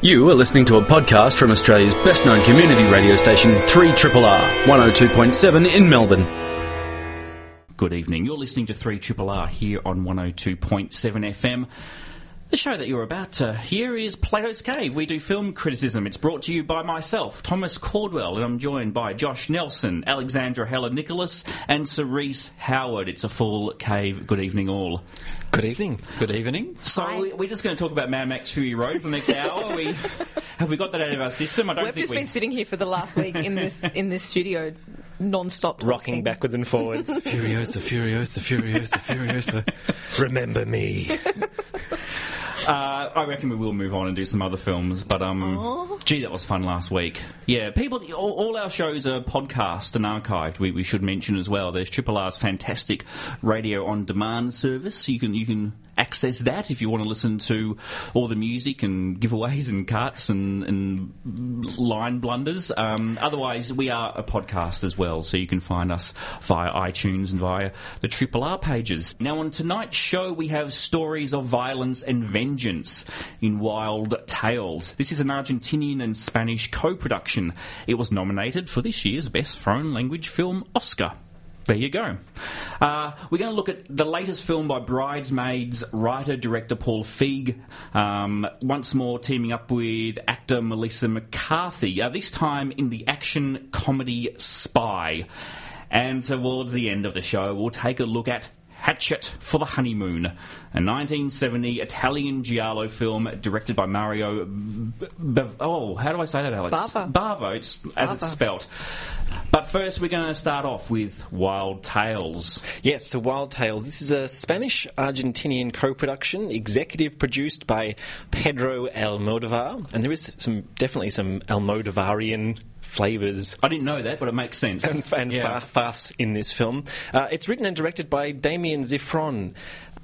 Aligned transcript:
You 0.00 0.28
are 0.28 0.34
listening 0.34 0.66
to 0.66 0.76
a 0.76 0.82
podcast 0.82 1.36
from 1.36 1.50
Australia's 1.50 1.94
best 1.94 2.26
known 2.26 2.44
community 2.44 2.84
radio 2.90 3.16
station, 3.16 3.52
3RRR, 3.52 4.64
102.7 4.64 5.72
in 5.74 5.88
Melbourne. 5.88 6.26
Good 7.78 7.94
evening. 7.94 8.26
You're 8.26 8.36
listening 8.36 8.66
to 8.66 8.74
3RRR 8.74 9.48
here 9.48 9.80
on 9.86 10.02
102.7 10.04 10.90
FM. 10.90 11.66
The 12.54 12.58
show 12.58 12.76
that 12.76 12.86
you're 12.86 13.02
about 13.02 13.32
to 13.32 13.52
hear 13.52 13.96
is 13.96 14.14
Plato's 14.14 14.62
Cave. 14.62 14.94
We 14.94 15.06
do 15.06 15.18
film 15.18 15.54
criticism. 15.54 16.06
It's 16.06 16.16
brought 16.16 16.42
to 16.42 16.54
you 16.54 16.62
by 16.62 16.82
myself, 16.84 17.42
Thomas 17.42 17.78
Caldwell, 17.78 18.36
and 18.36 18.44
I'm 18.44 18.60
joined 18.60 18.94
by 18.94 19.12
Josh 19.12 19.50
Nelson, 19.50 20.04
Alexandra 20.06 20.64
Heller-Nicholas, 20.64 21.42
and 21.66 21.88
Cerise 21.88 22.52
Howard. 22.58 23.08
It's 23.08 23.24
a 23.24 23.28
full 23.28 23.72
cave. 23.72 24.28
Good 24.28 24.38
evening, 24.38 24.68
all. 24.68 25.02
Good 25.50 25.64
evening. 25.64 25.98
Good 26.20 26.30
evening. 26.30 26.76
So 26.80 27.22
we- 27.22 27.32
we're 27.32 27.48
just 27.48 27.64
going 27.64 27.74
to 27.74 27.82
talk 27.82 27.90
about 27.90 28.08
Mad 28.08 28.28
Max 28.28 28.50
Fury 28.50 28.76
Road 28.76 28.98
for 29.02 29.08
the 29.08 29.16
next 29.16 29.30
hour. 29.30 29.74
we, 29.76 29.86
have 30.58 30.70
we 30.70 30.76
got 30.76 30.92
that 30.92 31.00
out 31.00 31.10
of 31.10 31.20
our 31.20 31.32
system? 31.32 31.68
I 31.70 31.74
don't 31.74 31.86
think 31.86 31.86
We've 31.86 31.94
think 31.94 32.04
just 32.04 32.12
we. 32.12 32.18
been 32.18 32.28
sitting 32.28 32.52
here 32.52 32.66
for 32.66 32.76
the 32.76 32.86
last 32.86 33.16
week 33.16 33.34
in 33.34 33.56
this 33.56 33.82
in 33.94 34.10
this 34.10 34.22
studio, 34.22 34.72
non-stop 35.18 35.82
Rocking 35.82 36.22
backwards 36.22 36.54
and 36.54 36.68
forwards. 36.68 37.10
Furiosa, 37.18 37.80
Furiosa, 37.82 38.38
Furiosa, 38.38 39.00
Furiosa. 39.00 40.20
Remember 40.20 40.64
me. 40.64 41.18
Uh, 42.66 43.10
I 43.14 43.24
reckon 43.26 43.50
we 43.50 43.56
will 43.56 43.74
move 43.74 43.94
on 43.94 44.06
and 44.06 44.16
do 44.16 44.24
some 44.24 44.40
other 44.40 44.56
films, 44.56 45.04
but 45.04 45.20
um, 45.20 46.00
gee, 46.04 46.22
that 46.22 46.30
was 46.30 46.44
fun 46.44 46.62
last 46.62 46.90
week. 46.90 47.20
Yeah, 47.44 47.70
people, 47.70 48.02
all, 48.14 48.32
all 48.32 48.56
our 48.56 48.70
shows 48.70 49.06
are 49.06 49.20
podcast 49.20 49.96
and 49.96 50.06
archived. 50.06 50.58
We, 50.58 50.70
we 50.70 50.82
should 50.82 51.02
mention 51.02 51.36
as 51.36 51.48
well. 51.48 51.72
There's 51.72 51.90
Triple 51.90 52.16
R's 52.16 52.38
fantastic 52.38 53.04
radio 53.42 53.84
on 53.86 54.06
demand 54.06 54.54
service. 54.54 55.06
You 55.08 55.20
can 55.20 55.34
you 55.34 55.44
can 55.44 55.74
access 55.96 56.40
that 56.40 56.70
if 56.70 56.80
you 56.80 56.88
want 56.88 57.02
to 57.02 57.08
listen 57.08 57.38
to 57.38 57.76
all 58.14 58.26
the 58.26 58.34
music 58.34 58.82
and 58.82 59.20
giveaways 59.20 59.68
and 59.68 59.86
cuts 59.86 60.28
and, 60.28 60.64
and 60.64 61.78
line 61.78 62.18
blunders. 62.18 62.72
Um, 62.76 63.16
otherwise, 63.20 63.72
we 63.72 63.90
are 63.90 64.12
a 64.16 64.22
podcast 64.24 64.82
as 64.82 64.98
well, 64.98 65.22
so 65.22 65.36
you 65.36 65.46
can 65.46 65.60
find 65.60 65.92
us 65.92 66.12
via 66.42 66.72
iTunes 66.72 67.30
and 67.30 67.38
via 67.38 67.72
the 68.00 68.08
Triple 68.08 68.42
R 68.42 68.58
pages. 68.58 69.14
Now, 69.20 69.38
on 69.38 69.50
tonight's 69.50 69.96
show, 69.96 70.32
we 70.32 70.48
have 70.48 70.72
stories 70.72 71.32
of 71.34 71.44
violence 71.44 72.02
and 72.02 72.24
vengeance 72.24 72.53
in 73.40 73.58
Wild 73.58 74.14
Tales. 74.26 74.94
This 74.94 75.12
is 75.12 75.20
an 75.20 75.28
Argentinian 75.28 76.02
and 76.02 76.16
Spanish 76.16 76.70
co-production. 76.70 77.52
It 77.86 77.94
was 77.94 78.12
nominated 78.12 78.70
for 78.70 78.82
this 78.82 79.04
year's 79.04 79.28
Best 79.28 79.58
Foreign 79.58 79.92
Language 79.92 80.28
Film 80.28 80.64
Oscar. 80.74 81.12
There 81.66 81.76
you 81.76 81.88
go. 81.88 82.18
Uh, 82.80 83.12
we're 83.30 83.38
going 83.38 83.50
to 83.50 83.56
look 83.56 83.70
at 83.70 83.84
the 83.88 84.04
latest 84.04 84.44
film 84.44 84.68
by 84.68 84.80
Bridesmaids 84.80 85.82
writer 85.92 86.36
director 86.36 86.74
Paul 86.74 87.04
Feig, 87.04 87.58
um, 87.94 88.46
once 88.60 88.94
more 88.94 89.18
teaming 89.18 89.52
up 89.52 89.70
with 89.70 90.18
actor 90.28 90.60
Melissa 90.60 91.08
McCarthy, 91.08 92.02
uh, 92.02 92.10
this 92.10 92.30
time 92.30 92.70
in 92.70 92.90
the 92.90 93.06
action 93.08 93.68
comedy 93.72 94.34
Spy. 94.36 95.26
And 95.90 96.22
towards 96.22 96.72
the 96.72 96.90
end 96.90 97.06
of 97.06 97.14
the 97.14 97.22
show, 97.22 97.54
we'll 97.54 97.70
take 97.70 98.00
a 98.00 98.04
look 98.04 98.28
at 98.28 98.50
Hatchet 98.84 99.34
for 99.38 99.56
the 99.56 99.64
Honeymoon, 99.64 100.26
a 100.26 100.76
1970 100.76 101.80
Italian 101.80 102.44
giallo 102.44 102.86
film 102.86 103.30
directed 103.40 103.76
by 103.76 103.86
Mario. 103.86 104.44
B- 104.44 105.06
B- 105.32 105.42
oh, 105.58 105.94
how 105.94 106.12
do 106.12 106.20
I 106.20 106.26
say 106.26 106.42
that, 106.42 106.52
Alex? 106.52 106.76
Bava. 106.76 107.10
Bava, 107.10 107.56
it's, 107.56 107.80
as 107.96 108.12
it's 108.12 108.28
spelt. 108.28 108.66
But 109.50 109.68
first, 109.68 110.02
we're 110.02 110.08
going 110.08 110.26
to 110.26 110.34
start 110.34 110.66
off 110.66 110.90
with 110.90 111.32
Wild 111.32 111.82
Tales. 111.82 112.60
Yes, 112.82 113.06
so 113.06 113.20
Wild 113.20 113.52
Tales. 113.52 113.86
This 113.86 114.02
is 114.02 114.10
a 114.10 114.28
Spanish 114.28 114.86
Argentinian 114.98 115.72
co 115.72 115.94
production, 115.94 116.50
executive 116.50 117.18
produced 117.18 117.66
by 117.66 117.94
Pedro 118.32 118.88
Almodovar. 118.88 119.94
And 119.94 120.04
there 120.04 120.12
is 120.12 120.30
some 120.36 120.60
definitely 120.74 121.08
some 121.08 121.40
Almodovarian 121.48 122.58
flavours 122.94 123.56
I 123.62 123.68
didn't 123.68 123.84
know 123.84 124.00
that, 124.02 124.18
but 124.20 124.28
it 124.28 124.34
makes 124.34 124.58
sense. 124.58 124.88
and, 124.90 125.04
and 125.16 125.32
Yeah. 125.32 125.60
fa- 125.60 125.66
farce 125.66 126.10
in 126.18 126.32
this 126.32 126.52
film. 126.52 126.84
Uh, 127.12 127.28
it's 127.30 127.48
written 127.48 127.66
and 127.66 127.76
directed 127.76 128.08
by 128.08 128.32
Damián 128.32 128.80
Szifron. 128.84 129.54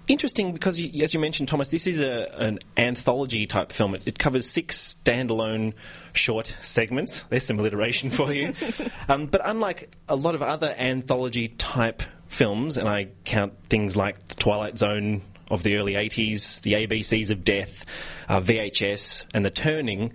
Interesting 0.08 0.52
because, 0.52 0.80
as 0.80 1.14
you 1.14 1.20
mentioned, 1.20 1.48
Thomas, 1.48 1.70
this 1.70 1.86
is 1.86 2.00
a, 2.00 2.26
an 2.36 2.58
anthology 2.76 3.46
type 3.46 3.70
film. 3.70 3.94
It, 3.94 4.02
it 4.06 4.18
covers 4.18 4.50
six 4.50 4.96
standalone 5.04 5.74
short 6.14 6.56
segments. 6.62 7.22
There's 7.28 7.44
some 7.46 7.60
alliteration 7.60 8.10
for 8.10 8.32
you. 8.32 8.54
um, 9.08 9.26
but 9.26 9.40
unlike 9.44 9.94
a 10.08 10.16
lot 10.16 10.34
of 10.34 10.42
other 10.42 10.74
anthology 10.76 11.48
type 11.48 12.02
films, 12.26 12.76
and 12.76 12.88
I 12.88 13.08
count 13.24 13.52
things 13.68 13.96
like 13.96 14.26
The 14.26 14.34
Twilight 14.34 14.78
Zone 14.78 15.22
of 15.48 15.62
the 15.62 15.76
early 15.76 15.92
80s, 15.94 16.60
The 16.62 16.72
ABCs 16.74 17.30
of 17.30 17.44
Death, 17.44 17.84
uh, 18.28 18.40
VHS, 18.40 19.24
and 19.32 19.44
The 19.44 19.50
Turning, 19.50 20.12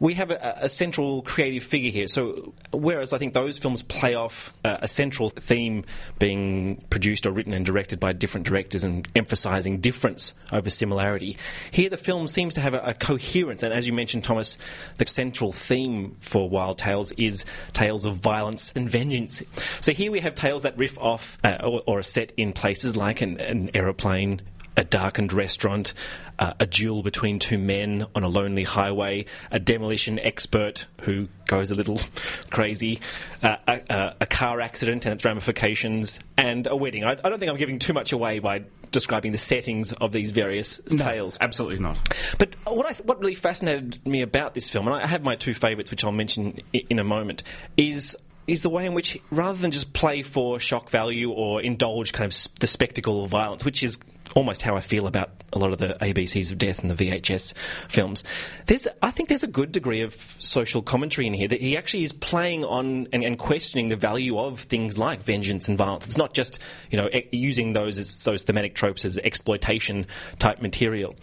we 0.00 0.14
have 0.14 0.30
a, 0.30 0.58
a 0.62 0.68
central 0.68 1.22
creative 1.22 1.64
figure 1.64 1.90
here. 1.90 2.06
So, 2.06 2.54
whereas 2.72 3.12
I 3.12 3.18
think 3.18 3.34
those 3.34 3.58
films 3.58 3.82
play 3.82 4.14
off 4.14 4.52
uh, 4.64 4.78
a 4.82 4.88
central 4.88 5.30
theme 5.30 5.84
being 6.18 6.84
produced 6.90 7.26
or 7.26 7.32
written 7.32 7.52
and 7.52 7.64
directed 7.66 7.98
by 7.98 8.12
different 8.12 8.46
directors 8.46 8.84
and 8.84 9.08
emphasizing 9.16 9.80
difference 9.80 10.34
over 10.52 10.70
similarity, 10.70 11.36
here 11.70 11.90
the 11.90 11.96
film 11.96 12.28
seems 12.28 12.54
to 12.54 12.60
have 12.60 12.74
a, 12.74 12.80
a 12.80 12.94
coherence. 12.94 13.62
And 13.62 13.72
as 13.72 13.86
you 13.86 13.92
mentioned, 13.92 14.24
Thomas, 14.24 14.56
the 14.98 15.06
central 15.06 15.52
theme 15.52 16.16
for 16.20 16.48
Wild 16.48 16.78
Tales 16.78 17.12
is 17.12 17.44
tales 17.72 18.04
of 18.04 18.16
violence 18.16 18.72
and 18.76 18.88
vengeance. 18.88 19.42
So, 19.80 19.92
here 19.92 20.12
we 20.12 20.20
have 20.20 20.34
tales 20.34 20.62
that 20.62 20.78
riff 20.78 20.98
off 20.98 21.38
uh, 21.44 21.58
or, 21.62 21.82
or 21.86 21.98
are 21.98 22.02
set 22.02 22.32
in 22.36 22.52
places 22.52 22.96
like 22.96 23.20
an, 23.20 23.40
an 23.40 23.70
aeroplane 23.74 24.42
a 24.78 24.84
darkened 24.84 25.32
restaurant, 25.34 25.92
uh, 26.38 26.54
a 26.60 26.64
duel 26.66 27.02
between 27.02 27.38
two 27.38 27.58
men 27.58 28.06
on 28.14 28.22
a 28.22 28.28
lonely 28.28 28.62
highway, 28.62 29.26
a 29.50 29.58
demolition 29.58 30.18
expert 30.20 30.86
who 31.02 31.28
goes 31.46 31.70
a 31.70 31.74
little 31.74 32.00
crazy, 32.50 33.00
uh, 33.42 33.56
a, 33.66 33.80
a, 33.90 34.16
a 34.22 34.26
car 34.26 34.60
accident 34.60 35.04
and 35.04 35.12
its 35.12 35.24
ramifications, 35.24 36.20
and 36.36 36.66
a 36.68 36.76
wedding. 36.76 37.04
I, 37.04 37.10
I 37.12 37.28
don't 37.28 37.38
think 37.40 37.50
I'm 37.50 37.58
giving 37.58 37.78
too 37.78 37.92
much 37.92 38.12
away 38.12 38.38
by 38.38 38.62
describing 38.92 39.32
the 39.32 39.38
settings 39.38 39.92
of 39.92 40.12
these 40.12 40.30
various 40.30 40.80
tales. 40.96 41.36
Absolutely 41.40 41.80
not. 41.80 41.98
But 42.38 42.54
what 42.64 42.86
I, 42.86 42.94
what 43.02 43.18
really 43.18 43.34
fascinated 43.34 44.06
me 44.06 44.22
about 44.22 44.54
this 44.54 44.70
film, 44.70 44.86
and 44.86 44.96
I 44.96 45.06
have 45.06 45.22
my 45.22 45.34
two 45.34 45.54
favourites, 45.54 45.90
which 45.90 46.04
I'll 46.04 46.12
mention 46.12 46.60
i- 46.72 46.84
in 46.88 46.98
a 47.00 47.04
moment, 47.04 47.42
is 47.76 48.16
is 48.46 48.62
the 48.62 48.70
way 48.70 48.86
in 48.86 48.94
which, 48.94 49.18
rather 49.30 49.58
than 49.58 49.70
just 49.70 49.92
play 49.92 50.22
for 50.22 50.58
shock 50.58 50.88
value 50.88 51.30
or 51.30 51.60
indulge 51.60 52.14
kind 52.14 52.32
of 52.32 52.38
the 52.60 52.66
spectacle 52.66 53.22
of 53.22 53.28
violence, 53.30 53.62
which 53.62 53.82
is 53.82 53.98
almost 54.34 54.62
how 54.62 54.76
I 54.76 54.80
feel 54.80 55.06
about 55.06 55.30
a 55.52 55.58
lot 55.58 55.72
of 55.72 55.78
the 55.78 55.96
ABCs 56.00 56.52
of 56.52 56.58
Death 56.58 56.80
and 56.80 56.90
the 56.90 56.94
VHS 56.94 57.54
films. 57.88 58.24
There's, 58.66 58.86
I 59.02 59.10
think, 59.10 59.28
there's 59.28 59.42
a 59.42 59.48
good 59.48 59.72
degree 59.72 60.02
of 60.02 60.36
social 60.38 60.82
commentary 60.82 61.26
in 61.26 61.32
here 61.32 61.48
that 61.48 61.60
he 61.60 61.76
actually 61.76 62.04
is 62.04 62.12
playing 62.12 62.64
on 62.64 63.08
and, 63.12 63.24
and 63.24 63.38
questioning 63.38 63.88
the 63.88 63.96
value 63.96 64.38
of 64.38 64.60
things 64.60 64.98
like 64.98 65.22
vengeance 65.22 65.68
and 65.68 65.78
violence. 65.78 66.06
It's 66.06 66.16
not 66.16 66.34
just 66.34 66.58
you 66.90 66.98
know 66.98 67.08
using 67.32 67.72
those 67.72 67.98
as 67.98 68.24
those 68.24 68.42
thematic 68.42 68.74
tropes 68.74 69.04
as 69.04 69.18
exploitation 69.18 70.06
type 70.38 70.60
material. 70.60 71.14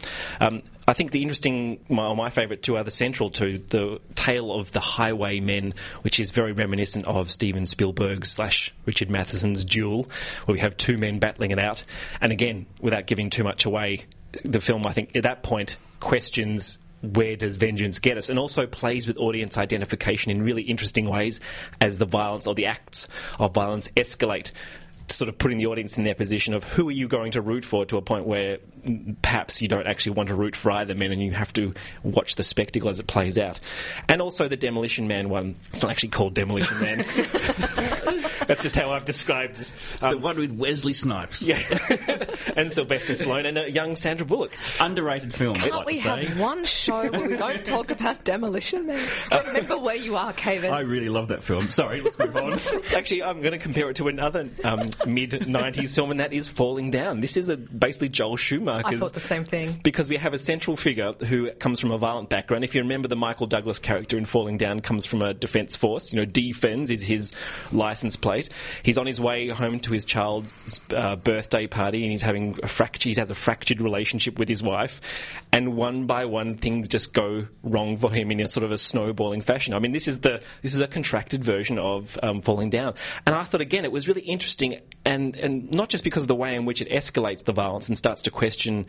Um, 0.41 0.63
I 0.87 0.93
think 0.93 1.11
the 1.11 1.21
interesting, 1.21 1.83
my, 1.89 2.13
my 2.13 2.29
favourite 2.29 2.61
two 2.61 2.77
are 2.77 2.83
the 2.83 2.91
central 2.91 3.31
to 3.31 3.57
the 3.57 3.99
tale 4.13 4.51
of 4.51 4.71
the 4.71 4.79
Highwaymen, 4.79 5.73
which 6.01 6.19
is 6.19 6.31
very 6.31 6.51
reminiscent 6.51 7.05
of 7.05 7.31
Steven 7.31 7.65
Spielberg 7.65 8.25
slash 8.25 8.73
Richard 8.85 9.09
Matheson's 9.09 9.65
Duel, 9.65 10.03
where 10.45 10.53
we 10.53 10.59
have 10.59 10.77
two 10.77 10.97
men 10.97 11.19
battling 11.19 11.51
it 11.51 11.59
out. 11.59 11.83
And 12.21 12.31
again, 12.31 12.67
without 12.79 13.07
giving 13.07 13.29
too 13.29 13.43
much 13.43 13.65
away, 13.65 14.05
the 14.43 14.61
film, 14.61 14.85
I 14.85 14.93
think, 14.93 15.15
at 15.15 15.23
that 15.23 15.43
point 15.43 15.77
questions 15.99 16.77
where 17.01 17.35
does 17.35 17.55
vengeance 17.55 17.99
get 17.99 18.17
us? 18.17 18.29
And 18.29 18.39
also 18.39 18.65
plays 18.65 19.07
with 19.07 19.17
audience 19.17 19.57
identification 19.57 20.31
in 20.31 20.43
really 20.43 20.63
interesting 20.63 21.07
ways 21.07 21.39
as 21.79 21.97
the 21.97 22.05
violence 22.05 22.47
or 22.47 22.55
the 22.55 22.65
acts 22.65 23.07
of 23.39 23.53
violence 23.53 23.89
escalate. 23.95 24.51
Sort 25.07 25.29
of 25.29 25.37
putting 25.37 25.57
the 25.57 25.67
audience 25.67 25.97
in 25.97 26.03
their 26.03 26.15
position 26.15 26.53
of 26.53 26.63
who 26.63 26.87
are 26.89 26.91
you 26.93 27.07
going 27.07 27.31
to 27.33 27.41
root 27.41 27.63
for 27.63 27.85
to 27.85 27.97
a 27.97 28.01
point 28.01 28.25
where 28.25 28.57
perhaps 29.21 29.61
you 29.61 29.67
don't 29.67 29.87
actually 29.87 30.13
want 30.13 30.29
to 30.29 30.35
root 30.35 30.55
for 30.55 30.71
either 30.71 30.93
men 30.95 31.11
and 31.11 31.21
you 31.21 31.31
have 31.31 31.51
to 31.53 31.73
watch 32.03 32.35
the 32.35 32.43
spectacle 32.43 32.89
as 32.89 32.99
it 32.99 33.07
plays 33.07 33.37
out. 33.37 33.59
And 34.07 34.21
also 34.21 34.47
the 34.47 34.57
Demolition 34.57 35.07
Man 35.07 35.29
one. 35.29 35.55
It's 35.69 35.81
not 35.81 35.91
actually 35.91 36.09
called 36.09 36.33
Demolition 36.33 36.79
Man. 36.79 36.97
That's 38.47 38.61
just 38.61 38.75
how 38.75 38.91
I've 38.91 39.05
described 39.05 39.55
the 39.99 40.07
um, 40.09 40.21
one 40.21 40.37
with 40.37 40.51
Wesley 40.51 40.93
Snipes. 40.93 41.41
yeah. 41.41 41.59
and 42.55 42.71
Sylvester 42.71 43.13
Stallone 43.13 43.47
and 43.47 43.57
a 43.57 43.71
young 43.71 43.95
Sandra 43.95 44.25
Bullock. 44.25 44.55
Underrated 44.79 45.33
film, 45.33 45.55
Can't 45.55 45.73
like 45.73 45.85
we 45.87 45.95
to 45.95 46.01
say. 46.01 46.25
have 46.25 46.39
one 46.39 46.63
show 46.65 47.09
where 47.09 47.27
we 47.27 47.37
don't 47.37 47.65
talk 47.65 47.89
about 47.89 48.23
demolition 48.23 48.85
man? 48.87 49.03
Remember 49.47 49.79
where 49.79 49.95
you 49.95 50.15
are, 50.15 50.31
Cavers. 50.33 50.71
I 50.71 50.81
really 50.81 51.09
love 51.09 51.29
that 51.29 51.43
film. 51.43 51.71
Sorry, 51.71 52.01
let's 52.01 52.17
move 52.19 52.35
on. 52.35 52.59
Actually, 52.95 53.23
I'm 53.23 53.39
going 53.41 53.53
to 53.53 53.57
compare 53.57 53.89
it 53.89 53.95
to 53.97 54.07
another 54.09 54.47
um, 54.63 54.89
mid 55.05 55.31
'90s 55.31 55.93
film, 55.93 56.11
and 56.11 56.19
that 56.19 56.33
is 56.33 56.47
Falling 56.47 56.91
Down. 56.91 57.19
This 57.19 57.37
is 57.37 57.49
a, 57.49 57.57
basically 57.57 58.09
Joel 58.09 58.37
Schumacher's. 58.37 58.93
I 58.93 58.97
thought 58.97 59.13
the 59.13 59.19
same 59.19 59.43
thing. 59.43 59.79
because 59.83 60.09
we 60.09 60.17
have 60.17 60.33
a 60.33 60.37
central 60.37 60.77
figure 60.77 61.13
who 61.13 61.51
comes 61.51 61.79
from 61.79 61.91
a 61.91 61.97
violent 61.97 62.29
background. 62.29 62.63
If 62.63 62.75
you 62.75 62.81
remember, 62.81 63.07
the 63.07 63.15
Michael 63.15 63.47
Douglas 63.47 63.79
character 63.79 64.17
in 64.17 64.25
Falling 64.25 64.57
Down 64.57 64.79
comes 64.79 65.05
from 65.05 65.21
a 65.21 65.33
defence 65.33 65.75
force. 65.75 66.11
You 66.11 66.19
know, 66.19 66.25
defends 66.25 66.89
is 66.89 67.01
his 67.01 67.33
license 67.71 68.15
plate. 68.15 68.49
He's 68.83 68.97
on 68.97 69.05
his 69.05 69.19
way 69.19 69.49
home 69.49 69.79
to 69.81 69.91
his 69.91 70.05
child's 70.05 70.79
uh, 70.95 71.15
birthday 71.15 71.67
party, 71.67 72.03
and 72.03 72.11
he's 72.11 72.21
having 72.21 72.57
a 72.63 72.67
fracture. 72.67 73.09
He 73.09 73.15
has 73.15 73.31
a 73.31 73.35
fractured 73.35 73.81
relationship 73.81 74.39
with 74.39 74.49
his 74.49 74.61
wife, 74.61 75.01
and 75.51 75.75
one 75.75 76.05
by 76.05 76.25
one, 76.25 76.55
things 76.57 76.87
just 76.87 77.13
go 77.13 77.47
wrong 77.63 77.97
for 77.97 78.11
him 78.11 78.31
in 78.31 78.39
a 78.39 78.47
sort 78.47 78.63
of 78.63 78.71
a 78.71 78.77
snowballing 78.77 79.41
fashion. 79.41 79.73
I 79.73 79.79
mean, 79.79 79.91
this 79.91 80.07
is 80.07 80.19
the 80.19 80.41
this 80.61 80.73
is 80.73 80.81
a 80.81 80.87
contracted 80.87 81.43
version 81.43 81.77
of 81.77 82.17
um, 82.21 82.41
Falling 82.41 82.69
Down, 82.69 82.93
and 83.25 83.35
I 83.35 83.43
thought 83.43 83.61
again 83.61 83.85
it 83.85 83.91
was 83.91 84.07
really 84.07 84.21
interesting, 84.21 84.79
and 85.05 85.35
and 85.35 85.71
not 85.71 85.89
just 85.89 86.03
because 86.03 86.23
of 86.23 86.27
the 86.27 86.35
way 86.35 86.55
in 86.55 86.65
which 86.65 86.81
it 86.81 86.89
escalates 86.89 87.43
the 87.43 87.53
violence 87.53 87.87
and 87.87 87.97
starts 87.97 88.23
to 88.23 88.31
question 88.31 88.85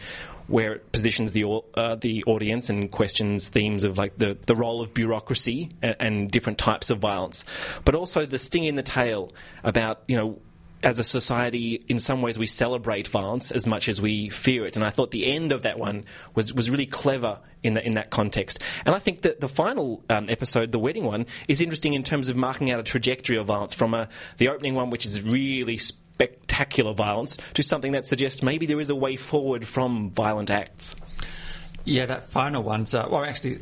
where 0.46 0.74
it 0.74 0.92
positions 0.92 1.32
the 1.32 1.44
uh, 1.74 1.94
the 1.96 2.24
audience 2.24 2.70
and 2.70 2.90
questions 2.90 3.48
themes 3.48 3.84
of 3.84 3.98
like 3.98 4.16
the, 4.16 4.36
the 4.46 4.54
role 4.54 4.80
of 4.80 4.94
bureaucracy 4.94 5.70
and, 5.82 5.96
and 6.00 6.30
different 6.30 6.58
types 6.58 6.90
of 6.90 6.98
violence, 6.98 7.44
but 7.84 7.94
also 7.94 8.24
the 8.24 8.38
sting 8.38 8.64
in 8.64 8.76
the 8.76 8.82
tail 8.82 9.32
about 9.62 10.02
you 10.08 10.16
know 10.16 10.38
as 10.82 10.98
a 10.98 11.04
society, 11.04 11.84
in 11.88 11.98
some 11.98 12.22
ways, 12.22 12.38
we 12.38 12.46
celebrate 12.46 13.08
violence 13.08 13.50
as 13.50 13.66
much 13.66 13.88
as 13.88 14.00
we 14.00 14.28
fear 14.28 14.66
it. 14.66 14.76
And 14.76 14.84
I 14.84 14.90
thought 14.90 15.10
the 15.10 15.26
end 15.26 15.52
of 15.52 15.62
that 15.62 15.78
one 15.78 16.04
was, 16.34 16.52
was 16.52 16.70
really 16.70 16.86
clever 16.86 17.40
in, 17.62 17.74
the, 17.74 17.84
in 17.84 17.94
that 17.94 18.10
context. 18.10 18.60
And 18.84 18.94
I 18.94 18.98
think 18.98 19.22
that 19.22 19.40
the 19.40 19.48
final 19.48 20.02
um, 20.10 20.28
episode, 20.28 20.72
the 20.72 20.78
wedding 20.78 21.04
one, 21.04 21.26
is 21.48 21.60
interesting 21.60 21.94
in 21.94 22.02
terms 22.02 22.28
of 22.28 22.36
marking 22.36 22.70
out 22.70 22.78
a 22.78 22.84
trajectory 22.84 23.36
of 23.36 23.46
violence 23.46 23.74
from 23.74 23.94
a, 23.94 24.08
the 24.36 24.48
opening 24.48 24.74
one, 24.74 24.90
which 24.90 25.06
is 25.06 25.22
really 25.22 25.78
spectacular 25.78 26.92
violence, 26.92 27.36
to 27.54 27.62
something 27.62 27.92
that 27.92 28.06
suggests 28.06 28.42
maybe 28.42 28.66
there 28.66 28.80
is 28.80 28.90
a 28.90 28.94
way 28.94 29.16
forward 29.16 29.66
from 29.66 30.10
violent 30.10 30.50
acts. 30.50 30.94
Yeah, 31.86 32.06
that 32.06 32.24
final 32.24 32.64
one's. 32.64 32.94
Uh, 32.96 33.06
well, 33.08 33.24
actually, 33.24 33.60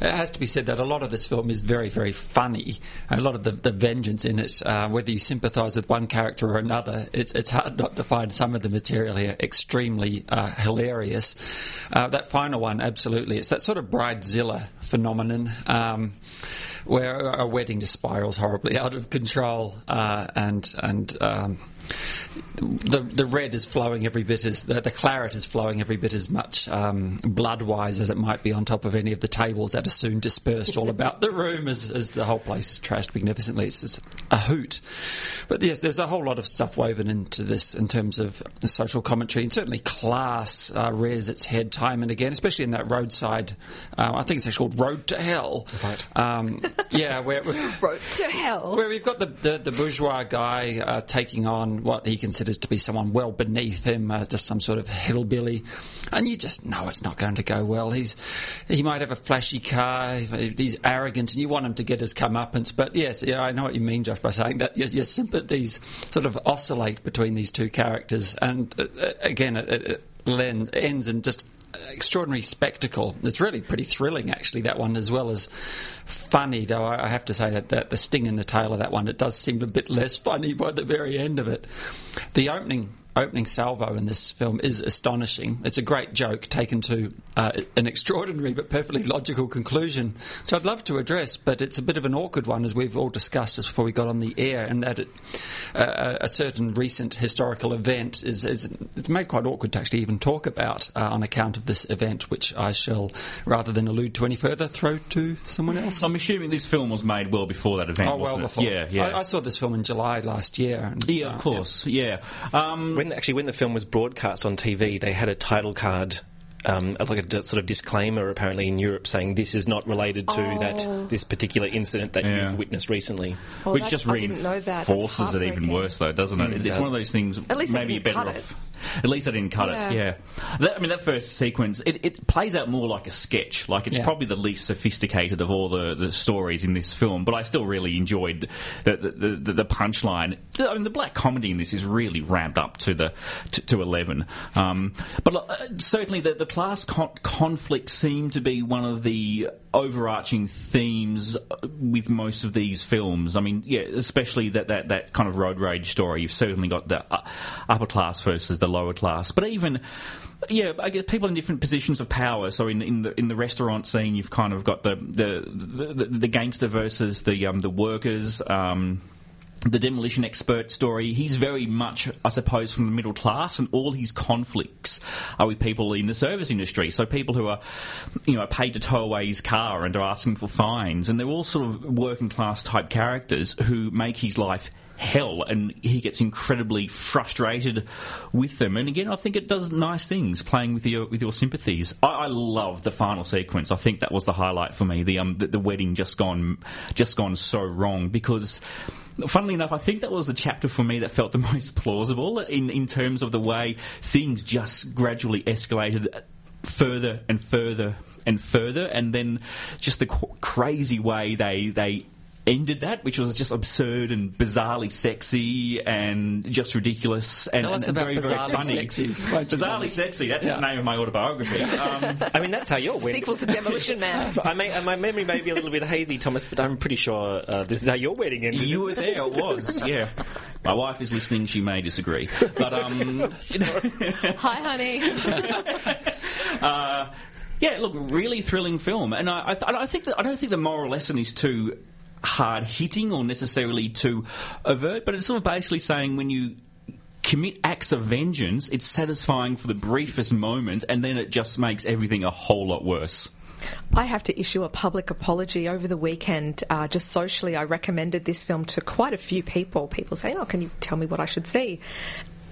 it 0.00 0.10
has 0.12 0.30
to 0.30 0.38
be 0.38 0.46
said 0.46 0.66
that 0.66 0.78
a 0.78 0.84
lot 0.84 1.02
of 1.02 1.10
this 1.10 1.26
film 1.26 1.50
is 1.50 1.62
very, 1.62 1.88
very 1.88 2.12
funny. 2.12 2.78
A 3.10 3.20
lot 3.20 3.34
of 3.34 3.42
the, 3.42 3.50
the 3.50 3.72
vengeance 3.72 4.24
in 4.24 4.38
it, 4.38 4.62
uh, 4.64 4.88
whether 4.88 5.10
you 5.10 5.18
sympathise 5.18 5.74
with 5.74 5.88
one 5.88 6.06
character 6.06 6.48
or 6.48 6.58
another, 6.58 7.08
it's, 7.12 7.34
it's 7.34 7.50
hard 7.50 7.76
not 7.76 7.96
to 7.96 8.04
find 8.04 8.32
some 8.32 8.54
of 8.54 8.62
the 8.62 8.68
material 8.68 9.16
here 9.16 9.36
extremely 9.40 10.24
uh, 10.28 10.54
hilarious. 10.54 11.34
Uh, 11.92 12.06
that 12.06 12.28
final 12.28 12.60
one, 12.60 12.80
absolutely. 12.80 13.36
It's 13.36 13.48
that 13.48 13.64
sort 13.64 13.78
of 13.78 13.86
bridezilla 13.86 14.68
phenomenon. 14.80 15.50
Um, 15.66 16.12
where 16.84 17.18
a 17.18 17.44
wedding 17.48 17.80
just 17.80 17.92
spirals 17.92 18.36
horribly 18.36 18.78
out 18.78 18.94
of 18.94 19.10
control, 19.10 19.74
uh, 19.88 20.28
and 20.36 20.72
and 20.78 21.16
um, 21.20 21.58
the 22.56 23.00
the 23.00 23.26
red 23.26 23.54
is 23.54 23.64
flowing 23.64 24.06
every 24.06 24.22
bit 24.22 24.44
as 24.44 24.64
the, 24.64 24.80
the 24.80 24.90
claret 24.90 25.34
is 25.34 25.44
flowing 25.46 25.80
every 25.80 25.96
bit 25.96 26.14
as 26.14 26.30
much 26.30 26.68
um, 26.68 27.20
blood 27.22 27.62
wise 27.62 28.00
as 28.00 28.10
it 28.10 28.16
might 28.16 28.42
be 28.42 28.52
on 28.52 28.64
top 28.64 28.84
of 28.84 28.94
any 28.94 29.12
of 29.12 29.20
the 29.20 29.28
tables 29.28 29.72
that 29.72 29.86
are 29.86 29.90
soon 29.90 30.20
dispersed 30.20 30.76
all 30.76 30.88
about 30.88 31.20
the 31.20 31.30
room 31.30 31.68
as, 31.68 31.90
as 31.90 32.12
the 32.12 32.24
whole 32.24 32.38
place 32.38 32.72
is 32.72 32.80
trashed 32.80 33.14
magnificently. 33.14 33.66
It's, 33.66 33.84
it's 33.84 34.00
a 34.30 34.38
hoot. 34.38 34.80
But 35.48 35.62
yes, 35.62 35.80
there's 35.80 35.98
a 35.98 36.06
whole 36.06 36.24
lot 36.24 36.38
of 36.38 36.46
stuff 36.46 36.76
woven 36.76 37.08
into 37.08 37.42
this 37.42 37.74
in 37.74 37.88
terms 37.88 38.18
of 38.18 38.42
the 38.60 38.68
social 38.68 39.02
commentary 39.02 39.44
and 39.44 39.52
certainly 39.52 39.78
class 39.80 40.70
uh, 40.74 40.90
rears 40.94 41.28
its 41.28 41.44
head 41.44 41.72
time 41.72 42.02
and 42.02 42.10
again, 42.10 42.32
especially 42.32 42.64
in 42.64 42.70
that 42.70 42.90
roadside. 42.90 43.52
Uh, 43.98 44.12
I 44.14 44.22
think 44.22 44.38
it's 44.38 44.46
actually 44.46 44.70
called 44.70 44.80
Road 44.80 45.06
to 45.08 45.20
Hell. 45.20 45.66
Right. 45.84 46.06
Um, 46.16 46.62
yeah, 46.90 47.20
where, 47.20 47.42
where 47.42 47.74
Road 47.80 48.00
to 48.12 48.24
hell. 48.24 48.76
where 48.76 48.88
we've 48.88 49.04
got 49.04 49.18
the, 49.18 49.26
the, 49.26 49.58
the 49.58 49.72
bourgeois 49.72 50.24
guy 50.24 50.78
uh, 50.78 51.00
taking 51.02 51.46
on 51.46 51.82
what 51.82 52.06
he 52.06 52.16
considers 52.16 52.45
to 52.46 52.68
be 52.68 52.78
someone 52.78 53.12
well 53.12 53.32
beneath 53.32 53.84
him, 53.84 54.10
uh, 54.10 54.24
just 54.24 54.46
some 54.46 54.60
sort 54.60 54.78
of 54.78 54.88
hillbilly, 54.88 55.64
and 56.12 56.28
you 56.28 56.36
just 56.36 56.64
know 56.64 56.88
it's 56.88 57.02
not 57.02 57.16
going 57.16 57.34
to 57.36 57.42
go 57.42 57.64
well. 57.64 57.90
He's 57.90 58.16
he 58.68 58.82
might 58.82 59.00
have 59.00 59.10
a 59.10 59.16
flashy 59.16 59.60
car, 59.60 60.16
he's 60.16 60.76
arrogant, 60.84 61.32
and 61.32 61.40
you 61.40 61.48
want 61.48 61.66
him 61.66 61.74
to 61.74 61.82
get 61.82 62.00
his 62.00 62.14
comeuppance. 62.14 62.74
But 62.74 62.94
yes, 62.94 63.22
yeah, 63.22 63.42
I 63.42 63.52
know 63.52 63.64
what 63.64 63.74
you 63.74 63.80
mean, 63.80 64.04
Josh, 64.04 64.20
by 64.20 64.30
saying 64.30 64.58
that 64.58 64.76
your, 64.76 64.88
your 64.88 65.04
sympathies 65.04 65.80
sort 66.10 66.26
of 66.26 66.38
oscillate 66.46 67.02
between 67.02 67.34
these 67.34 67.50
two 67.50 67.68
characters, 67.70 68.34
and 68.36 68.74
uh, 68.78 68.84
uh, 69.00 69.12
again, 69.20 69.56
it, 69.56 69.68
it, 69.68 70.04
it 70.26 70.70
ends 70.74 71.08
in 71.08 71.22
just 71.22 71.46
extraordinary 71.88 72.42
spectacle. 72.42 73.16
It's 73.22 73.40
really 73.40 73.60
pretty 73.60 73.84
thrilling, 73.84 74.30
actually, 74.30 74.62
that 74.62 74.78
one, 74.78 74.96
as 74.96 75.10
well 75.10 75.30
as 75.30 75.48
funny, 76.04 76.64
though 76.64 76.84
I 76.84 77.08
have 77.08 77.24
to 77.26 77.34
say 77.34 77.50
that, 77.50 77.70
that 77.70 77.90
the 77.90 77.96
sting 77.96 78.26
in 78.26 78.36
the 78.36 78.44
tail 78.44 78.72
of 78.72 78.78
that 78.78 78.92
one, 78.92 79.08
it 79.08 79.18
does 79.18 79.36
seem 79.36 79.62
a 79.62 79.66
bit 79.66 79.90
less 79.90 80.16
funny 80.16 80.54
by 80.54 80.72
the 80.72 80.84
very 80.84 81.18
end 81.18 81.38
of 81.38 81.48
it. 81.48 81.66
The 82.34 82.50
opening 82.50 82.94
opening 83.16 83.46
salvo 83.46 83.94
in 83.94 84.04
this 84.06 84.30
film 84.30 84.60
is 84.62 84.82
astonishing. 84.82 85.58
It's 85.64 85.78
a 85.78 85.82
great 85.82 86.12
joke 86.12 86.42
taken 86.42 86.80
to 86.82 87.10
uh, 87.36 87.52
an 87.76 87.86
extraordinary 87.86 88.52
but 88.52 88.68
perfectly 88.70 89.02
logical 89.02 89.48
conclusion, 89.48 90.14
which 90.42 90.52
I'd 90.52 90.64
love 90.64 90.84
to 90.84 90.98
address, 90.98 91.36
but 91.36 91.62
it's 91.62 91.78
a 91.78 91.82
bit 91.82 91.96
of 91.96 92.04
an 92.04 92.14
awkward 92.14 92.46
one, 92.46 92.64
as 92.64 92.74
we've 92.74 92.96
all 92.96 93.08
discussed 93.08 93.56
just 93.56 93.68
before 93.68 93.84
we 93.84 93.92
got 93.92 94.08
on 94.08 94.20
the 94.20 94.34
air, 94.36 94.64
and 94.64 94.82
that 94.82 94.98
it, 94.98 95.08
uh, 95.74 96.18
a 96.20 96.28
certain 96.28 96.74
recent 96.74 97.14
historical 97.14 97.72
event 97.72 98.22
is, 98.22 98.44
is 98.44 98.68
it's 98.96 99.08
made 99.08 99.28
quite 99.28 99.46
awkward 99.46 99.72
to 99.72 99.80
actually 99.80 100.00
even 100.00 100.18
talk 100.18 100.46
about 100.46 100.90
uh, 100.94 101.00
on 101.10 101.22
account 101.22 101.56
of 101.56 101.64
this 101.66 101.86
event, 101.90 102.30
which 102.30 102.54
I 102.54 102.72
shall, 102.72 103.10
rather 103.46 103.72
than 103.72 103.88
allude 103.88 104.14
to 104.16 104.26
any 104.26 104.36
further, 104.36 104.68
throw 104.68 104.98
to 104.98 105.36
someone 105.44 105.78
else. 105.78 106.02
I'm 106.02 106.14
assuming 106.14 106.50
this 106.50 106.66
film 106.66 106.90
was 106.90 107.02
made 107.02 107.32
well 107.32 107.46
before 107.46 107.78
that 107.78 107.88
event, 107.88 108.10
Oh, 108.10 108.16
well 108.16 108.38
wasn't 108.38 108.42
before. 108.42 108.64
it? 108.64 108.72
Yeah, 108.72 108.86
yeah. 108.90 109.16
I, 109.16 109.20
I 109.20 109.22
saw 109.22 109.40
this 109.40 109.56
film 109.56 109.74
in 109.74 109.82
July 109.82 110.20
last 110.20 110.58
year. 110.58 110.90
And, 110.92 111.08
yeah, 111.08 111.26
uh, 111.28 111.34
of 111.34 111.38
course. 111.38 111.86
Yeah. 111.86 112.20
Um, 112.52 113.05
When 113.06 113.16
actually, 113.16 113.34
when 113.34 113.46
the 113.46 113.52
film 113.52 113.72
was 113.72 113.84
broadcast 113.84 114.44
on 114.44 114.56
TV, 114.56 115.00
they 115.00 115.12
had 115.12 115.28
a 115.28 115.36
title 115.36 115.72
card. 115.72 116.18
Um, 116.64 116.96
like 116.98 117.32
a 117.32 117.42
sort 117.44 117.60
of 117.60 117.66
disclaimer, 117.66 118.28
apparently 118.28 118.66
in 118.66 118.80
Europe, 118.80 119.06
saying 119.06 119.36
this 119.36 119.54
is 119.54 119.68
not 119.68 119.86
related 119.86 120.26
to 120.30 120.40
Oh. 120.44 120.58
that 120.58 121.08
this 121.08 121.22
particular 121.22 121.68
incident 121.68 122.14
that 122.14 122.24
Yeah. 122.24 122.48
you've 122.50 122.58
witnessed 122.58 122.90
recently. 122.90 123.36
Oh, 123.64 123.72
which 123.74 123.88
just 123.88 124.08
I 124.08 124.18
didn't 124.18 124.42
know 124.42 124.54
that. 124.58 124.64
That's 124.64 124.88
reinforces 124.88 125.36
it 125.36 125.42
even 125.42 125.68
worse, 125.68 125.98
though, 125.98 126.10
doesn't 126.10 126.40
it? 126.40 126.52
It's, 126.54 126.64
it's 126.64 126.70
does. 126.70 126.78
one 126.78 126.86
of 126.88 126.92
those 126.92 127.12
things. 127.12 127.38
At 127.48 127.56
least 127.56 127.72
maybe 127.72 127.92
you're 127.94 128.02
better 128.02 128.16
cut 128.16 128.28
off. 128.28 128.54
At 128.98 129.08
least 129.08 129.28
I 129.28 129.30
didn't 129.30 129.50
cut 129.52 129.68
Yeah. 129.68 129.90
it. 129.90 129.94
Yeah. 129.94 130.14
That, 130.60 130.76
I 130.76 130.78
mean, 130.80 130.90
that 130.90 131.02
first 131.02 131.36
sequence, 131.36 131.80
it, 131.86 132.00
it 132.04 132.26
plays 132.26 132.54
out 132.54 132.68
more 132.68 132.86
like 132.88 133.06
a 133.06 133.10
sketch. 133.10 133.68
Like 133.68 133.86
it's 133.86 133.98
Yeah. 133.98 134.04
probably 134.04 134.26
the 134.26 134.36
least 134.36 134.66
sophisticated 134.66 135.40
of 135.40 135.50
all 135.50 135.68
the, 135.68 135.94
the 135.94 136.12
stories 136.12 136.64
in 136.64 136.74
this 136.74 136.92
film. 136.92 137.24
But 137.24 137.34
I 137.34 137.42
still 137.42 137.64
really 137.64 137.96
enjoyed 137.96 138.48
the 138.84 138.96
the, 138.96 139.10
the, 139.10 139.28
the, 139.36 139.52
the 139.52 139.64
punchline. 139.64 140.38
I 140.58 140.74
mean, 140.74 140.84
the 140.84 140.90
black 140.90 141.14
comedy 141.14 141.50
in 141.50 141.56
this 141.58 141.72
is 141.72 141.84
really 141.84 142.20
ramped 142.20 142.58
up 142.58 142.76
to 142.78 142.94
the 142.94 143.12
to, 143.52 143.60
to 143.62 143.82
eleven. 143.82 144.26
Um, 144.54 144.94
but 145.24 145.34
uh, 145.36 145.56
certainly, 145.78 146.20
the, 146.20 146.34
the 146.34 146.46
class 146.46 146.84
con- 146.84 147.10
conflict 147.22 147.90
seemed 147.90 148.32
to 148.34 148.40
be 148.40 148.62
one 148.62 148.84
of 148.84 149.02
the 149.02 149.50
overarching 149.76 150.46
themes 150.46 151.36
with 151.78 152.08
most 152.08 152.44
of 152.44 152.54
these 152.54 152.82
films. 152.82 153.36
I 153.36 153.40
mean, 153.40 153.62
yeah, 153.66 153.82
especially 153.82 154.48
that, 154.50 154.68
that, 154.68 154.88
that 154.88 155.12
kind 155.12 155.28
of 155.28 155.36
road 155.36 155.60
rage 155.60 155.90
story. 155.90 156.22
You've 156.22 156.32
certainly 156.32 156.68
got 156.68 156.88
the 156.88 157.04
uh, 157.12 157.22
upper 157.68 157.84
class 157.84 158.22
versus 158.22 158.58
the 158.58 158.68
lower 158.68 158.94
class, 158.94 159.30
but 159.30 159.46
even. 159.46 159.80
Yeah, 160.50 160.72
I 160.78 160.90
guess 160.90 161.04
people 161.08 161.28
in 161.28 161.34
different 161.34 161.62
positions 161.62 161.98
of 161.98 162.10
power. 162.10 162.50
So 162.50 162.68
in, 162.68 162.82
in 162.82 163.00
the 163.00 163.18
in 163.18 163.28
the 163.28 163.34
restaurant 163.34 163.86
scene, 163.86 164.14
you've 164.14 164.30
kind 164.30 164.52
of 164.52 164.64
got 164.64 164.82
the 164.82 164.94
the, 164.94 165.42
the, 165.46 165.94
the, 165.94 166.04
the 166.04 166.28
gangster 166.28 166.68
versus 166.68 167.22
the 167.22 167.46
um, 167.46 167.58
the 167.58 167.70
workers. 167.70 168.42
Um, 168.46 169.00
the 169.70 169.78
demolition 169.78 170.24
expert 170.24 170.70
story, 170.70 171.12
he's 171.12 171.36
very 171.36 171.66
much, 171.66 172.08
I 172.24 172.28
suppose, 172.28 172.72
from 172.72 172.86
the 172.86 172.92
middle 172.92 173.12
class, 173.12 173.58
and 173.58 173.68
all 173.72 173.92
his 173.92 174.12
conflicts 174.12 175.00
are 175.38 175.46
with 175.46 175.58
people 175.58 175.92
in 175.92 176.06
the 176.06 176.14
service 176.14 176.50
industry. 176.50 176.90
So 176.90 177.06
people 177.06 177.34
who 177.34 177.48
are, 177.48 177.60
you 178.26 178.34
know, 178.34 178.46
paid 178.46 178.74
to 178.74 178.80
tow 178.80 179.02
away 179.02 179.26
his 179.26 179.40
car 179.40 179.84
and 179.84 179.96
are 179.96 180.04
asking 180.04 180.36
for 180.36 180.48
fines, 180.48 181.08
and 181.08 181.18
they're 181.18 181.26
all 181.26 181.44
sort 181.44 181.66
of 181.66 181.84
working 181.84 182.28
class 182.28 182.62
type 182.62 182.90
characters 182.90 183.54
who 183.62 183.90
make 183.90 184.16
his 184.16 184.38
life 184.38 184.70
hell, 184.96 185.42
and 185.42 185.74
he 185.82 186.00
gets 186.00 186.20
incredibly 186.20 186.88
frustrated 186.88 187.86
with 188.32 188.58
them. 188.58 188.76
And 188.76 188.88
again, 188.88 189.08
I 189.08 189.16
think 189.16 189.36
it 189.36 189.48
does 189.48 189.70
nice 189.70 190.06
things, 190.06 190.42
playing 190.42 190.74
with 190.74 190.86
your 190.86 191.06
with 191.06 191.22
your 191.22 191.32
sympathies. 191.32 191.94
I, 192.02 192.06
I 192.06 192.26
love 192.28 192.82
the 192.82 192.90
final 192.92 193.24
sequence. 193.24 193.70
I 193.70 193.76
think 193.76 194.00
that 194.00 194.12
was 194.12 194.24
the 194.24 194.32
highlight 194.32 194.74
for 194.74 194.84
me. 194.84 195.02
The 195.02 195.18
um 195.18 195.34
the, 195.34 195.48
the 195.48 195.58
wedding 195.58 195.94
just 195.94 196.16
gone 196.16 196.58
just 196.94 197.16
gone 197.16 197.36
so 197.36 197.62
wrong 197.62 198.08
because. 198.08 198.60
Funnily 199.26 199.54
enough, 199.54 199.72
I 199.72 199.78
think 199.78 200.02
that 200.02 200.12
was 200.12 200.26
the 200.26 200.34
chapter 200.34 200.68
for 200.68 200.84
me 200.84 201.00
that 201.00 201.10
felt 201.10 201.32
the 201.32 201.38
most 201.52 201.74
plausible 201.74 202.40
in, 202.40 202.70
in 202.70 202.86
terms 202.86 203.22
of 203.22 203.32
the 203.32 203.40
way 203.40 203.76
things 204.02 204.42
just 204.42 204.94
gradually 204.94 205.42
escalated 205.42 206.22
further 206.62 207.20
and 207.28 207.40
further 207.40 207.96
and 208.26 208.40
further, 208.40 208.86
and 208.86 209.14
then 209.14 209.40
just 209.78 210.00
the 210.00 210.06
crazy 210.06 210.98
way 210.98 211.36
they 211.36 211.68
they 211.68 212.06
ended 212.46 212.80
that, 212.80 213.04
which 213.04 213.18
was 213.18 213.34
just 213.34 213.50
absurd 213.50 214.12
and 214.12 214.32
bizarrely 214.32 214.90
sexy 214.92 215.84
and 215.84 216.44
just 216.50 216.74
ridiculous 216.74 217.48
and, 217.48 217.64
Tell 217.64 217.74
and, 217.74 217.82
us 217.82 217.88
and 217.88 217.96
about 217.96 218.04
very, 218.04 218.18
very 218.18 218.52
funny. 218.52 218.72
Sexy, 218.72 219.08
bizarrely 219.08 219.88
sexy. 219.88 220.28
That's 220.28 220.46
the 220.46 220.60
name 220.60 220.78
of 220.78 220.84
my 220.84 220.96
autobiography. 220.96 221.64
Um, 221.76 222.18
I 222.34 222.40
mean, 222.40 222.50
that's 222.50 222.68
how 222.68 222.76
you're 222.76 222.96
winning. 222.96 223.20
Sequel 223.20 223.36
to 223.36 223.46
Demolition 223.46 224.00
Man. 224.00 224.34
I 224.44 224.54
may, 224.54 224.72
uh, 224.72 224.82
my 224.82 224.96
memory 224.96 225.24
may 225.24 225.40
be 225.40 225.50
a 225.50 225.54
little 225.54 225.70
bit 225.70 225.82
hazy, 225.84 226.16
Thomas, 226.18 226.44
but 226.44 226.58
I'm 226.58 226.76
pretty 226.78 226.96
sure 226.96 227.42
uh, 227.48 227.64
this 227.64 227.82
is 227.82 227.88
how 227.88 227.94
your 227.94 228.14
wedding 228.14 228.46
ended. 228.46 228.62
you 228.62 228.82
were 228.82 228.94
there. 228.94 229.22
It 229.22 229.32
was. 229.32 229.86
Yeah. 229.96 230.08
My 230.64 230.72
wife 230.74 231.00
is 231.00 231.12
listening. 231.12 231.46
She 231.46 231.60
may 231.60 231.80
disagree, 231.80 232.28
but 232.56 232.72
um, 232.72 233.30
Hi, 233.30 234.54
honey. 234.56 235.00
uh, 236.60 237.10
yeah, 237.60 237.78
look, 237.78 237.92
really 237.94 238.42
thrilling 238.42 238.78
film, 238.78 239.12
and 239.12 239.30
I, 239.30 239.50
I, 239.50 239.54
th- 239.54 239.64
I 239.66 239.86
think 239.86 240.04
that 240.04 240.18
I 240.18 240.22
don't 240.22 240.38
think 240.38 240.50
the 240.50 240.56
moral 240.56 240.90
lesson 240.90 241.18
is 241.18 241.32
too 241.32 241.78
hard 242.22 242.64
hitting 242.64 243.12
or 243.12 243.24
necessarily 243.24 243.88
too 243.88 244.24
overt, 244.64 245.04
but 245.04 245.14
it's 245.14 245.26
sort 245.26 245.38
of 245.38 245.44
basically 245.44 245.78
saying 245.78 246.16
when 246.16 246.30
you 246.30 246.56
commit 247.22 247.58
acts 247.64 247.92
of 247.92 248.02
vengeance, 248.02 248.68
it's 248.68 248.86
satisfying 248.86 249.56
for 249.56 249.66
the 249.66 249.74
briefest 249.74 250.32
moment, 250.32 250.84
and 250.88 251.02
then 251.02 251.16
it 251.16 251.30
just 251.30 251.58
makes 251.58 251.84
everything 251.84 252.24
a 252.24 252.30
whole 252.30 252.68
lot 252.68 252.84
worse. 252.84 253.30
I 253.94 254.04
have 254.04 254.22
to 254.24 254.38
issue 254.38 254.62
a 254.62 254.68
public 254.68 255.10
apology 255.10 255.68
over 255.68 255.88
the 255.88 255.96
weekend. 255.96 256.62
Uh, 256.70 256.86
just 256.86 257.08
socially, 257.08 257.56
I 257.56 257.64
recommended 257.64 258.24
this 258.24 258.44
film 258.44 258.64
to 258.66 258.80
quite 258.80 259.12
a 259.12 259.16
few 259.16 259.42
people. 259.42 259.88
People 259.88 260.16
say, 260.16 260.34
"Oh, 260.34 260.44
can 260.44 260.62
you 260.62 260.70
tell 260.80 260.96
me 260.96 261.06
what 261.06 261.18
I 261.18 261.24
should 261.24 261.46
see?" 261.46 261.80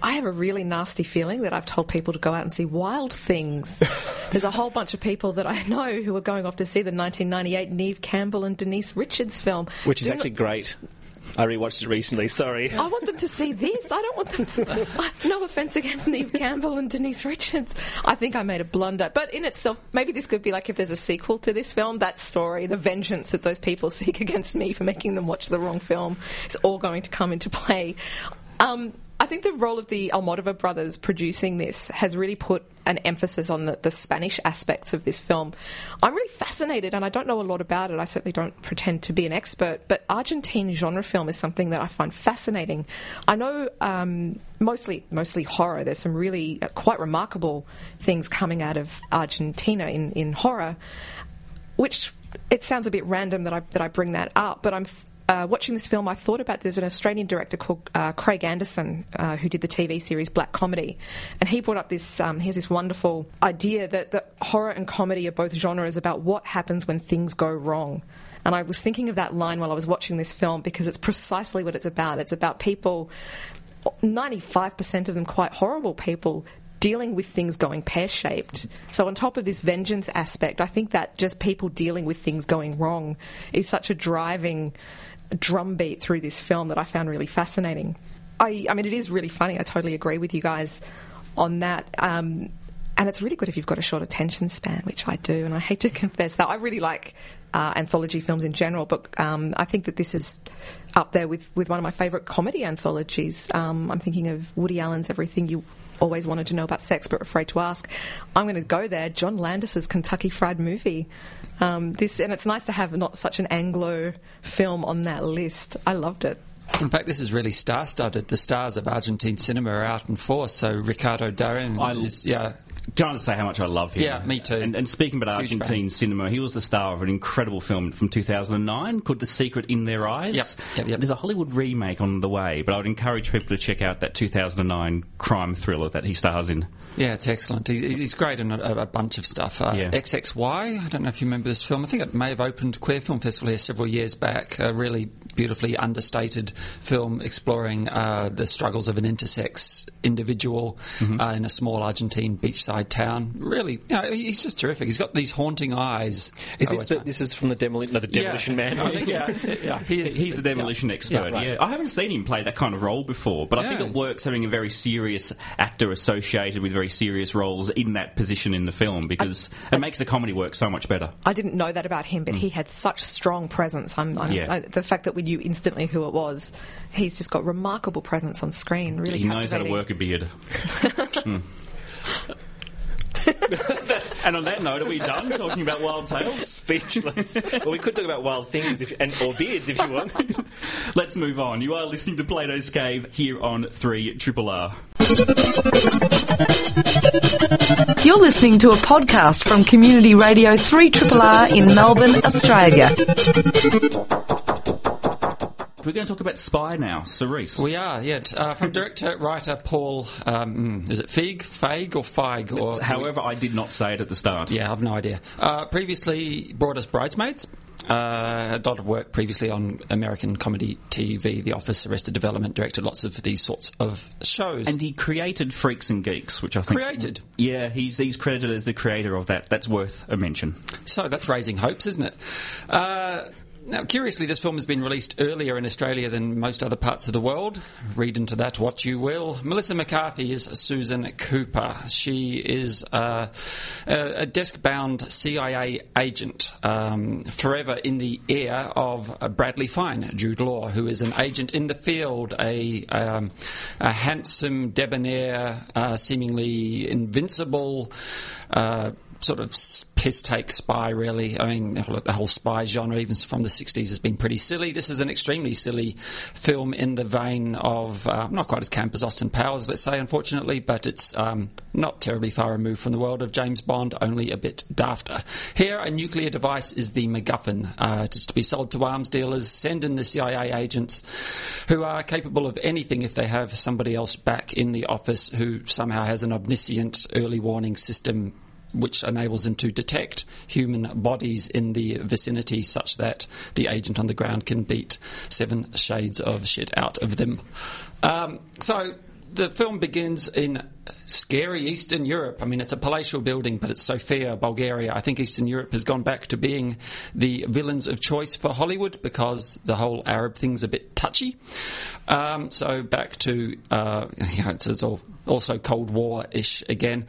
I 0.04 0.12
have 0.12 0.26
a 0.26 0.30
really 0.30 0.64
nasty 0.64 1.02
feeling 1.02 1.40
that 1.42 1.54
I've 1.54 1.64
told 1.64 1.88
people 1.88 2.12
to 2.12 2.18
go 2.18 2.34
out 2.34 2.42
and 2.42 2.52
see 2.52 2.66
Wild 2.66 3.12
Things. 3.14 3.78
There's 4.32 4.44
a 4.44 4.50
whole 4.50 4.68
bunch 4.68 4.92
of 4.92 5.00
people 5.00 5.32
that 5.32 5.46
I 5.46 5.62
know 5.62 6.02
who 6.02 6.14
are 6.14 6.20
going 6.20 6.44
off 6.44 6.56
to 6.56 6.66
see 6.66 6.82
the 6.82 6.92
1998 6.92 7.72
Neve 7.72 8.02
Campbell 8.02 8.44
and 8.44 8.54
Denise 8.54 8.94
Richards 8.96 9.40
film, 9.40 9.66
Which 9.84 10.02
is 10.02 10.08
Do 10.08 10.12
actually 10.12 10.30
not- 10.30 10.36
great. 10.36 10.76
I 11.38 11.46
rewatched 11.46 11.82
it 11.82 11.88
recently, 11.88 12.28
sorry. 12.28 12.70
I 12.70 12.86
want 12.86 13.06
them 13.06 13.16
to 13.16 13.26
see 13.28 13.54
this. 13.54 13.90
I 13.90 14.02
don't 14.02 14.16
want 14.16 14.28
them 14.28 14.44
to. 14.66 15.08
no 15.28 15.42
offense 15.42 15.74
against 15.74 16.06
Neve 16.06 16.34
Campbell 16.34 16.76
and 16.76 16.90
Denise 16.90 17.24
Richards. 17.24 17.74
I 18.04 18.14
think 18.14 18.36
I 18.36 18.42
made 18.42 18.60
a 18.60 18.64
blunder. 18.64 19.10
But 19.12 19.32
in 19.32 19.46
itself, 19.46 19.80
maybe 19.94 20.12
this 20.12 20.26
could 20.26 20.42
be 20.42 20.52
like 20.52 20.68
if 20.68 20.76
there's 20.76 20.90
a 20.90 20.96
sequel 20.96 21.38
to 21.38 21.54
this 21.54 21.72
film, 21.72 22.00
that 22.00 22.18
story, 22.20 22.66
the 22.66 22.76
vengeance 22.76 23.30
that 23.30 23.42
those 23.42 23.58
people 23.58 23.88
seek 24.02 24.20
against 24.20 24.54
me 24.54 24.74
for 24.74 24.84
making 24.84 25.14
them 25.14 25.26
watch 25.26 25.48
the 25.48 25.58
wrong 25.58 25.80
film, 25.80 26.18
is 26.46 26.56
all 26.56 26.78
going 26.78 27.00
to 27.00 27.08
come 27.08 27.32
into 27.32 27.48
play. 27.48 27.96
Um, 28.60 28.92
I 29.24 29.26
think 29.26 29.42
the 29.42 29.54
role 29.54 29.78
of 29.78 29.88
the 29.88 30.10
Almodovar 30.12 30.58
brothers 30.58 30.98
producing 30.98 31.56
this 31.56 31.88
has 31.88 32.14
really 32.14 32.34
put 32.34 32.62
an 32.84 32.98
emphasis 32.98 33.48
on 33.48 33.64
the, 33.64 33.78
the 33.80 33.90
Spanish 33.90 34.38
aspects 34.44 34.92
of 34.92 35.06
this 35.06 35.18
film. 35.18 35.54
I'm 36.02 36.14
really 36.14 36.28
fascinated, 36.28 36.92
and 36.92 37.06
I 37.06 37.08
don't 37.08 37.26
know 37.26 37.40
a 37.40 37.42
lot 37.42 37.62
about 37.62 37.90
it. 37.90 37.98
I 37.98 38.04
certainly 38.04 38.32
don't 38.32 38.60
pretend 38.60 39.04
to 39.04 39.14
be 39.14 39.24
an 39.24 39.32
expert, 39.32 39.88
but 39.88 40.04
Argentine 40.10 40.74
genre 40.74 41.02
film 41.02 41.30
is 41.30 41.36
something 41.36 41.70
that 41.70 41.80
I 41.80 41.86
find 41.86 42.12
fascinating. 42.12 42.84
I 43.26 43.36
know 43.36 43.70
um, 43.80 44.40
mostly 44.60 45.06
mostly 45.10 45.42
horror. 45.42 45.84
There's 45.84 46.00
some 46.00 46.12
really 46.12 46.58
uh, 46.60 46.68
quite 46.68 47.00
remarkable 47.00 47.66
things 48.00 48.28
coming 48.28 48.60
out 48.60 48.76
of 48.76 49.00
Argentina 49.10 49.86
in, 49.86 50.12
in 50.12 50.34
horror, 50.34 50.76
which 51.76 52.12
it 52.50 52.62
sounds 52.62 52.86
a 52.86 52.90
bit 52.90 53.06
random 53.06 53.44
that 53.44 53.54
I 53.54 53.60
that 53.70 53.80
I 53.80 53.88
bring 53.88 54.12
that 54.12 54.32
up, 54.36 54.62
but 54.62 54.74
I'm. 54.74 54.84
Uh, 55.26 55.46
watching 55.48 55.74
this 55.74 55.86
film, 55.86 56.06
I 56.06 56.14
thought 56.14 56.40
about 56.40 56.60
there's 56.60 56.76
an 56.76 56.84
Australian 56.84 57.26
director 57.26 57.56
called 57.56 57.88
uh, 57.94 58.12
Craig 58.12 58.44
Anderson 58.44 59.06
uh, 59.16 59.36
who 59.36 59.48
did 59.48 59.62
the 59.62 59.68
TV 59.68 60.00
series 60.00 60.28
Black 60.28 60.52
Comedy, 60.52 60.98
and 61.40 61.48
he 61.48 61.60
brought 61.60 61.78
up 61.78 61.88
this. 61.88 62.20
Um, 62.20 62.40
he 62.40 62.46
has 62.46 62.56
this 62.56 62.68
wonderful 62.68 63.26
idea 63.42 63.88
that, 63.88 64.10
that 64.10 64.34
horror 64.42 64.70
and 64.70 64.86
comedy 64.86 65.26
are 65.26 65.32
both 65.32 65.54
genres 65.54 65.96
about 65.96 66.20
what 66.20 66.44
happens 66.44 66.86
when 66.86 67.00
things 67.00 67.32
go 67.32 67.48
wrong. 67.48 68.02
And 68.44 68.54
I 68.54 68.62
was 68.62 68.78
thinking 68.78 69.08
of 69.08 69.16
that 69.16 69.34
line 69.34 69.60
while 69.60 69.72
I 69.72 69.74
was 69.74 69.86
watching 69.86 70.18
this 70.18 70.32
film 70.32 70.60
because 70.60 70.86
it's 70.86 70.98
precisely 70.98 71.64
what 71.64 71.74
it's 71.74 71.86
about. 71.86 72.18
It's 72.18 72.32
about 72.32 72.58
people, 72.58 73.08
95% 74.02 75.08
of 75.08 75.14
them 75.14 75.24
quite 75.24 75.52
horrible 75.52 75.94
people, 75.94 76.44
dealing 76.80 77.14
with 77.14 77.24
things 77.24 77.56
going 77.56 77.80
pear 77.80 78.08
shaped. 78.08 78.66
So, 78.92 79.06
on 79.06 79.14
top 79.14 79.38
of 79.38 79.46
this 79.46 79.60
vengeance 79.60 80.10
aspect, 80.14 80.60
I 80.60 80.66
think 80.66 80.90
that 80.90 81.16
just 81.16 81.38
people 81.38 81.70
dealing 81.70 82.04
with 82.04 82.18
things 82.18 82.44
going 82.44 82.76
wrong 82.76 83.16
is 83.54 83.66
such 83.66 83.88
a 83.88 83.94
driving 83.94 84.74
drumbeat 85.38 86.00
through 86.00 86.20
this 86.20 86.40
film 86.40 86.68
that 86.68 86.78
I 86.78 86.84
found 86.84 87.08
really 87.08 87.26
fascinating. 87.26 87.96
I, 88.40 88.66
I 88.68 88.74
mean, 88.74 88.86
it 88.86 88.92
is 88.92 89.10
really 89.10 89.28
funny. 89.28 89.58
I 89.58 89.62
totally 89.62 89.94
agree 89.94 90.18
with 90.18 90.34
you 90.34 90.40
guys 90.40 90.80
on 91.36 91.60
that. 91.60 91.88
Um, 91.98 92.50
and 92.96 93.08
it's 93.08 93.20
really 93.20 93.36
good 93.36 93.48
if 93.48 93.56
you've 93.56 93.66
got 93.66 93.78
a 93.78 93.82
short 93.82 94.02
attention 94.02 94.48
span, 94.48 94.82
which 94.84 95.08
I 95.08 95.16
do. 95.16 95.44
And 95.44 95.54
I 95.54 95.58
hate 95.58 95.80
to 95.80 95.90
confess 96.02 96.36
that 96.36 96.48
I 96.48 96.54
really 96.54 96.80
like 96.80 97.14
uh, 97.52 97.72
anthology 97.76 98.20
films 98.20 98.44
in 98.44 98.52
general, 98.52 98.84
but 98.84 99.08
um, 99.18 99.54
I 99.56 99.64
think 99.64 99.84
that 99.84 99.96
this 99.96 100.14
is 100.14 100.38
up 100.96 101.12
there 101.12 101.28
with, 101.28 101.48
with 101.54 101.68
one 101.68 101.78
of 101.78 101.82
my 101.82 101.90
favourite 101.90 102.26
comedy 102.26 102.64
anthologies. 102.64 103.48
Um, 103.54 103.90
I'm 103.90 104.00
thinking 104.00 104.28
of 104.28 104.56
Woody 104.56 104.80
Allen's 104.80 105.10
Everything 105.10 105.48
You 105.48 105.64
Always 106.00 106.26
Wanted 106.26 106.46
to 106.48 106.54
Know 106.54 106.64
About 106.64 106.80
Sex 106.80 107.06
But 107.06 107.22
Afraid 107.22 107.48
to 107.48 107.60
Ask. 107.60 107.88
I'm 108.34 108.44
going 108.44 108.54
to 108.56 108.60
go 108.62 108.88
there. 108.88 109.08
John 109.08 109.36
Landis's 109.38 109.86
Kentucky 109.86 110.28
Fried 110.28 110.58
Movie. 110.60 111.08
Um, 111.60 111.92
this 111.92 112.18
and 112.20 112.32
it's 112.32 112.46
nice 112.46 112.64
to 112.64 112.72
have 112.72 112.96
not 112.96 113.16
such 113.16 113.38
an 113.38 113.46
Anglo 113.46 114.12
film 114.42 114.84
on 114.84 115.04
that 115.04 115.24
list. 115.24 115.76
I 115.86 115.92
loved 115.92 116.24
it. 116.24 116.40
In 116.80 116.88
fact, 116.88 117.06
this 117.06 117.20
is 117.20 117.32
really 117.32 117.52
star-studded. 117.52 118.28
The 118.28 118.36
stars 118.38 118.76
of 118.76 118.88
Argentine 118.88 119.36
cinema 119.36 119.70
are 119.70 119.84
out 119.84 120.08
in 120.08 120.16
force. 120.16 120.52
So 120.52 120.72
Ricardo 120.72 121.30
Darin 121.30 121.78
I- 121.78 121.92
is, 121.92 122.26
yeah, 122.26 122.54
To 122.94 123.18
say 123.18 123.34
how 123.34 123.46
much 123.46 123.60
I 123.60 123.66
love 123.66 123.94
him. 123.94 124.02
Yeah, 124.02 124.24
me 124.24 124.40
too. 124.40 124.56
And, 124.56 124.76
and 124.76 124.88
speaking 124.88 125.20
about 125.20 125.40
Huge 125.40 125.52
Argentine 125.52 125.88
fan. 125.88 125.90
cinema, 125.90 126.30
he 126.30 126.38
was 126.38 126.52
the 126.52 126.60
star 126.60 126.94
of 126.94 127.02
an 127.02 127.08
incredible 127.08 127.60
film 127.60 127.92
from 127.92 128.08
2009 128.08 129.00
called 129.00 129.20
The 129.20 129.26
Secret 129.26 129.66
in 129.66 129.84
Their 129.84 130.06
Eyes. 130.06 130.36
Yep, 130.36 130.46
yep, 130.76 130.86
yep. 130.88 131.00
There's 131.00 131.10
a 131.10 131.16
Hollywood 131.16 131.52
remake 131.54 132.00
on 132.00 132.20
the 132.20 132.28
way, 132.28 132.62
but 132.62 132.74
I 132.74 132.76
would 132.76 132.86
encourage 132.86 133.32
people 133.32 133.48
to 133.48 133.56
check 133.56 133.82
out 133.82 134.00
that 134.00 134.14
2009 134.14 135.04
crime 135.18 135.54
thriller 135.54 135.88
that 135.88 136.04
he 136.04 136.14
stars 136.14 136.50
in. 136.50 136.66
Yeah, 136.96 137.14
it's 137.14 137.26
excellent. 137.26 137.68
He's, 137.68 137.80
he's 137.80 138.14
great 138.14 138.40
in 138.40 138.52
a, 138.52 138.58
a 138.82 138.86
bunch 138.86 139.18
of 139.18 139.26
stuff. 139.26 139.60
Uh, 139.60 139.72
Yeah. 139.76 139.90
XXY, 139.90 140.84
I 140.84 140.88
don't 140.88 141.02
know 141.02 141.08
if 141.08 141.20
you 141.20 141.26
remember 141.26 141.48
this 141.48 141.62
film. 141.62 141.84
I 141.84 141.88
think 141.88 142.02
it 142.02 142.14
may 142.14 142.28
have 142.28 142.40
opened 142.40 142.80
Queer 142.80 143.00
Film 143.00 143.20
Festival 143.20 143.48
here 143.48 143.58
several 143.58 143.88
years 143.88 144.14
back. 144.14 144.58
A 144.58 144.72
really 144.72 145.06
beautifully 145.34 145.76
understated 145.76 146.52
film 146.80 147.20
exploring 147.20 147.88
uh, 147.88 148.30
the 148.32 148.46
struggles 148.46 148.86
of 148.86 148.98
an 148.98 149.04
intersex 149.04 149.88
individual 150.02 150.78
Mm-hmm. 150.98 151.20
uh, 151.20 151.32
in 151.32 151.44
a 151.44 151.48
small 151.48 151.82
Argentine 151.82 152.38
beachside 152.38 152.88
town. 152.88 153.32
Really, 153.38 153.74
you 153.88 153.96
know, 153.96 154.12
he's 154.12 154.42
just 154.42 154.58
terrific. 154.58 154.86
He's 154.86 154.98
got 154.98 155.14
these 155.14 155.30
haunting 155.32 155.72
eyes. 155.72 156.30
Is 156.58 156.70
this 156.70 156.84
the, 156.88 156.98
this 157.00 157.20
is 157.20 157.34
from 157.34 157.48
the 157.48 157.54
demolition? 157.56 157.94
No, 157.94 158.00
the 158.00 158.06
demolition 158.06 158.56
man. 158.56 158.78
I 158.80 158.90
think, 158.90 159.08
yeah, 159.08 159.30
yeah, 159.62 159.78
he 159.80 160.02
is- 160.02 160.14
He's 160.14 160.36
the 160.36 160.42
demolition 160.42 160.88
yeah, 160.88 160.94
expert. 160.94 161.32
Yeah, 161.32 161.42
Yeah. 161.42 161.56
I 161.60 161.68
haven't 161.70 161.88
seen 161.88 162.10
him 162.10 162.24
play 162.24 162.42
that 162.44 162.54
kind 162.54 162.74
of 162.74 162.82
role 162.82 163.02
before, 163.04 163.46
but 163.46 163.58
I 163.58 163.68
think 163.68 163.80
it 163.80 163.94
works 163.94 164.24
having 164.24 164.44
a 164.44 164.48
very 164.48 164.70
serious 164.70 165.32
actor 165.58 165.90
associated 165.90 166.62
with 166.62 166.72
very 166.72 166.83
serious 166.88 167.34
roles 167.34 167.70
in 167.70 167.94
that 167.94 168.16
position 168.16 168.54
in 168.54 168.66
the 168.66 168.72
film 168.72 169.06
because 169.06 169.50
it 169.72 169.78
makes 169.78 169.98
the 169.98 170.04
comedy 170.04 170.32
work 170.32 170.54
so 170.54 170.70
much 170.70 170.88
better. 170.88 171.12
I 171.26 171.32
didn't 171.32 171.54
know 171.54 171.70
that 171.70 171.86
about 171.86 172.06
him, 172.06 172.24
but 172.24 172.34
he 172.34 172.48
had 172.48 172.68
such 172.68 173.02
strong 173.02 173.48
presence. 173.48 173.96
I'm, 173.98 174.18
I'm, 174.18 174.32
Yeah. 174.32 174.52
I, 174.52 174.60
the 174.60 174.82
fact 174.82 175.04
that 175.04 175.14
we 175.14 175.22
knew 175.22 175.40
instantly 175.40 175.86
who 175.86 176.06
it 176.06 176.14
was, 176.14 176.52
he's 176.92 177.16
just 177.16 177.30
got 177.30 177.44
remarkable 177.44 178.02
presence 178.02 178.42
on 178.42 178.52
screen. 178.52 178.98
Really, 178.98 179.18
He 179.18 179.24
knows 179.24 179.52
how 179.52 179.58
to 179.58 179.70
work 179.70 179.90
a 179.90 179.94
beard. 179.94 180.28
Hmm. 181.24 181.38
and 184.24 184.36
on 184.36 184.44
that 184.44 184.62
note, 184.62 184.82
are 184.82 184.84
we 184.84 184.98
done 184.98 185.30
talking 185.30 185.62
about 185.62 185.80
Wild 185.80 186.06
Tales? 186.06 186.34
Speechless. 186.48 187.40
well, 187.52 187.70
we 187.70 187.78
could 187.78 187.96
talk 187.96 188.04
about 188.04 188.22
wild 188.22 188.48
things 188.48 188.82
if, 188.82 188.92
and 189.00 189.14
or 189.22 189.32
beards 189.34 189.68
if 189.68 189.78
you 189.78 189.88
want. 189.88 190.12
Let's 190.96 191.16
move 191.16 191.40
on. 191.40 191.62
You 191.62 191.74
are 191.74 191.86
listening 191.86 192.16
to 192.18 192.24
Plato's 192.24 192.70
Cave 192.70 193.06
here 193.12 193.40
on 193.40 193.68
3 193.70 194.16
Triple 194.16 194.50
R. 194.50 194.76
You're 195.04 195.16
listening 198.20 198.58
to 198.60 198.70
a 198.70 198.76
podcast 198.76 199.44
from 199.44 199.62
Community 199.62 200.14
Radio 200.14 200.54
3RR 200.54 201.54
in 201.54 201.66
Melbourne, 201.74 202.14
Australia. 202.24 202.88
We're 205.84 205.92
going 205.92 206.06
to 206.06 206.10
talk 206.10 206.20
about 206.20 206.38
Spy 206.38 206.76
now. 206.76 207.02
Cerise. 207.02 207.58
We 207.58 207.76
are, 207.76 208.02
yeah. 208.02 208.20
Uh, 208.34 208.54
from 208.54 208.72
director 208.72 209.14
writer 209.20 209.60
Paul, 209.62 210.08
um, 210.24 210.84
is 210.88 211.00
it 211.00 211.10
Fig, 211.10 211.42
Fag, 211.42 211.96
or 211.96 212.02
Feig? 212.02 212.58
Or 212.58 212.82
However, 212.82 213.20
I 213.20 213.34
did 213.34 213.54
not 213.54 213.72
say 213.72 213.92
it 213.92 214.00
at 214.00 214.08
the 214.08 214.14
start. 214.14 214.50
Yeah, 214.50 214.72
I've 214.72 214.82
no 214.82 214.94
idea. 214.94 215.20
Uh, 215.38 215.66
previously 215.66 216.54
brought 216.54 216.78
us 216.78 216.86
Bridesmaids. 216.86 217.46
Uh, 217.88 218.58
a 218.58 218.68
lot 218.68 218.78
of 218.78 218.86
work 218.86 219.12
previously 219.12 219.50
on 219.50 219.80
American 219.90 220.36
comedy 220.36 220.78
TV, 220.90 221.42
The 221.42 221.52
Office, 221.52 221.86
Arrested 221.86 222.14
Development, 222.14 222.54
directed 222.54 222.84
lots 222.84 223.04
of 223.04 223.20
these 223.22 223.42
sorts 223.42 223.70
of 223.78 224.08
shows. 224.22 224.68
And 224.68 224.80
he 224.80 224.92
created 224.92 225.52
Freaks 225.52 225.90
and 225.90 226.02
Geeks, 226.02 226.42
which 226.42 226.56
I 226.56 226.62
think 226.62 226.80
Created? 226.80 227.20
Yeah, 227.36 227.68
he's 227.68 227.98
he's 227.98 228.16
credited 228.16 228.50
as 228.50 228.64
the 228.64 228.72
creator 228.72 229.14
of 229.14 229.26
that. 229.26 229.48
That's 229.48 229.68
worth 229.68 230.04
a 230.08 230.16
mention. 230.16 230.56
so 230.86 231.08
that's 231.08 231.28
raising 231.28 231.56
hopes, 231.56 231.86
isn't 231.86 232.02
it? 232.02 232.16
Uh, 232.68 233.24
now, 233.66 233.84
curiously, 233.84 234.26
this 234.26 234.40
film 234.40 234.56
has 234.56 234.66
been 234.66 234.82
released 234.82 235.14
earlier 235.18 235.56
in 235.56 235.64
Australia 235.64 236.10
than 236.10 236.38
most 236.38 236.62
other 236.62 236.76
parts 236.76 237.06
of 237.06 237.12
the 237.12 237.20
world. 237.20 237.60
Read 237.96 238.16
into 238.16 238.36
that 238.36 238.58
what 238.58 238.84
you 238.84 238.98
will. 238.98 239.38
Melissa 239.42 239.74
McCarthy 239.74 240.32
is 240.32 240.44
Susan 240.52 241.10
Cooper. 241.12 241.76
She 241.88 242.36
is 242.36 242.84
uh, 242.92 243.28
a, 243.86 244.26
desk 244.26 244.60
bound 244.60 245.10
CIA 245.10 245.80
agent, 245.98 246.52
um, 246.62 247.22
forever 247.22 247.74
in 247.74 247.98
the 247.98 248.20
ear 248.28 248.70
of 248.76 249.16
Bradley 249.36 249.66
Fine, 249.66 250.12
Jude 250.14 250.40
Law, 250.40 250.68
who 250.68 250.86
is 250.86 251.00
an 251.00 251.14
agent 251.18 251.54
in 251.54 251.66
the 251.66 251.74
field, 251.74 252.34
a, 252.38 252.84
um, 252.86 253.30
a 253.80 253.92
handsome, 253.92 254.70
debonair, 254.70 255.64
uh, 255.74 255.96
seemingly 255.96 256.90
invincible. 256.90 257.90
Uh, 258.50 258.92
sort 259.24 259.40
of 259.40 259.54
piss 259.94 260.22
take 260.22 260.52
spy, 260.52 260.90
really. 260.90 261.40
I 261.40 261.46
mean, 261.46 261.74
the 262.04 262.12
whole 262.12 262.26
spy 262.26 262.64
genre, 262.64 262.98
even 262.98 263.14
from 263.14 263.40
the 263.40 263.48
60s, 263.48 263.88
has 263.88 263.98
been 263.98 264.16
pretty 264.16 264.36
silly. 264.36 264.72
This 264.72 264.90
is 264.90 265.00
an 265.00 265.08
extremely 265.08 265.54
silly 265.54 265.96
film 266.34 266.74
in 266.74 266.94
the 266.94 267.04
vein 267.04 267.54
of, 267.54 268.06
uh, 268.06 268.28
not 268.30 268.48
quite 268.48 268.60
as 268.60 268.68
camp 268.68 268.94
as 268.94 269.02
Austin 269.02 269.30
Powers, 269.30 269.68
let's 269.68 269.80
say, 269.80 269.98
unfortunately, 269.98 270.60
but 270.60 270.86
it's 270.86 271.16
um, 271.16 271.50
not 271.72 272.00
terribly 272.00 272.30
far 272.30 272.52
removed 272.52 272.80
from 272.80 272.92
the 272.92 272.98
world 272.98 273.22
of 273.22 273.32
James 273.32 273.60
Bond, 273.60 273.94
only 274.00 274.30
a 274.30 274.36
bit 274.36 274.64
dafter. 274.72 275.24
Here, 275.54 275.78
a 275.78 275.90
nuclear 275.90 276.30
device 276.30 276.72
is 276.72 276.92
the 276.92 277.06
MacGuffin. 277.06 277.74
Uh, 277.78 278.06
to 278.06 278.34
be 278.34 278.42
sold 278.42 278.72
to 278.72 278.84
arms 278.84 279.08
dealers, 279.08 279.48
send 279.48 279.84
in 279.84 279.94
the 279.94 280.04
CIA 280.04 280.52
agents 280.52 281.02
who 281.68 281.82
are 281.82 282.02
capable 282.02 282.46
of 282.46 282.58
anything 282.62 283.02
if 283.02 283.14
they 283.14 283.26
have 283.26 283.56
somebody 283.56 283.94
else 283.94 284.16
back 284.16 284.52
in 284.52 284.72
the 284.72 284.86
office 284.86 285.30
who 285.30 285.64
somehow 285.66 286.04
has 286.04 286.22
an 286.22 286.32
omniscient 286.32 287.06
early 287.14 287.40
warning 287.40 287.76
system 287.76 288.34
which 288.74 289.02
enables 289.02 289.44
them 289.44 289.54
to 289.56 289.70
detect 289.70 290.24
human 290.46 290.90
bodies 290.94 291.48
in 291.48 291.72
the 291.72 291.98
vicinity 291.98 292.62
such 292.62 292.96
that 292.96 293.26
the 293.54 293.68
agent 293.68 293.98
on 293.98 294.06
the 294.06 294.14
ground 294.14 294.46
can 294.46 294.62
beat 294.62 294.98
seven 295.28 295.72
shades 295.74 296.20
of 296.20 296.46
shit 296.46 296.70
out 296.76 296.98
of 296.98 297.16
them. 297.16 297.40
Um, 298.02 298.40
so 298.60 298.94
the 299.34 299.50
film 299.50 299.78
begins 299.80 300.28
in 300.28 300.62
scary 301.06 301.62
Eastern 301.62 302.06
Europe. 302.06 302.40
I 302.40 302.44
mean, 302.44 302.60
it's 302.60 302.72
a 302.72 302.76
palatial 302.76 303.20
building, 303.20 303.58
but 303.58 303.70
it's 303.70 303.82
Sofia, 303.82 304.36
Bulgaria. 304.36 304.94
I 304.94 305.00
think 305.00 305.18
Eastern 305.18 305.48
Europe 305.48 305.72
has 305.72 305.82
gone 305.82 306.02
back 306.02 306.28
to 306.28 306.36
being 306.36 306.76
the 307.14 307.44
villains 307.48 307.88
of 307.88 308.00
choice 308.00 308.36
for 308.36 308.52
Hollywood 308.52 309.02
because 309.02 309.58
the 309.64 309.74
whole 309.74 310.02
Arab 310.06 310.36
thing's 310.36 310.62
a 310.62 310.68
bit 310.68 310.94
touchy. 310.94 311.36
Um, 312.06 312.50
so 312.50 312.82
back 312.82 313.16
to, 313.20 313.56
uh, 313.70 314.06
you 314.34 314.44
know, 314.44 314.50
it's, 314.50 314.82
all, 314.82 315.00
also 315.26 315.58
Cold 315.58 315.90
War 315.90 316.26
ish 316.30 316.62
again. 316.68 317.06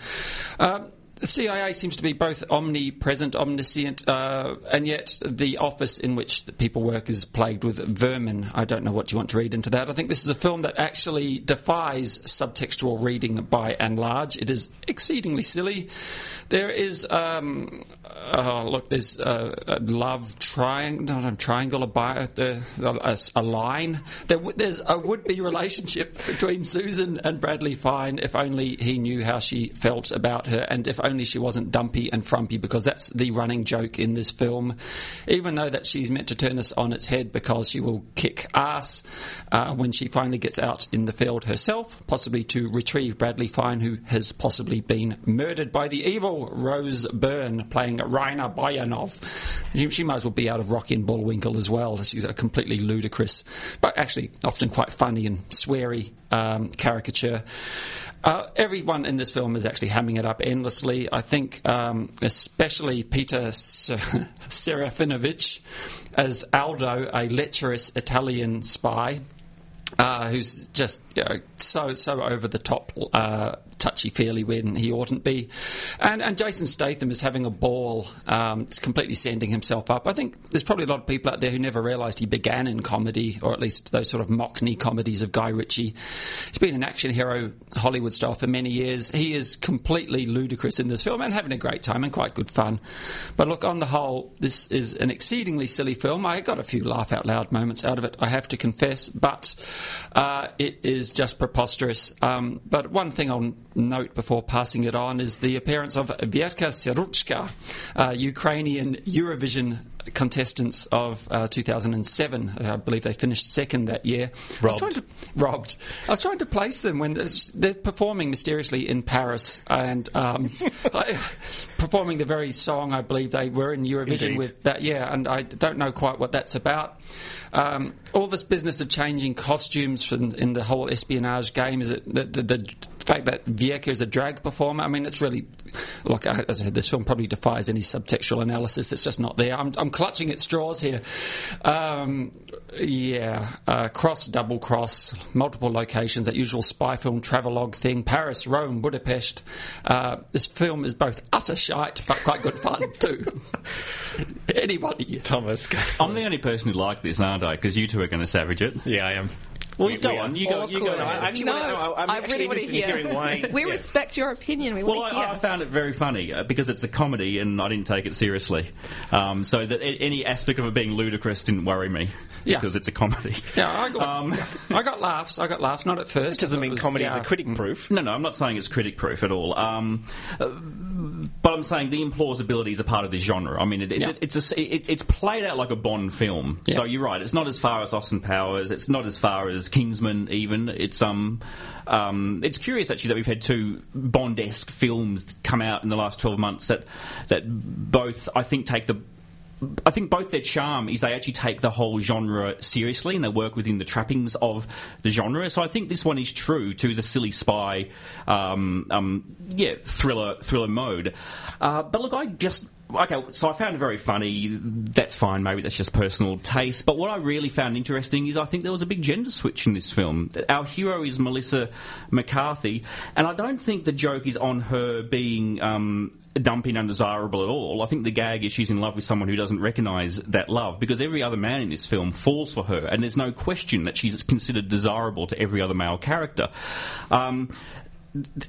Um, 0.60 0.92
the 1.16 1.28
CIA 1.28 1.74
seems 1.74 1.96
to 1.96 2.04
be 2.04 2.14
both 2.14 2.44
omnipresent, 2.50 3.36
omniscient, 3.36 4.08
uh, 4.08 4.56
and 4.70 4.86
yet 4.86 5.20
the 5.26 5.58
office 5.58 6.00
in 6.00 6.16
which 6.16 6.46
people 6.58 6.84
work 6.84 7.10
is 7.10 7.24
plagued 7.24 7.64
with 7.64 7.78
vermin. 7.78 8.52
I 8.54 8.66
don't 8.66 8.84
know 8.84 8.92
what 8.92 9.12
you 9.12 9.18
want 9.18 9.30
to 9.30 9.38
read 9.38 9.54
into 9.54 9.70
that. 9.72 9.90
I 9.90 9.94
think 9.94 10.10
this 10.10 10.24
is 10.24 10.30
a 10.30 10.36
film 10.36 10.64
that 10.64 10.78
actually 10.78 11.40
defies 11.40 12.20
subtextual 12.20 13.04
reading 13.04 13.36
by 13.44 13.76
and 13.80 13.98
large. 13.98 14.36
It 14.38 14.50
is 14.50 14.70
exceedingly 14.88 15.44
silly. 15.44 15.90
There 16.50 16.70
is, 16.70 17.08
um, 17.10 17.86
uh, 18.32 18.64
look, 18.64 18.90
there's 18.90 19.20
uh, 19.20 19.56
a 19.68 19.80
love 19.80 20.38
triangle, 20.40 21.16
not 21.16 21.32
a 21.32 21.36
triangle, 21.36 21.84
a, 21.84 21.88
bi- 21.88 22.28
a, 22.38 22.62
a, 22.82 23.18
a 23.36 23.42
line. 23.44 24.02
There, 24.28 24.40
there's 24.56 24.82
a 24.86 24.98
would-be 24.98 25.42
relationship 25.42 26.18
between 26.28 26.64
Susan 26.64 27.20
and 27.24 27.40
Bradley 27.40 27.76
Fine. 27.76 28.20
If 28.20 28.36
only 28.36 28.76
he 28.78 28.98
knew 28.98 29.24
how 29.24 29.40
she 29.40 29.70
felt 29.70 30.12
about 30.12 30.48
her, 30.48 30.66
and 30.70 30.88
if 30.88 31.00
only 31.04 31.26
she 31.26 31.40
wasn't 31.40 31.72
dumpy 31.72 32.12
and 32.12 32.26
frumpy 32.26 32.58
because 32.58 32.84
that's 32.84 33.10
the 33.10 33.32
running 33.32 33.64
joke 33.64 34.00
in 34.00 34.14
this 34.14 34.32
film. 34.32 34.78
Even 35.28 35.56
though 35.56 35.70
that 35.70 35.86
she's 35.86 36.10
meant 36.10 36.28
to 36.30 36.36
turn 36.36 36.56
this 36.56 36.72
on 36.74 36.94
its 36.94 37.08
head 37.08 37.32
because 37.32 37.70
she 37.70 37.80
will 37.80 38.04
kick 38.16 38.48
ass 38.54 39.04
uh, 39.52 39.74
when 39.76 39.92
she 39.92 40.08
finally 40.08 40.38
gets 40.38 40.60
out 40.60 40.88
in 40.92 41.06
the 41.06 41.14
field 41.14 41.44
herself, 41.46 42.02
possibly 42.08 42.44
to 42.44 42.70
retrieve 42.72 43.18
Bradley 43.18 43.48
Fine, 43.48 43.82
who 43.82 43.98
has 44.06 44.32
possibly 44.32 44.82
been 44.82 45.18
murdered 45.26 45.72
by 45.72 45.88
the 45.88 46.04
evil 46.04 46.50
Rose 46.52 47.08
Byrne 47.08 47.66
playing 47.70 47.95
Rayna 48.00 48.54
Boyanov. 48.54 49.18
She, 49.74 49.90
she 49.90 50.04
might 50.04 50.16
as 50.16 50.26
well 50.26 50.32
be 50.32 50.50
out 50.50 50.60
of 50.60 50.72
Rocky 50.72 50.96
and 50.96 51.06
Bullwinkle 51.06 51.58
as 51.58 51.70
well. 51.70 52.02
She's 52.04 52.26
a 52.26 52.34
completely 52.34 52.80
ludicrous, 52.80 53.44
but 53.82 53.98
actually 53.98 54.32
often 54.44 54.70
quite 54.70 54.92
funny 54.92 55.26
and 55.26 55.48
sweary 55.50 56.12
um, 56.32 56.70
caricature. 56.70 57.42
Uh, 58.24 58.50
everyone 58.56 59.06
in 59.06 59.18
this 59.18 59.30
film 59.32 59.56
is 59.56 59.68
actually 59.68 59.90
hamming 59.90 60.18
it 60.18 60.26
up 60.26 60.42
endlessly. 60.44 61.08
I 61.12 61.22
think, 61.22 61.62
um, 61.64 62.12
especially 62.24 63.04
Peter 63.04 63.38
Serafinowicz 64.50 65.60
as 66.16 66.44
Aldo, 66.52 67.10
a 67.14 67.30
lecherous 67.30 67.92
Italian 67.96 68.64
spy. 68.64 69.22
Uh, 70.00 70.28
who's 70.30 70.68
just 70.70 71.00
you 71.16 71.24
know, 71.24 71.40
so 71.58 71.94
so 71.94 72.22
over 72.22 72.48
the 72.48 72.58
top 72.58 72.92
uh, 73.14 73.56
touchy 73.78 74.10
feely 74.10 74.44
when 74.44 74.76
he 74.76 74.92
oughtn't 74.92 75.24
be. 75.24 75.50
And, 76.00 76.22
and 76.22 76.38
Jason 76.38 76.68
Statham 76.68 77.12
is 77.12 77.22
having 77.22 77.46
a 77.46 77.50
ball. 77.50 78.08
Um, 78.28 78.62
it's 78.62 78.80
completely 78.80 79.14
sending 79.14 79.50
himself 79.50 79.90
up. 79.90 80.08
I 80.08 80.14
think 80.14 80.50
there's 80.52 80.64
probably 80.64 80.86
a 80.86 80.88
lot 80.88 81.00
of 81.00 81.08
people 81.08 81.32
out 81.32 81.42
there 81.42 81.52
who 81.52 81.60
never 81.60 81.82
realised 81.82 82.20
he 82.20 82.26
began 82.26 82.68
in 82.68 82.82
comedy, 82.82 83.40
or 83.42 83.54
at 83.54 83.60
least 83.60 83.92
those 83.92 84.10
sort 84.10 84.22
of 84.22 84.28
mockney 84.28 84.80
comedies 84.80 85.22
of 85.22 85.32
Guy 85.32 85.50
Ritchie. 85.50 85.94
He's 86.48 86.58
been 86.58 86.76
an 86.76 86.84
action 86.84 87.12
hero, 87.12 87.52
Hollywood 87.76 88.14
style, 88.14 88.34
for 88.34 88.48
many 88.48 88.70
years. 88.70 89.10
He 89.10 89.34
is 89.34 89.56
completely 89.56 90.26
ludicrous 90.26 90.80
in 90.80 90.88
this 90.88 91.04
film 91.04 91.22
and 91.22 91.34
having 91.34 91.52
a 91.52 91.58
great 91.58 91.84
time 91.84 92.04
and 92.04 92.12
quite 92.12 92.34
good 92.34 92.50
fun. 92.50 92.80
But 93.36 93.48
look, 93.48 93.64
on 93.64 93.80
the 93.80 93.86
whole, 93.86 94.34
this 94.40 94.68
is 94.68 94.96
an 94.96 95.12
exceedingly 95.12 95.68
silly 95.68 95.94
film. 95.94 96.26
I 96.26 96.42
got 96.42 96.60
a 96.60 96.64
few 96.64 96.84
laugh 96.84 97.12
out 97.12 97.26
loud 97.26 97.52
moments 97.52 97.84
out 97.84 97.98
of 97.98 98.06
it, 98.06 98.18
I 98.20 98.30
have 98.30 98.48
to 98.50 98.58
confess, 98.58 99.10
but 99.10 99.56
uh, 100.14 100.48
it 100.58 100.80
is 100.84 101.12
just 101.12 101.40
preposterous. 101.40 102.14
Um, 102.22 102.62
but 102.66 102.92
one 102.92 103.12
thing 103.12 103.32
I'll 103.32 103.54
note 103.76 104.16
before 104.16 104.42
passing 104.42 104.86
it 104.86 104.96
on 104.96 105.20
is 105.20 105.38
the 105.38 105.56
appearance 105.56 105.96
of 105.96 106.08
Verka 106.08 106.68
Serduchka, 106.68 107.50
uh, 107.96 108.14
Ukrainian 108.16 108.96
Eurovision 109.06 109.80
contestants 110.14 110.86
of 110.88 111.28
uh, 111.32 111.48
2007. 111.48 112.58
I 112.60 112.76
believe 112.78 113.04
they 113.04 113.14
finished 113.14 113.52
second 113.52 113.86
that 113.86 114.06
year. 114.06 114.32
Robbed. 114.62 114.66
I 114.66 114.86
was 114.86 114.94
trying 114.94 114.94
to, 114.94 115.04
robbed. 115.36 115.76
I 116.08 116.12
was 116.12 116.22
trying 116.22 116.38
to 116.40 116.46
place 116.46 116.82
them 116.82 117.00
when 117.00 117.26
they're 117.54 117.74
performing 117.74 118.30
mysteriously 118.30 118.88
in 118.88 119.04
Paris 119.04 119.62
and 119.68 120.08
um, 120.16 120.52
performing 121.78 122.18
the 122.18 122.26
very 122.26 122.52
song 122.52 122.94
I 122.94 123.02
believe 123.02 123.32
they 123.32 123.50
were 123.50 123.74
in 123.74 123.84
Eurovision 123.84 124.28
Indeed. 124.28 124.38
with. 124.38 124.64
That 124.64 124.82
yeah, 124.82 125.12
and 125.12 125.28
I 125.28 125.44
don't 125.44 125.78
know 125.78 125.92
quite 125.92 126.20
what 126.20 126.32
that's 126.32 126.56
about. 126.56 127.00
Um, 127.54 127.94
all 128.14 128.28
this 128.28 128.44
business 128.44 128.82
of 128.82 128.90
changing 128.90 129.36
costumes 129.36 130.12
in, 130.12 130.36
in 130.36 130.54
the 130.54 130.64
whole 130.64 130.90
espionage 130.90 131.54
game 131.54 131.82
is 131.82 131.92
it 131.92 132.04
the, 132.06 132.24
the, 132.26 132.44
the 132.44 132.76
fact 133.06 133.26
that 133.26 133.46
Verka 133.46 133.90
is 133.90 134.02
a 134.02 134.06
drag 134.06 134.44
performer. 134.44 134.84
I 134.84 134.88
mean, 134.88 135.06
it's 135.06 135.22
really 135.22 135.46
look. 136.04 136.26
As 136.26 136.62
I 136.62 136.66
said, 136.66 136.74
this 136.74 136.90
film 136.90 137.06
probably 137.06 137.28
defies 137.28 137.70
any 137.70 137.82
subtextual 137.82 138.42
analysis. 138.42 138.92
It's 138.92 139.04
just 139.04 139.20
not 139.20 139.38
there. 139.38 139.58
I'm, 139.58 139.74
I'm 139.78 139.90
clutching 139.90 140.32
at 140.32 140.40
straws 140.40 140.82
here. 140.82 141.02
Um, 141.64 142.32
yeah, 142.80 143.56
uh, 143.68 143.88
cross, 143.90 144.28
double 144.28 144.60
cross, 144.60 145.14
multiple 145.34 145.72
locations. 145.72 146.26
That 146.26 146.36
usual 146.36 146.62
spy 146.62 146.96
film 146.96 147.22
travelogue 147.22 147.76
thing. 147.76 148.04
Paris, 148.04 148.48
Rome, 148.48 148.82
Budapest. 148.82 149.44
Uh, 149.84 150.18
this 150.32 150.46
film 150.46 150.86
is 150.86 150.94
both 150.94 151.22
utter 151.34 151.56
shite 151.56 152.02
but 152.08 152.18
quite 152.18 152.42
good 152.42 152.60
fun 152.60 152.84
too. 153.00 153.26
Anybody? 154.54 155.20
Thomas. 155.20 155.68
I'm 156.00 156.14
the 156.14 156.24
only 156.24 156.38
person 156.38 156.72
who 156.72 156.78
liked 156.78 157.04
this, 157.04 157.20
aren't 157.20 157.44
I? 157.44 157.56
Because 157.56 157.78
you 157.78 157.88
two 157.88 158.02
are 158.02 158.08
going 158.08 158.22
to 158.22 158.28
savage 158.28 158.62
it. 158.62 158.74
Yeah, 158.86 159.06
I 159.06 159.14
am. 159.14 159.30
Well, 159.78 159.90
We- 159.90 159.98
go 159.98 160.12
we 160.14 160.18
on. 160.20 160.36
You 160.36 160.50
go. 160.50 160.68
You 160.68 160.80
go. 160.80 160.86
No, 160.86 160.92
I 160.92 160.96
ahead. 160.96 161.24
actually 161.24 161.46
No, 161.46 161.54
wanna- 161.54 161.66
I- 161.94 162.04
I'm 162.04 162.10
I 162.10 162.18
actually 162.18 162.34
really 162.34 162.48
want 162.48 162.60
to 162.60 162.66
interested 162.66 162.70
in 162.70 162.76
hear. 162.76 162.98
hearing 162.98 163.14
why. 163.14 163.44
we 163.52 163.62
yeah. 163.66 163.72
respect 163.72 164.18
your 164.18 164.32
opinion. 164.32 164.76
We 164.76 164.84
Well, 164.84 164.98
want 164.98 165.16
I. 165.16 165.32
I 165.32 165.36
found 165.38 165.62
it 165.62 165.68
very 165.70 165.94
funny 165.94 166.34
uh, 166.34 166.44
because 166.44 166.70
it's 166.70 166.84
a 166.84 166.88
comedy 166.88 167.40
and 167.40 167.62
I 167.62 167.68
didn't 167.70 167.88
take 167.88 168.06
it 168.06 168.16
seriously. 168.16 168.70
Um, 169.12 169.44
so 169.44 169.66
that 169.66 169.82
any 169.84 170.26
aspect 170.26 170.60
of 170.60 170.66
it 170.66 170.74
being 170.74 170.94
ludicrous 170.94 171.44
didn't 171.44 171.66
worry 171.66 171.90
me 171.90 172.10
Yeah. 172.46 172.60
because 172.60 172.76
it's 172.76 172.88
a 172.88 172.92
comedy. 172.92 173.36
Yeah, 173.56 173.70
I 173.72 173.90
got, 173.90 174.02
Um, 174.08 174.36
I 174.70 174.82
got 174.84 175.02
laughs. 175.02 175.40
I 175.40 175.48
got 175.48 175.62
laughs. 175.62 175.86
Not 175.86 176.00
at 176.00 176.08
first. 176.10 176.40
Doesn't 176.42 176.60
mean 176.60 176.72
was- 176.72 176.80
comedy 176.82 177.06
is 177.06 177.16
yeah. 177.16 177.22
a 177.22 177.24
critic 177.24 177.54
proof. 177.56 177.90
No, 177.92 178.02
no, 178.02 178.12
I'm 178.14 178.22
not 178.22 178.36
saying 178.36 178.58
it's 178.58 178.68
critic 178.68 178.98
proof 178.98 179.24
at 179.24 179.32
all. 179.32 179.58
Um, 179.58 180.06
uh, 180.40 180.48
but 181.42 181.54
I'm 181.54 181.64
saying 181.64 181.90
the 181.90 182.04
implausibility 182.04 182.72
is 182.72 182.80
a 182.80 182.84
part 182.84 183.06
of 183.06 183.12
this 183.12 183.22
genre. 183.22 183.62
I 183.62 183.66
mean, 183.66 183.82
it, 183.82 183.92
it, 183.92 184.00
Yeah. 184.02 184.14
it's 184.22 184.52
a, 184.52 184.60
it, 184.60 184.90
it's 184.90 185.04
played 185.04 185.44
out 185.46 185.58
like 185.58 185.72
a 185.72 185.76
Bond 185.76 186.14
film. 186.14 186.60
Yeah. 186.68 186.76
So 186.76 186.84
you're 186.84 187.04
right. 187.04 187.22
It's 187.22 187.34
not 187.34 187.48
as 187.48 187.60
far 187.60 187.82
as 187.82 187.94
Austin 187.94 188.20
Powers. 188.20 188.72
It's 188.72 188.90
not 188.90 189.06
as 189.06 189.18
far 189.18 189.50
as 189.50 189.65
Kingsman. 189.70 190.30
Even 190.32 190.70
it's 190.70 191.02
um, 191.02 191.42
um, 191.88 192.42
it's 192.44 192.58
curious 192.58 192.92
actually 192.92 193.10
that 193.10 193.16
we've 193.16 193.26
had 193.26 193.42
two 193.42 193.82
Bond-esque 193.94 194.70
films 194.70 195.36
come 195.44 195.62
out 195.62 195.84
in 195.84 195.90
the 195.90 195.98
last 195.98 196.20
12 196.20 196.40
months 196.40 196.68
that 196.68 196.86
that 197.28 197.44
both 197.46 198.30
I 198.36 198.44
think 198.44 198.66
take 198.66 198.88
the 198.88 199.02
I 199.86 199.92
think 199.92 200.10
both 200.10 200.32
their 200.32 200.42
charm 200.42 200.90
is 200.90 201.02
they 201.02 201.14
actually 201.14 201.34
take 201.34 201.62
the 201.62 201.70
whole 201.70 202.00
genre 202.00 202.62
seriously 202.62 203.16
and 203.16 203.24
they 203.24 203.30
work 203.30 203.56
within 203.56 203.78
the 203.78 203.86
trappings 203.86 204.36
of 204.36 204.68
the 205.02 205.10
genre. 205.10 205.50
So 205.50 205.62
I 205.62 205.68
think 205.68 205.90
this 205.90 206.04
one 206.04 206.18
is 206.18 206.32
true 206.32 206.74
to 206.76 206.94
the 206.94 207.02
silly 207.02 207.32
spy, 207.32 207.90
um, 208.28 208.88
um, 208.92 209.36
yeah, 209.56 209.76
thriller 209.84 210.36
thriller 210.42 210.68
mode. 210.68 211.14
Uh, 211.62 211.84
but 211.84 212.02
look, 212.02 212.14
I 212.14 212.26
just 212.26 212.66
okay, 212.94 213.24
so 213.32 213.50
I 213.50 213.54
found 213.54 213.76
it 213.76 213.78
very 213.78 213.98
funny. 213.98 214.58
That's 214.62 215.16
fine. 215.16 215.44
Maybe 215.44 215.62
that's 215.62 215.76
just 215.76 215.94
personal 215.94 216.38
taste. 216.38 216.86
But 216.86 216.98
what 216.98 217.10
I 217.10 217.18
really 217.18 217.50
found 217.50 217.78
interesting 217.78 218.28
is 218.28 218.38
I 218.38 218.46
think 218.46 218.64
there 218.64 218.72
was 218.72 218.82
a 218.82 218.86
big 218.86 219.02
gender 219.02 219.32
switch 219.32 219.68
in 219.68 219.74
this 219.74 219.92
film. 219.92 220.32
Our 220.50 220.66
hero 220.66 221.04
is 221.04 221.20
Melissa 221.20 221.70
McCarthy, 222.12 222.84
and 223.16 223.28
I 223.28 223.34
don't 223.34 223.60
think 223.60 223.86
the 223.86 223.92
joke 223.92 224.28
is 224.28 224.38
on 224.38 224.62
her 224.62 225.02
being. 225.02 225.62
Um, 225.62 226.12
dumpy 226.42 226.70
and 226.70 226.78
undesirable 226.78 227.44
at 227.44 227.50
all. 227.50 227.82
I 227.82 227.86
think 227.86 228.04
the 228.04 228.12
gag 228.12 228.44
is 228.44 228.52
she's 228.52 228.70
in 228.70 228.82
love 228.82 228.96
with 228.96 229.06
someone 229.06 229.30
who 229.30 229.38
doesn't 229.38 229.62
recognise 229.62 230.18
that 230.18 230.50
love 230.50 230.82
because 230.82 231.00
every 231.00 231.24
other 231.24 231.38
man 231.38 231.62
in 231.62 231.70
this 231.70 231.86
film 231.86 232.12
falls 232.12 232.54
for 232.54 232.66
her, 232.66 232.86
and 232.88 233.02
there's 233.02 233.16
no 233.16 233.32
question 233.32 233.84
that 233.84 233.96
she's 233.96 234.22
considered 234.24 234.68
desirable 234.68 235.28
to 235.28 235.40
every 235.40 235.62
other 235.62 235.74
male 235.74 235.98
character. 235.98 236.50
Um, 237.10 237.56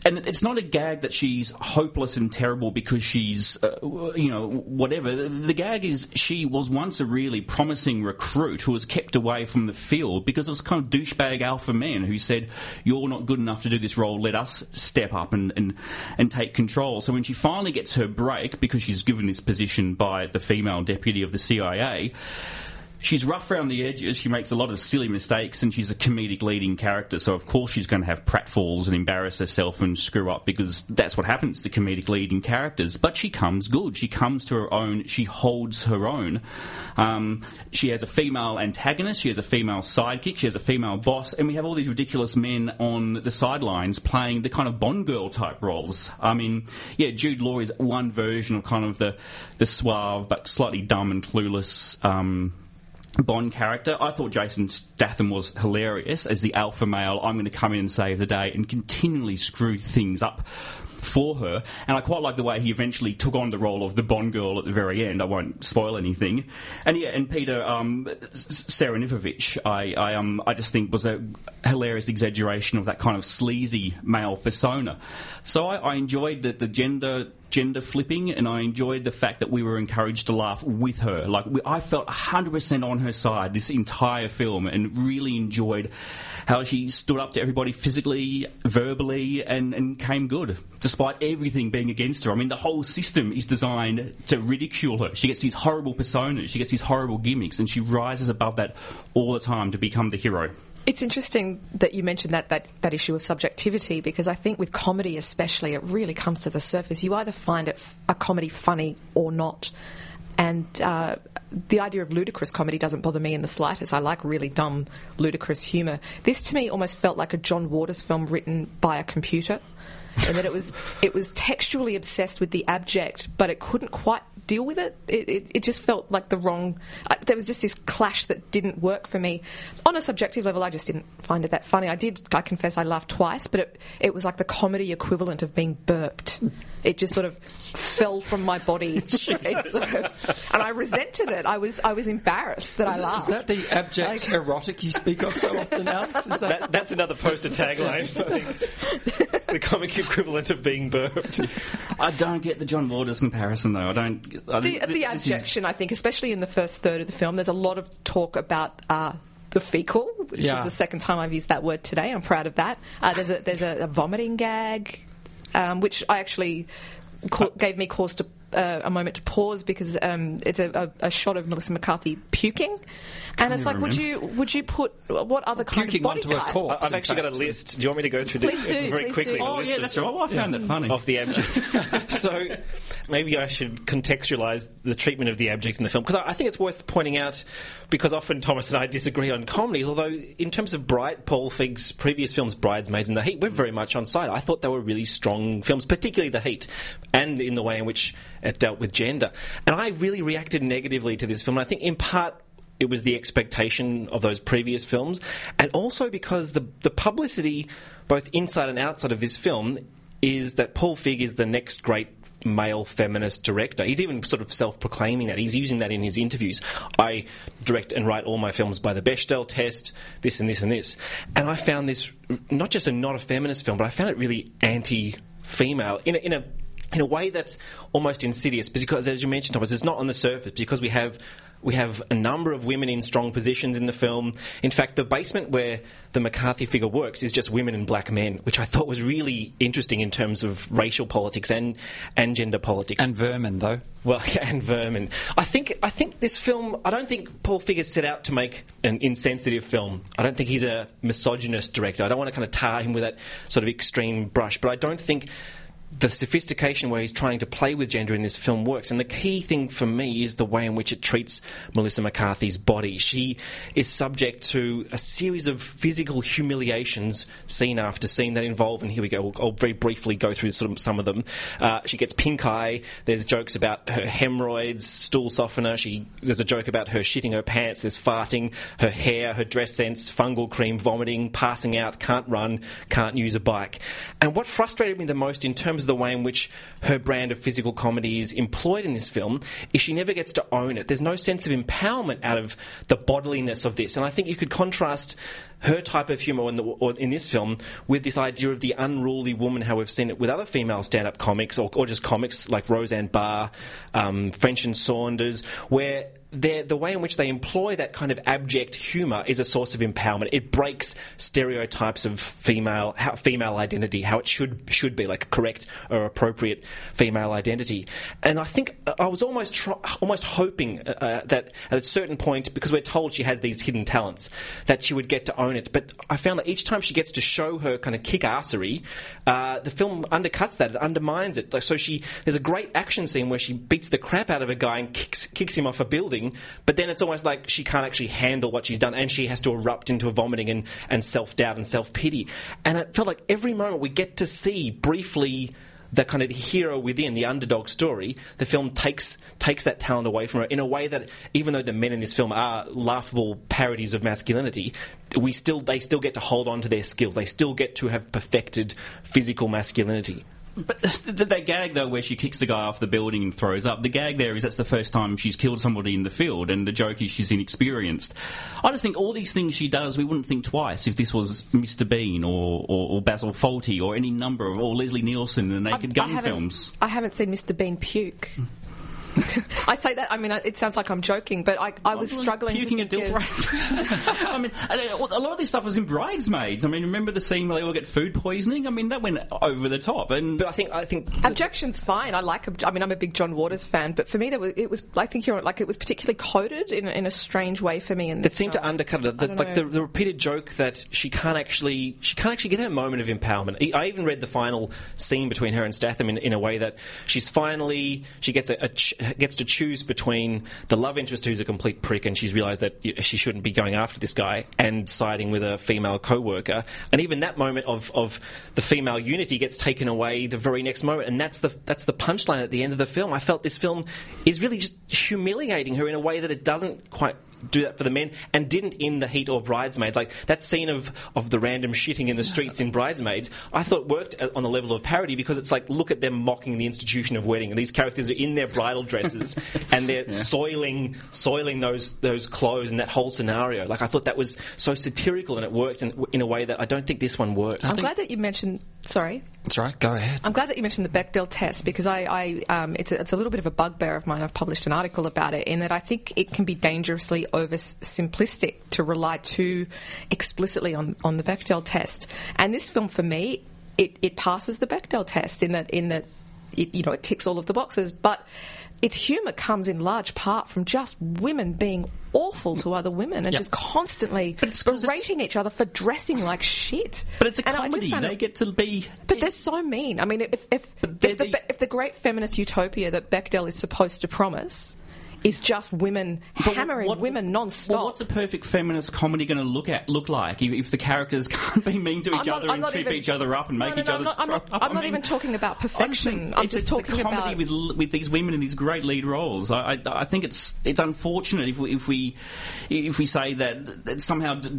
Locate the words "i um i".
69.96-70.54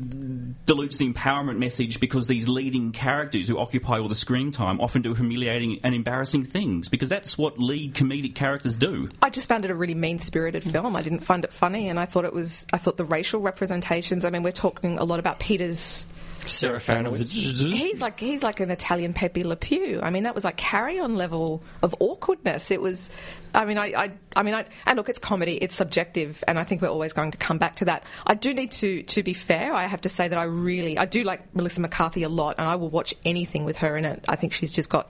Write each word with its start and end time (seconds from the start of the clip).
dilutes 0.65 0.97
the 0.97 1.11
empowerment 1.11 1.57
message 1.57 1.99
because 1.99 2.27
these 2.27 2.49
leading 2.49 2.91
characters 2.91 3.47
who 3.47 3.57
occupy 3.57 3.99
all 3.99 4.09
the 4.09 4.15
screen 4.15 4.51
time 4.51 4.81
often 4.81 5.01
do 5.01 5.13
humiliating 5.13 5.79
and 5.83 5.95
embarrassing 5.95 6.43
things 6.43 6.89
because 6.89 7.09
that's 7.09 7.37
what 7.37 7.57
lead 7.57 7.93
comedic 7.93 8.35
characters 8.35 8.75
do. 8.75 9.09
I 9.21 9.29
just 9.29 9.47
found 9.47 9.65
it 9.65 9.71
a 9.71 9.75
really 9.75 9.95
mean 9.95 10.19
spirited 10.19 10.56
film. 10.63 10.95
I 10.95 11.01
didn't 11.01 11.21
find 11.21 11.43
it 11.43 11.53
funny, 11.53 11.89
and 11.89 11.99
I 11.99 12.05
thought 12.05 12.25
it 12.25 12.33
was. 12.33 12.65
I 12.73 12.77
thought 12.77 12.97
the 12.97 13.05
racial 13.05 13.41
representations. 13.41 14.25
I 14.25 14.29
mean, 14.29 14.43
we're 14.43 14.51
talking 14.51 14.97
a 14.97 15.03
lot 15.03 15.19
about 15.19 15.39
Peter's 15.39 16.05
Serafinowicz. 16.47 17.31
He's 17.31 18.01
like 18.01 18.19
he's 18.19 18.43
like 18.43 18.59
an 18.59 18.71
Italian 18.71 19.13
Pepe 19.13 19.43
Le 19.43 19.55
Pew. 19.55 19.99
I 20.01 20.09
mean, 20.09 20.23
that 20.23 20.35
was 20.35 20.43
like 20.43 20.57
carry 20.57 20.99
on 20.99 21.15
level 21.15 21.63
of 21.81 21.95
awkwardness. 21.99 22.71
It 22.71 22.81
was 22.81 23.09
I 23.53 23.65
mean, 23.65 23.77
I, 23.77 23.85
I, 24.05 24.11
I 24.35 24.43
mean, 24.43 24.53
I, 24.53 24.65
and 24.85 24.97
look, 24.97 25.09
it's 25.09 25.19
comedy, 25.19 25.55
it's 25.57 25.75
subjective, 25.75 26.43
and 26.47 26.59
I 26.59 26.63
think 26.63 26.81
we're 26.81 26.89
always 26.89 27.13
going 27.13 27.31
to 27.31 27.37
come 27.37 27.57
back 27.57 27.77
to 27.77 27.85
that. 27.85 28.03
I 28.25 28.33
do 28.35 28.53
need 28.53 28.71
to, 28.73 29.03
to 29.03 29.23
be 29.23 29.33
fair. 29.33 29.73
I 29.73 29.85
have 29.85 30.01
to 30.01 30.09
say 30.09 30.27
that 30.27 30.37
I 30.37 30.43
really, 30.43 30.97
I 30.97 31.05
do 31.05 31.23
like 31.23 31.55
Melissa 31.55 31.81
McCarthy 31.81 32.23
a 32.23 32.29
lot, 32.29 32.55
and 32.59 32.67
I 32.67 32.75
will 32.75 32.89
watch 32.89 33.13
anything 33.25 33.65
with 33.65 33.77
her 33.77 33.97
in 33.97 34.05
it. 34.05 34.23
I 34.27 34.35
think 34.35 34.53
she's 34.53 34.71
just 34.71 34.89
got, 34.89 35.09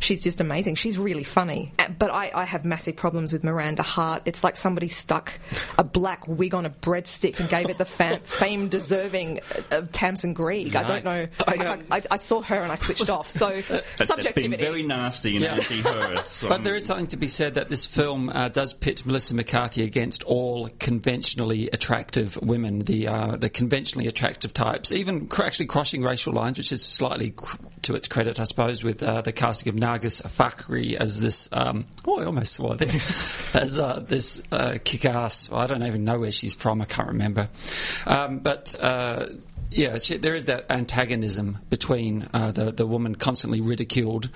she's 0.00 0.22
just 0.22 0.40
amazing. 0.40 0.76
She's 0.76 0.98
really 0.98 1.24
funny. 1.24 1.72
But 1.98 2.10
I, 2.10 2.30
I 2.34 2.44
have 2.44 2.64
massive 2.64 2.96
problems 2.96 3.32
with 3.32 3.42
Miranda 3.44 3.82
Hart. 3.82 4.22
It's 4.26 4.44
like 4.44 4.56
somebody 4.56 4.88
stuck 4.88 5.38
a 5.78 5.84
black 5.84 6.26
wig 6.28 6.54
on 6.54 6.66
a 6.66 6.70
breadstick 6.70 7.40
and 7.40 7.48
gave 7.48 7.68
it 7.70 7.78
the 7.78 7.84
fam, 7.84 8.20
fame 8.24 8.68
deserving 8.68 9.40
of 9.70 9.90
Tamsin 9.92 10.34
Greig. 10.34 10.76
I 10.76 10.84
don't 10.84 11.04
know. 11.04 11.26
Yikes. 11.26 11.84
I, 11.90 11.96
I, 11.96 12.02
I 12.12 12.16
saw 12.16 12.42
her 12.42 12.56
and 12.56 12.70
I 12.70 12.76
switched 12.76 13.10
off. 13.10 13.30
So 13.30 13.48
That, 13.50 13.68
that's 13.68 13.96
been 13.98 14.06
subjectivity. 14.06 14.56
very 14.62 14.82
nasty 14.82 15.36
and 15.36 15.44
Yeah. 15.44 15.54
anti-her. 15.54 16.22
so 16.26 16.48
But 16.48 16.64
there 16.64 16.74
is 16.76 16.84
something 16.86 17.08
to 17.08 17.16
be 17.16 17.26
said 17.26 17.54
that 17.54 17.68
this 17.68 17.77
film 17.86 18.30
uh, 18.30 18.48
does 18.48 18.72
pit 18.72 19.04
Melissa 19.04 19.34
McCarthy 19.34 19.82
against 19.82 20.22
all 20.24 20.68
conventionally 20.78 21.68
attractive 21.72 22.38
women, 22.42 22.80
the 22.80 23.08
uh, 23.08 23.36
the 23.36 23.50
conventionally 23.50 24.06
attractive 24.06 24.52
types, 24.54 24.92
even 24.92 25.28
actually 25.42 25.66
crossing 25.66 26.02
racial 26.02 26.32
lines, 26.32 26.58
which 26.58 26.72
is 26.72 26.82
slightly 26.82 27.30
cr- 27.30 27.56
to 27.82 27.94
its 27.94 28.08
credit, 28.08 28.40
I 28.40 28.44
suppose, 28.44 28.82
with 28.82 29.02
uh, 29.02 29.22
the 29.22 29.32
casting 29.32 29.68
of 29.68 29.74
Nargis 29.76 30.22
Fakhri 30.22 30.94
as 30.96 31.20
this. 31.20 31.48
Um, 31.52 31.86
oh, 32.06 32.20
I 32.20 32.24
almost 32.24 32.54
swore 32.54 32.76
there. 32.76 33.00
as 33.54 33.78
uh, 33.78 34.00
this 34.00 34.42
uh, 34.52 34.78
kick-ass. 34.82 35.50
I 35.52 35.66
don't 35.66 35.82
even 35.82 36.04
know 36.04 36.18
where 36.18 36.32
she's 36.32 36.54
from. 36.54 36.80
I 36.80 36.86
can't 36.86 37.08
remember. 37.08 37.48
Um, 38.06 38.38
but. 38.38 38.74
Yeah, 39.70 39.98
she, 39.98 40.16
there 40.16 40.34
is 40.34 40.46
that 40.46 40.66
antagonism 40.70 41.58
between 41.68 42.28
uh, 42.32 42.52
the 42.52 42.72
the 42.72 42.86
woman 42.86 43.14
constantly 43.14 43.60
ridiculed, 43.60 44.30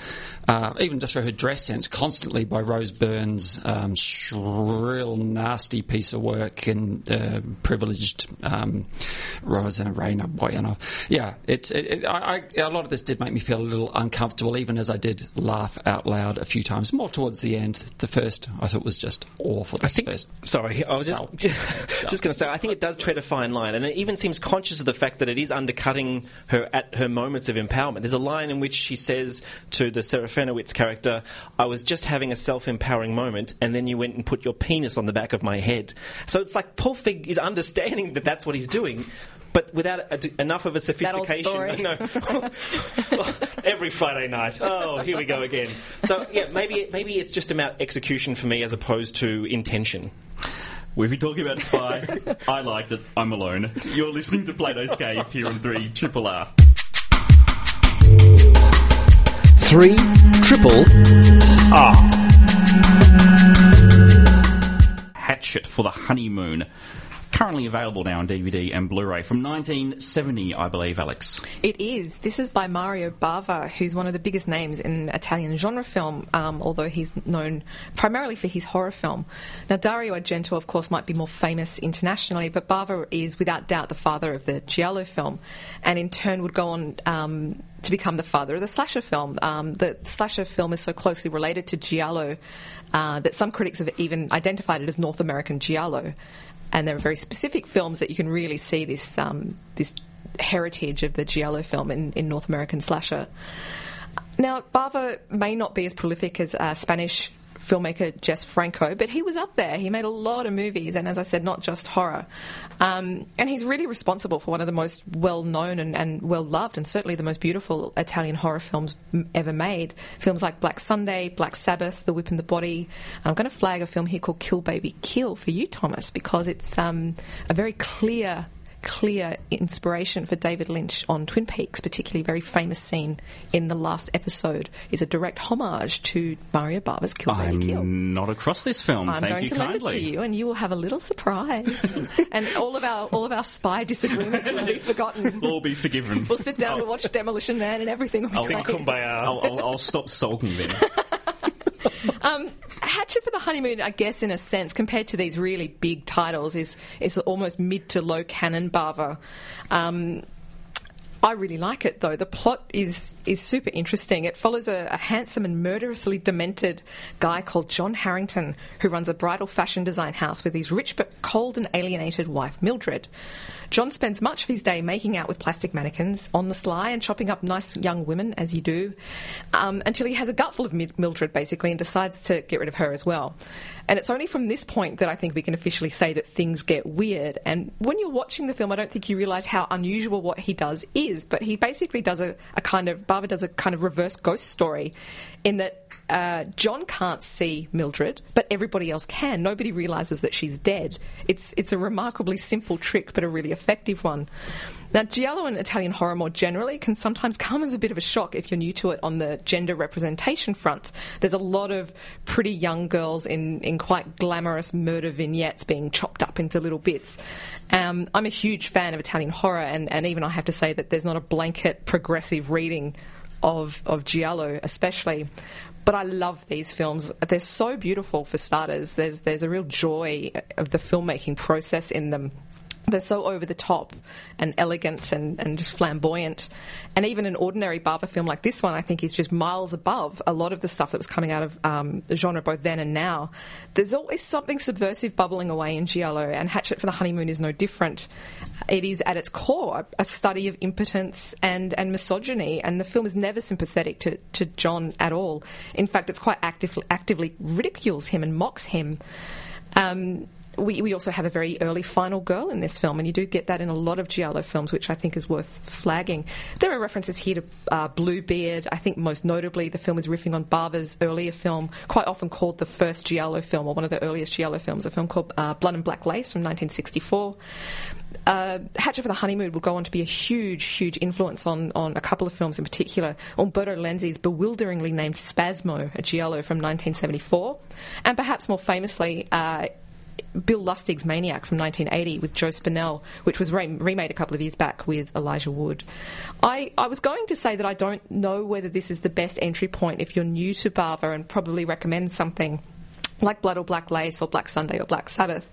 uh, 0.47 0.75
even 0.79 1.01
just 1.01 1.15
for 1.15 1.23
her 1.23 1.31
dress 1.31 1.63
sense, 1.63 1.89
constantly 1.89 2.45
by 2.45 2.61
Rose 2.61 2.93
Byrne's 2.93 3.59
um, 3.65 3.95
shrill, 3.95 5.17
nasty 5.17 5.81
piece 5.81 6.13
of 6.13 6.21
work 6.21 6.67
and 6.67 7.11
uh, 7.11 7.41
privileged 7.63 8.29
um, 8.43 8.87
Rosanna 9.43 9.93
Rayner. 9.93 10.27
Boy, 10.27 10.51
you 10.51 10.61
know, 10.61 10.77
yeah, 11.09 11.35
it's 11.47 11.71
it, 11.71 11.87
it, 11.87 12.05
I, 12.05 12.43
I, 12.57 12.61
a 12.61 12.69
lot 12.69 12.85
of 12.85 12.91
this 12.91 13.01
did 13.01 13.19
make 13.19 13.33
me 13.33 13.41
feel 13.41 13.59
a 13.59 13.63
little 13.63 13.91
uncomfortable, 13.95 14.59
even 14.59 14.77
as 14.77 14.91
I 14.91 14.99
did 14.99 15.27
laugh 15.35 15.79
out 15.87 16.07
loud 16.07 16.37
a 16.37 16.45
few 16.45 16.63
times. 16.63 16.93
More 16.93 17.09
towards 17.09 17.41
the 17.41 17.57
end, 17.57 17.85
the 17.99 18.07
first 18.07 18.51
I 18.61 18.69
thought 18.69 18.85
was 18.85 18.99
just 18.99 19.27
awful. 19.39 19.79
I 19.83 19.89
think, 19.89 20.11
first, 20.11 20.29
sorry, 20.45 20.85
I 20.85 20.97
was 20.97 21.07
just, 21.07 21.17
Salt. 21.17 21.37
just 22.09 22.23
going 22.23 22.33
to 22.33 22.39
say, 22.39 22.49
I 22.49 22.59
think 22.59 22.75
it 22.75 22.81
does 22.81 22.99
tread 22.99 23.17
a 23.17 23.23
fine 23.23 23.53
line, 23.53 23.75
and 23.75 23.87
it 23.87 23.97
even 23.97 24.17
seems 24.17 24.39
conscious 24.39 24.79
of 24.81 24.87
the 24.87 24.95
fact 24.95 25.21
that 25.23 25.29
it 25.29 25.39
is 25.39 25.53
undercutting 25.53 26.27
her 26.49 26.69
at 26.73 26.97
her 26.97 27.09
moments 27.09 27.49
of 27.49 27.55
empowerment. 27.55 28.01
There's 28.01 28.13
a 28.13 28.19
line 28.19 28.51
in 28.51 28.59
which 28.59 28.75
she 28.75 28.97
says 28.97 29.41
to 29.71 29.89
the 29.89 30.01
Serafinowicz 30.01 30.75
character, 30.75 31.23
I 31.61 31.67
was 31.67 31.85
just 31.85 32.05
having 32.07 32.33
a 32.33 32.37
self 32.37 32.67
empowering 32.67 33.15
moment, 33.15 33.55
and 33.61 33.73
then 33.73 33.87
you 33.87 33.97
went 33.97 34.17
and 34.17 34.27
put 34.27 34.45
your 34.45 34.53
penis 34.53 34.99
on 34.99 35.07
the 35.07 35.13
back 35.13 35.33
of 35.33 35.45
my 35.45 35.61
head. 35.61 35.95
So 36.27 36.41
it's 36.41 36.57
like 36.57 36.75
Paul 36.75 36.97
Feig 36.97 37.29
is 37.29 37.39
understanding 37.39 38.15
that 38.15 38.25
that's 38.25 38.45
what 38.45 38.57
he's 38.57 38.67
doing. 38.67 39.05
But 39.53 39.73
without 39.73 40.01
a, 40.11 40.41
enough 40.41 40.65
of 40.65 40.75
a 40.75 40.79
old 40.79 40.83
sophistication, 40.83 41.45
story. 41.45 41.77
no, 41.83 41.93
every 43.65 43.91
Friday 43.91 44.27
night. 44.27 44.59
Oh, 44.61 44.99
here 44.99 45.17
we 45.17 45.25
go 45.25 45.43
again. 45.43 45.71
So 46.05 46.27
yeah, 46.33 46.49
maybe 46.53 46.89
maybe 46.91 47.19
it's 47.21 47.31
just 47.31 47.53
about 47.53 47.81
execution 47.81 48.35
for 48.35 48.49
me 48.49 48.65
as 48.65 48.73
opposed 48.73 49.17
to 49.17 49.45
intention. 49.45 50.11
We've 50.95 51.09
been 51.09 51.19
talking 51.19 51.47
about 51.47 51.59
Spy. 51.59 52.07
I 52.47 52.61
liked 52.61 52.93
it. 52.93 53.01
I'm 53.17 53.33
alone. 53.33 53.71
You're 53.95 54.13
listening 54.13 54.45
to 54.45 54.53
Plato's 54.53 54.95
Cave 54.95 55.33
here 55.33 55.47
on 55.47 55.59
3 55.59 55.89
Triple 55.91 56.27
R. 56.27 56.53
3 59.57 59.97
Triple 60.43 60.85
R. 61.73 61.95
Hatchet 65.15 65.67
for 65.67 65.83
the 65.83 65.91
Honeymoon. 65.91 66.67
Currently 67.33 67.65
available 67.65 68.05
now 68.05 68.19
on 68.19 68.29
DVD 68.29 68.77
and 68.77 68.91
Blu-ray 68.91 69.23
from 69.23 69.43
1970, 69.43 70.55
I 70.55 70.69
believe, 70.69 70.99
Alex. 70.99 71.41
It 71.63 71.81
is. 71.81 72.19
This 72.19 72.39
is 72.39 72.51
by 72.51 72.67
Mario 72.67 73.11
Bava, 73.11 73.71
who's 73.71 73.95
one 73.95 74.07
of 74.07 74.13
the 74.13 74.19
biggest 74.19 74.47
names 74.47 74.81
in 74.81 75.09
Italian 75.09 75.57
genre 75.57 75.83
film, 75.83 76.27
um, 76.35 76.61
although 76.61 76.91
he's 76.91 77.11
known 77.25 77.65
primarily 77.97 78.37
for 78.37 78.49
his 78.49 78.67
horror 78.67 78.91
film. 78.91 79.25
Now, 79.71 79.77
Dario 79.77 80.15
Argento, 80.15 80.59
of 80.59 80.67
course, 80.67 80.91
might 80.91 81.07
be 81.07 81.15
more 81.15 81.27
famous 81.27 81.79
internationally, 81.79 82.51
but 82.51 82.69
Bava 82.69 83.07
is 83.11 83.39
without 83.39 83.67
doubt 83.67 83.89
the 83.89 83.95
father 83.95 84.35
of 84.35 84.45
the 84.45 84.61
Giallo 84.61 85.07
film, 85.07 85.39
and 85.83 85.99
in 85.99 86.11
turn 86.11 86.43
would 86.43 86.55
go 86.55 86.69
on. 86.69 86.97
Um, 87.07 87.63
to 87.83 87.91
become 87.91 88.17
the 88.17 88.23
father 88.23 88.55
of 88.55 88.61
the 88.61 88.69
slasher 88.69 89.01
film. 89.01 89.41
Um, 89.43 89.75
the 89.75 89.97
slasher 90.05 90.45
film 90.45 90.73
is 90.73 90.81
so 90.81 90.93
closely 90.93 91.31
related 91.31 91.67
to 91.69 91.77
Giallo 91.77 92.37
uh, 92.93 93.21
that 93.21 93.35
some 93.35 93.51
critics 93.51 93.79
have 93.79 93.91
even 93.99 94.29
identified 94.33 94.83
it 94.83 94.89
as 94.89 94.99
North 94.99 95.21
American 95.21 95.59
Giallo. 95.59 96.15
And 96.73 96.89
there 96.89 96.97
are 96.97 97.01
very 97.01 97.17
specific 97.17 97.67
films 97.67 97.99
that 97.99 98.11
you 98.11 98.17
can 98.17 98.29
really 98.29 98.57
see 98.57 98.85
this 98.85 99.19
um, 99.19 99.59
this 99.75 99.95
heritage 100.41 101.03
of 101.03 101.13
the 101.13 101.25
Giallo 101.25 101.63
film 101.63 101.91
in, 101.91 102.13
in 102.13 102.29
North 102.29 102.49
American 102.49 102.81
slasher. 102.81 103.27
Now, 104.39 104.63
Bava 104.75 105.19
may 105.31 105.55
not 105.55 105.75
be 105.75 105.85
as 105.85 105.95
prolific 105.95 106.41
as 106.41 106.55
uh, 106.55 106.75
Spanish 106.75 107.31
filmmaker 107.63 108.19
Jess 108.21 108.45
Franco, 108.45 108.95
but 108.95 109.09
he 109.09 109.23
was 109.23 109.37
up 109.37 109.55
there. 109.55 109.79
He 109.79 109.91
made 109.91 110.05
a 110.05 110.11
lot 110.11 110.47
of 110.47 110.53
movies, 110.53 110.97
and 110.97 111.07
as 111.07 111.19
I 111.19 111.23
said, 111.23 111.45
not 111.45 111.61
just 111.61 111.87
horror. 111.87 112.27
Um, 112.81 113.27
and 113.39 113.49
he's 113.49 113.65
really 113.65 113.87
responsible 113.87 114.41
for 114.41 114.51
one 114.51 114.61
of 114.61 114.67
the 114.67 114.73
most 114.73 115.03
well 115.13 115.43
known 115.43 115.79
and, 115.79 115.97
and 115.97 116.23
well 116.23 116.43
loved, 116.43 116.77
and 116.77 116.87
certainly 116.87 117.15
the 117.15 117.23
most 117.23 117.41
beautiful 117.41 117.93
Italian 117.97 118.35
horror 118.35 118.61
films 118.61 118.97
ever 119.35 119.53
made. 119.53 119.95
Films 120.19 120.43
like 120.43 120.61
Black 120.61 120.81
Sunday, 120.81 121.29
Black 121.29 121.57
Sabbath, 121.57 122.05
The 122.05 122.13
Whip 122.13 122.31
and 122.31 122.39
the 122.39 122.45
Body. 122.45 122.89
I'm 123.25 123.35
going 123.35 123.49
to 123.49 123.57
flag 123.57 123.83
a 123.83 123.87
film 123.87 124.07
here 124.07 124.21
called 124.21 124.41
Kill 124.41 124.61
Baby 124.61 124.95
Kill 125.03 125.37
for 125.37 125.51
you, 125.51 125.67
Thomas, 125.67 126.11
because 126.11 126.49
it's 126.49 126.77
um, 126.79 127.15
a 127.49 127.55
very 127.55 127.73
clear 127.75 128.47
clear 128.83 129.37
inspiration 129.51 130.27
for 130.27 130.37
David 130.37 130.69
Lynch 130.69 131.05
on 131.09 131.27
Twin 131.27 131.47
Peaks, 131.47 131.81
particularly 131.81 132.21
a 132.21 132.25
very 132.25 132.41
famous 132.41 132.79
scene 132.79 133.19
in 133.53 133.69
the 133.69 133.75
last 133.75 134.11
episode 134.15 134.69
is 134.91 135.03
a 135.03 135.07
direct 135.07 135.39
homage 135.39 136.03
to 136.03 136.37
Mario 136.53 136.81
Bava's 136.81 137.15
Kill 137.15 137.35
Baby 137.35 137.67
Kill. 137.67 137.81
I'm 137.81 138.15
not 138.15 138.29
across 138.29 138.63
this 138.63 138.83
film. 138.83 139.09
I'm 139.09 139.21
Thank 139.21 139.33
going 139.33 139.43
you 139.45 139.49
to 139.51 139.55
lend 139.57 139.77
it 139.77 139.87
to 139.87 139.99
you, 139.99 140.21
and 140.23 140.35
you 140.35 140.47
will 140.47 140.55
have 140.55 140.73
a 140.73 140.77
little 140.77 141.01
surprise. 141.01 142.21
and 142.33 142.47
all 142.57 142.77
of 142.77 142.85
our 142.85 143.07
all 143.09 143.25
of 143.25 143.33
our 143.33 143.45
spy 143.45 143.85
disagreements 143.85 144.53
will 144.53 144.67
be 144.67 144.79
forgotten. 144.79 145.41
All 145.45 145.61
be 145.61 145.75
forgiven. 145.75 146.27
We'll 146.29 146.39
sit 146.39 146.57
down 146.57 146.79
and 146.81 146.89
watch 146.89 147.11
Demolition 147.11 147.59
Man, 147.59 147.81
and 147.81 147.91
everything 147.91 148.23
will 148.23 148.31
be 148.31 148.47
Sing 148.47 148.89
I'll, 148.89 149.41
I'll, 149.43 149.61
I'll 149.61 149.79
stop 149.79 150.09
sulking 150.09 150.57
then. 150.57 150.75
Um, 152.23 152.49
Hatchet 152.81 153.25
for 153.25 153.31
the 153.31 153.39
Honeymoon, 153.39 153.81
I 153.81 153.91
guess, 153.91 154.23
in 154.23 154.31
a 154.31 154.39
sense, 154.39 154.73
compared 154.73 155.09
to 155.09 155.17
these 155.17 155.39
really 155.39 155.69
big 155.69 156.05
titles, 156.07 156.55
is 156.55 156.77
is 157.01 157.19
almost 157.19 157.59
mid 157.59 157.89
to 157.91 158.03
low 158.03 158.25
canon 158.25 158.71
Bava. 158.71 159.19
Um, 159.71 160.23
I 161.23 161.33
really 161.33 161.59
like 161.59 161.85
it 161.85 162.01
though. 162.01 162.17
The 162.17 162.27
plot 162.27 162.69
is 162.75 163.13
is 163.27 163.41
super 163.41 163.71
interesting. 163.73 164.25
It 164.25 164.37
follows 164.37 164.67
a, 164.67 164.89
a 164.91 164.97
handsome 164.97 165.45
and 165.45 165.63
murderously 165.63 166.19
demented 166.19 166.83
guy 167.21 167.43
called 167.43 167.69
John 167.69 167.95
Harrington 167.95 168.57
who 168.81 168.89
runs 168.89 169.09
a 169.09 169.15
bridal 169.15 169.47
fashion 169.47 169.85
design 169.85 170.15
house 170.15 170.43
with 170.43 170.55
his 170.55 170.73
rich 170.73 170.97
but 170.97 171.13
cold 171.23 171.57
and 171.57 171.69
alienated 171.75 172.27
wife 172.27 172.61
Mildred. 172.61 173.07
John 173.73 173.91
spends 173.91 174.21
much 174.21 174.43
of 174.43 174.49
his 174.49 174.63
day 174.63 174.83
making 174.83 175.17
out 175.17 175.29
with 175.29 175.39
plastic 175.39 175.73
mannequins 175.73 176.29
on 176.35 176.49
the 176.49 176.55
sly 176.55 176.91
and 176.91 177.01
chopping 177.01 177.31
up 177.31 177.43
nice 177.43 177.75
young 177.75 178.05
women, 178.05 178.35
as 178.35 178.53
you 178.53 178.61
do, 178.61 178.93
um, 179.55 179.83
until 179.87 180.07
he 180.07 180.13
has 180.13 180.29
a 180.29 180.35
gutful 180.35 180.67
of 180.67 180.75
Mildred, 180.75 181.33
basically, 181.33 181.71
and 181.71 181.79
decides 181.79 182.23
to 182.25 182.43
get 182.43 182.61
rid 182.61 182.69
of 182.69 182.75
her 182.75 182.93
as 182.93 183.07
well. 183.07 183.35
And 183.89 183.99
it's 183.99 184.11
only 184.11 184.27
from 184.27 184.49
this 184.49 184.63
point 184.63 184.99
that 184.99 185.09
I 185.09 185.15
think 185.15 185.35
we 185.35 185.41
can 185.41 185.55
officially 185.55 185.89
say 185.89 186.13
that 186.13 186.27
things 186.27 186.63
get 186.63 186.85
weird. 186.85 187.39
And 187.47 187.73
when 187.79 187.99
you're 187.99 188.11
watching 188.11 188.47
the 188.47 188.53
film, 188.53 188.73
I 188.73 188.77
don't 188.77 188.91
think 188.91 189.09
you 189.09 189.17
realise 189.17 189.47
how 189.47 189.67
unusual 189.71 190.21
what 190.21 190.39
he 190.39 190.53
does 190.53 190.85
is, 190.95 191.12
but 191.25 191.43
he 191.43 191.57
basically 191.57 192.01
does 192.01 192.21
a, 192.21 192.35
a 192.55 192.61
kind 192.61 192.89
of, 192.89 193.07
Barbara 193.07 193.29
does 193.29 193.43
a 193.43 193.49
kind 193.49 193.75
of 193.75 193.83
reverse 193.83 194.17
ghost 194.17 194.49
story 194.49 194.95
in 195.45 195.59
that 195.59 195.87
uh, 196.09 196.45
John 196.57 196.85
can't 196.85 197.23
see 197.23 197.69
Mildred, 197.73 198.21
but 198.35 198.47
everybody 198.51 198.91
else 198.91 199.07
can. 199.07 199.43
Nobody 199.43 199.73
realizes 199.73 200.21
that 200.21 200.35
she's 200.35 200.59
dead. 200.59 200.99
It's 201.27 201.55
it's 201.57 201.73
a 201.73 201.79
remarkably 201.79 202.37
simple 202.37 202.77
trick, 202.77 203.13
but 203.13 203.25
a 203.25 203.29
really 203.29 203.53
effective 203.53 204.05
one. 204.05 204.29
Now, 204.95 205.05
Giallo 205.05 205.47
and 205.47 205.57
Italian 205.57 205.93
horror 205.93 206.15
more 206.15 206.29
generally 206.29 206.79
can 206.79 206.95
sometimes 206.95 207.37
come 207.37 207.63
as 207.63 207.73
a 207.73 207.79
bit 207.79 207.91
of 207.91 207.99
a 207.99 208.03
shock 208.03 208.35
if 208.35 208.51
you're 208.51 208.59
new 208.59 208.73
to 208.75 208.91
it 208.91 209.01
on 209.03 209.19
the 209.19 209.41
gender 209.45 209.75
representation 209.75 210.55
front. 210.55 210.93
There's 211.21 211.33
a 211.33 211.39
lot 211.39 211.71
of 211.71 211.93
pretty 212.25 212.51
young 212.51 212.89
girls 212.89 213.25
in, 213.25 213.61
in 213.61 213.79
quite 213.79 214.17
glamorous 214.17 214.75
murder 214.75 215.11
vignettes 215.11 215.65
being 215.65 215.91
chopped 215.91 216.23
up 216.23 216.39
into 216.39 216.61
little 216.61 216.79
bits. 216.79 217.17
Um, 217.71 218.09
I'm 218.15 218.27
a 218.27 218.31
huge 218.31 218.69
fan 218.69 218.93
of 218.93 219.01
Italian 219.01 219.31
horror, 219.31 219.63
and, 219.63 219.91
and 219.91 220.07
even 220.07 220.25
I 220.25 220.29
have 220.29 220.45
to 220.47 220.53
say 220.53 220.73
that 220.75 220.91
there's 220.91 221.05
not 221.05 221.17
a 221.17 221.21
blanket 221.21 221.87
progressive 221.87 222.51
reading 222.51 222.95
of 223.43 223.83
of 223.87 224.05
Giallo, 224.05 224.61
especially. 224.63 225.27
But 225.85 225.97
I 225.97 226.05
love 226.05 226.47
these 226.47 226.73
films. 226.73 227.11
They're 227.27 227.41
so 227.41 227.77
beautiful 227.77 228.25
for 228.25 228.39
starters. 228.39 228.95
There's 228.95 229.21
there's 229.21 229.43
a 229.43 229.49
real 229.49 229.65
joy 229.65 230.31
of 230.57 230.71
the 230.71 230.79
filmmaking 230.79 231.37
process 231.37 231.91
in 231.91 232.11
them. 232.11 232.31
They're 232.87 233.01
so 233.01 233.25
over 233.25 233.47
the 233.47 233.55
top 233.55 233.95
and 234.39 234.55
elegant 234.59 235.13
and, 235.13 235.39
and 235.39 235.57
just 235.57 235.73
flamboyant. 235.73 236.49
And 236.97 237.07
even 237.07 237.27
an 237.27 237.37
ordinary 237.37 237.79
Bava 237.79 238.09
film 238.09 238.27
like 238.27 238.43
this 238.43 238.63
one, 238.63 238.75
I 238.75 238.81
think, 238.81 239.05
is 239.05 239.13
just 239.13 239.31
miles 239.31 239.73
above 239.73 240.21
a 240.27 240.33
lot 240.33 240.53
of 240.53 240.61
the 240.61 240.69
stuff 240.69 240.91
that 240.91 240.99
was 240.99 241.07
coming 241.07 241.31
out 241.31 241.45
of 241.45 241.59
um, 241.65 242.03
the 242.09 242.17
genre 242.17 242.43
both 242.43 242.63
then 242.63 242.81
and 242.81 242.93
now. 242.93 243.31
There's 243.75 243.95
always 243.95 244.21
something 244.21 244.59
subversive 244.59 245.15
bubbling 245.15 245.49
away 245.49 245.77
in 245.77 245.87
Giallo, 245.87 246.29
and 246.29 246.49
Hatchet 246.49 246.81
for 246.81 246.87
the 246.87 246.93
Honeymoon 246.93 247.29
is 247.29 247.39
no 247.39 247.53
different. 247.53 248.09
It 248.69 248.85
is, 248.85 249.01
at 249.07 249.17
its 249.17 249.29
core, 249.29 249.87
a 249.99 250.05
study 250.05 250.49
of 250.49 250.57
impotence 250.61 251.35
and, 251.41 251.73
and 251.75 251.93
misogyny, 251.93 252.63
and 252.63 252.81
the 252.81 252.85
film 252.85 253.07
is 253.07 253.15
never 253.15 253.41
sympathetic 253.41 254.01
to, 254.01 254.17
to 254.35 254.47
John 254.47 254.93
at 254.99 255.13
all. 255.13 255.45
In 255.75 255.87
fact, 255.87 256.11
it's 256.11 256.19
quite 256.19 256.39
active, 256.43 256.77
actively 256.91 257.35
ridicules 257.39 258.09
him 258.09 258.25
and 258.25 258.35
mocks 258.35 258.65
him. 258.65 258.99
Um, 259.77 260.27
we, 260.59 260.83
we 260.83 260.93
also 260.93 261.11
have 261.11 261.25
a 261.25 261.31
very 261.31 261.59
early 261.61 261.83
final 261.83 262.21
girl 262.21 262.51
in 262.51 262.61
this 262.61 262.79
film, 262.79 262.99
and 262.99 263.07
you 263.07 263.13
do 263.13 263.25
get 263.27 263.47
that 263.47 263.61
in 263.61 263.69
a 263.69 263.75
lot 263.75 263.99
of 263.99 264.09
Giallo 264.09 264.43
films, 264.43 264.73
which 264.73 264.91
I 264.91 264.95
think 264.95 265.17
is 265.17 265.29
worth 265.29 265.61
flagging. 265.65 266.27
There 266.61 266.73
are 266.73 266.79
references 266.79 267.17
here 267.17 267.37
to 267.37 267.45
uh, 267.71 267.89
Bluebeard. 267.89 268.69
I 268.71 268.77
think 268.77 268.97
most 268.97 269.25
notably, 269.25 269.69
the 269.69 269.79
film 269.79 269.99
is 269.99 270.07
riffing 270.07 270.35
on 270.35 270.43
Bava's 270.43 270.97
earlier 271.01 271.33
film, 271.33 271.71
quite 271.89 272.07
often 272.07 272.29
called 272.29 272.59
the 272.59 272.67
first 272.67 273.07
Giallo 273.07 273.41
film, 273.41 273.67
or 273.67 273.75
one 273.75 273.85
of 273.85 273.91
the 273.91 274.03
earliest 274.03 274.33
Giallo 274.33 274.59
films, 274.59 274.87
a 274.87 274.91
film 274.91 275.09
called 275.09 275.33
uh, 275.37 275.55
Blood 275.55 275.75
and 275.75 275.85
Black 275.85 276.05
Lace 276.05 276.33
from 276.33 276.43
1964. 276.43 277.37
Uh, 278.27 278.59
Hatchet 278.77 279.03
for 279.03 279.09
the 279.09 279.15
Honeymoon 279.15 279.53
would 279.53 279.63
go 279.63 279.77
on 279.77 279.85
to 279.85 279.91
be 279.91 280.03
a 280.03 280.05
huge, 280.05 280.65
huge 280.65 280.99
influence 281.01 281.47
on, 281.47 281.73
on 281.75 281.97
a 281.97 282.01
couple 282.01 282.27
of 282.27 282.33
films 282.33 282.59
in 282.59 282.65
particular. 282.65 283.17
Umberto 283.39 283.75
Lenzi's 283.75 284.19
bewilderingly 284.19 284.93
named 284.93 285.15
Spasmo, 285.15 285.91
a 285.95 286.03
Giallo 286.03 286.43
from 286.43 286.59
1974, 286.59 287.59
and 288.05 288.17
perhaps 288.17 288.49
more 288.49 288.59
famously, 288.59 289.29
uh, 289.33 289.69
Bill 290.45 290.63
Lustig's 290.63 291.05
Maniac 291.05 291.47
from 291.47 291.59
1980 291.59 292.21
with 292.21 292.33
Joe 292.35 292.49
Spinell, 292.49 293.03
which 293.25 293.39
was 293.39 293.53
re- 293.53 293.67
remade 293.67 294.11
a 294.11 294.15
couple 294.15 294.35
of 294.35 294.41
years 294.41 294.55
back 294.55 294.87
with 294.87 295.15
Elijah 295.15 295.51
Wood. 295.51 295.85
I, 296.43 296.73
I 296.79 296.87
was 296.87 297.01
going 297.01 297.27
to 297.27 297.37
say 297.37 297.57
that 297.57 297.67
I 297.67 297.75
don't 297.75 298.09
know 298.11 298.45
whether 298.45 298.69
this 298.69 298.91
is 298.91 299.01
the 299.01 299.11
best 299.11 299.39
entry 299.43 299.69
point 299.69 300.01
if 300.01 300.17
you're 300.17 300.25
new 300.25 300.55
to 300.55 300.71
Bava 300.71 301.15
and 301.15 301.29
probably 301.29 301.65
recommend 301.65 302.13
something 302.13 302.63
like 303.21 303.43
Blood 303.43 303.59
or 303.59 303.65
Black 303.65 303.91
Lace 303.91 304.21
or 304.21 304.29
Black 304.29 304.49
Sunday 304.49 304.81
or 304.81 304.85
Black 304.85 305.09
Sabbath. 305.09 305.49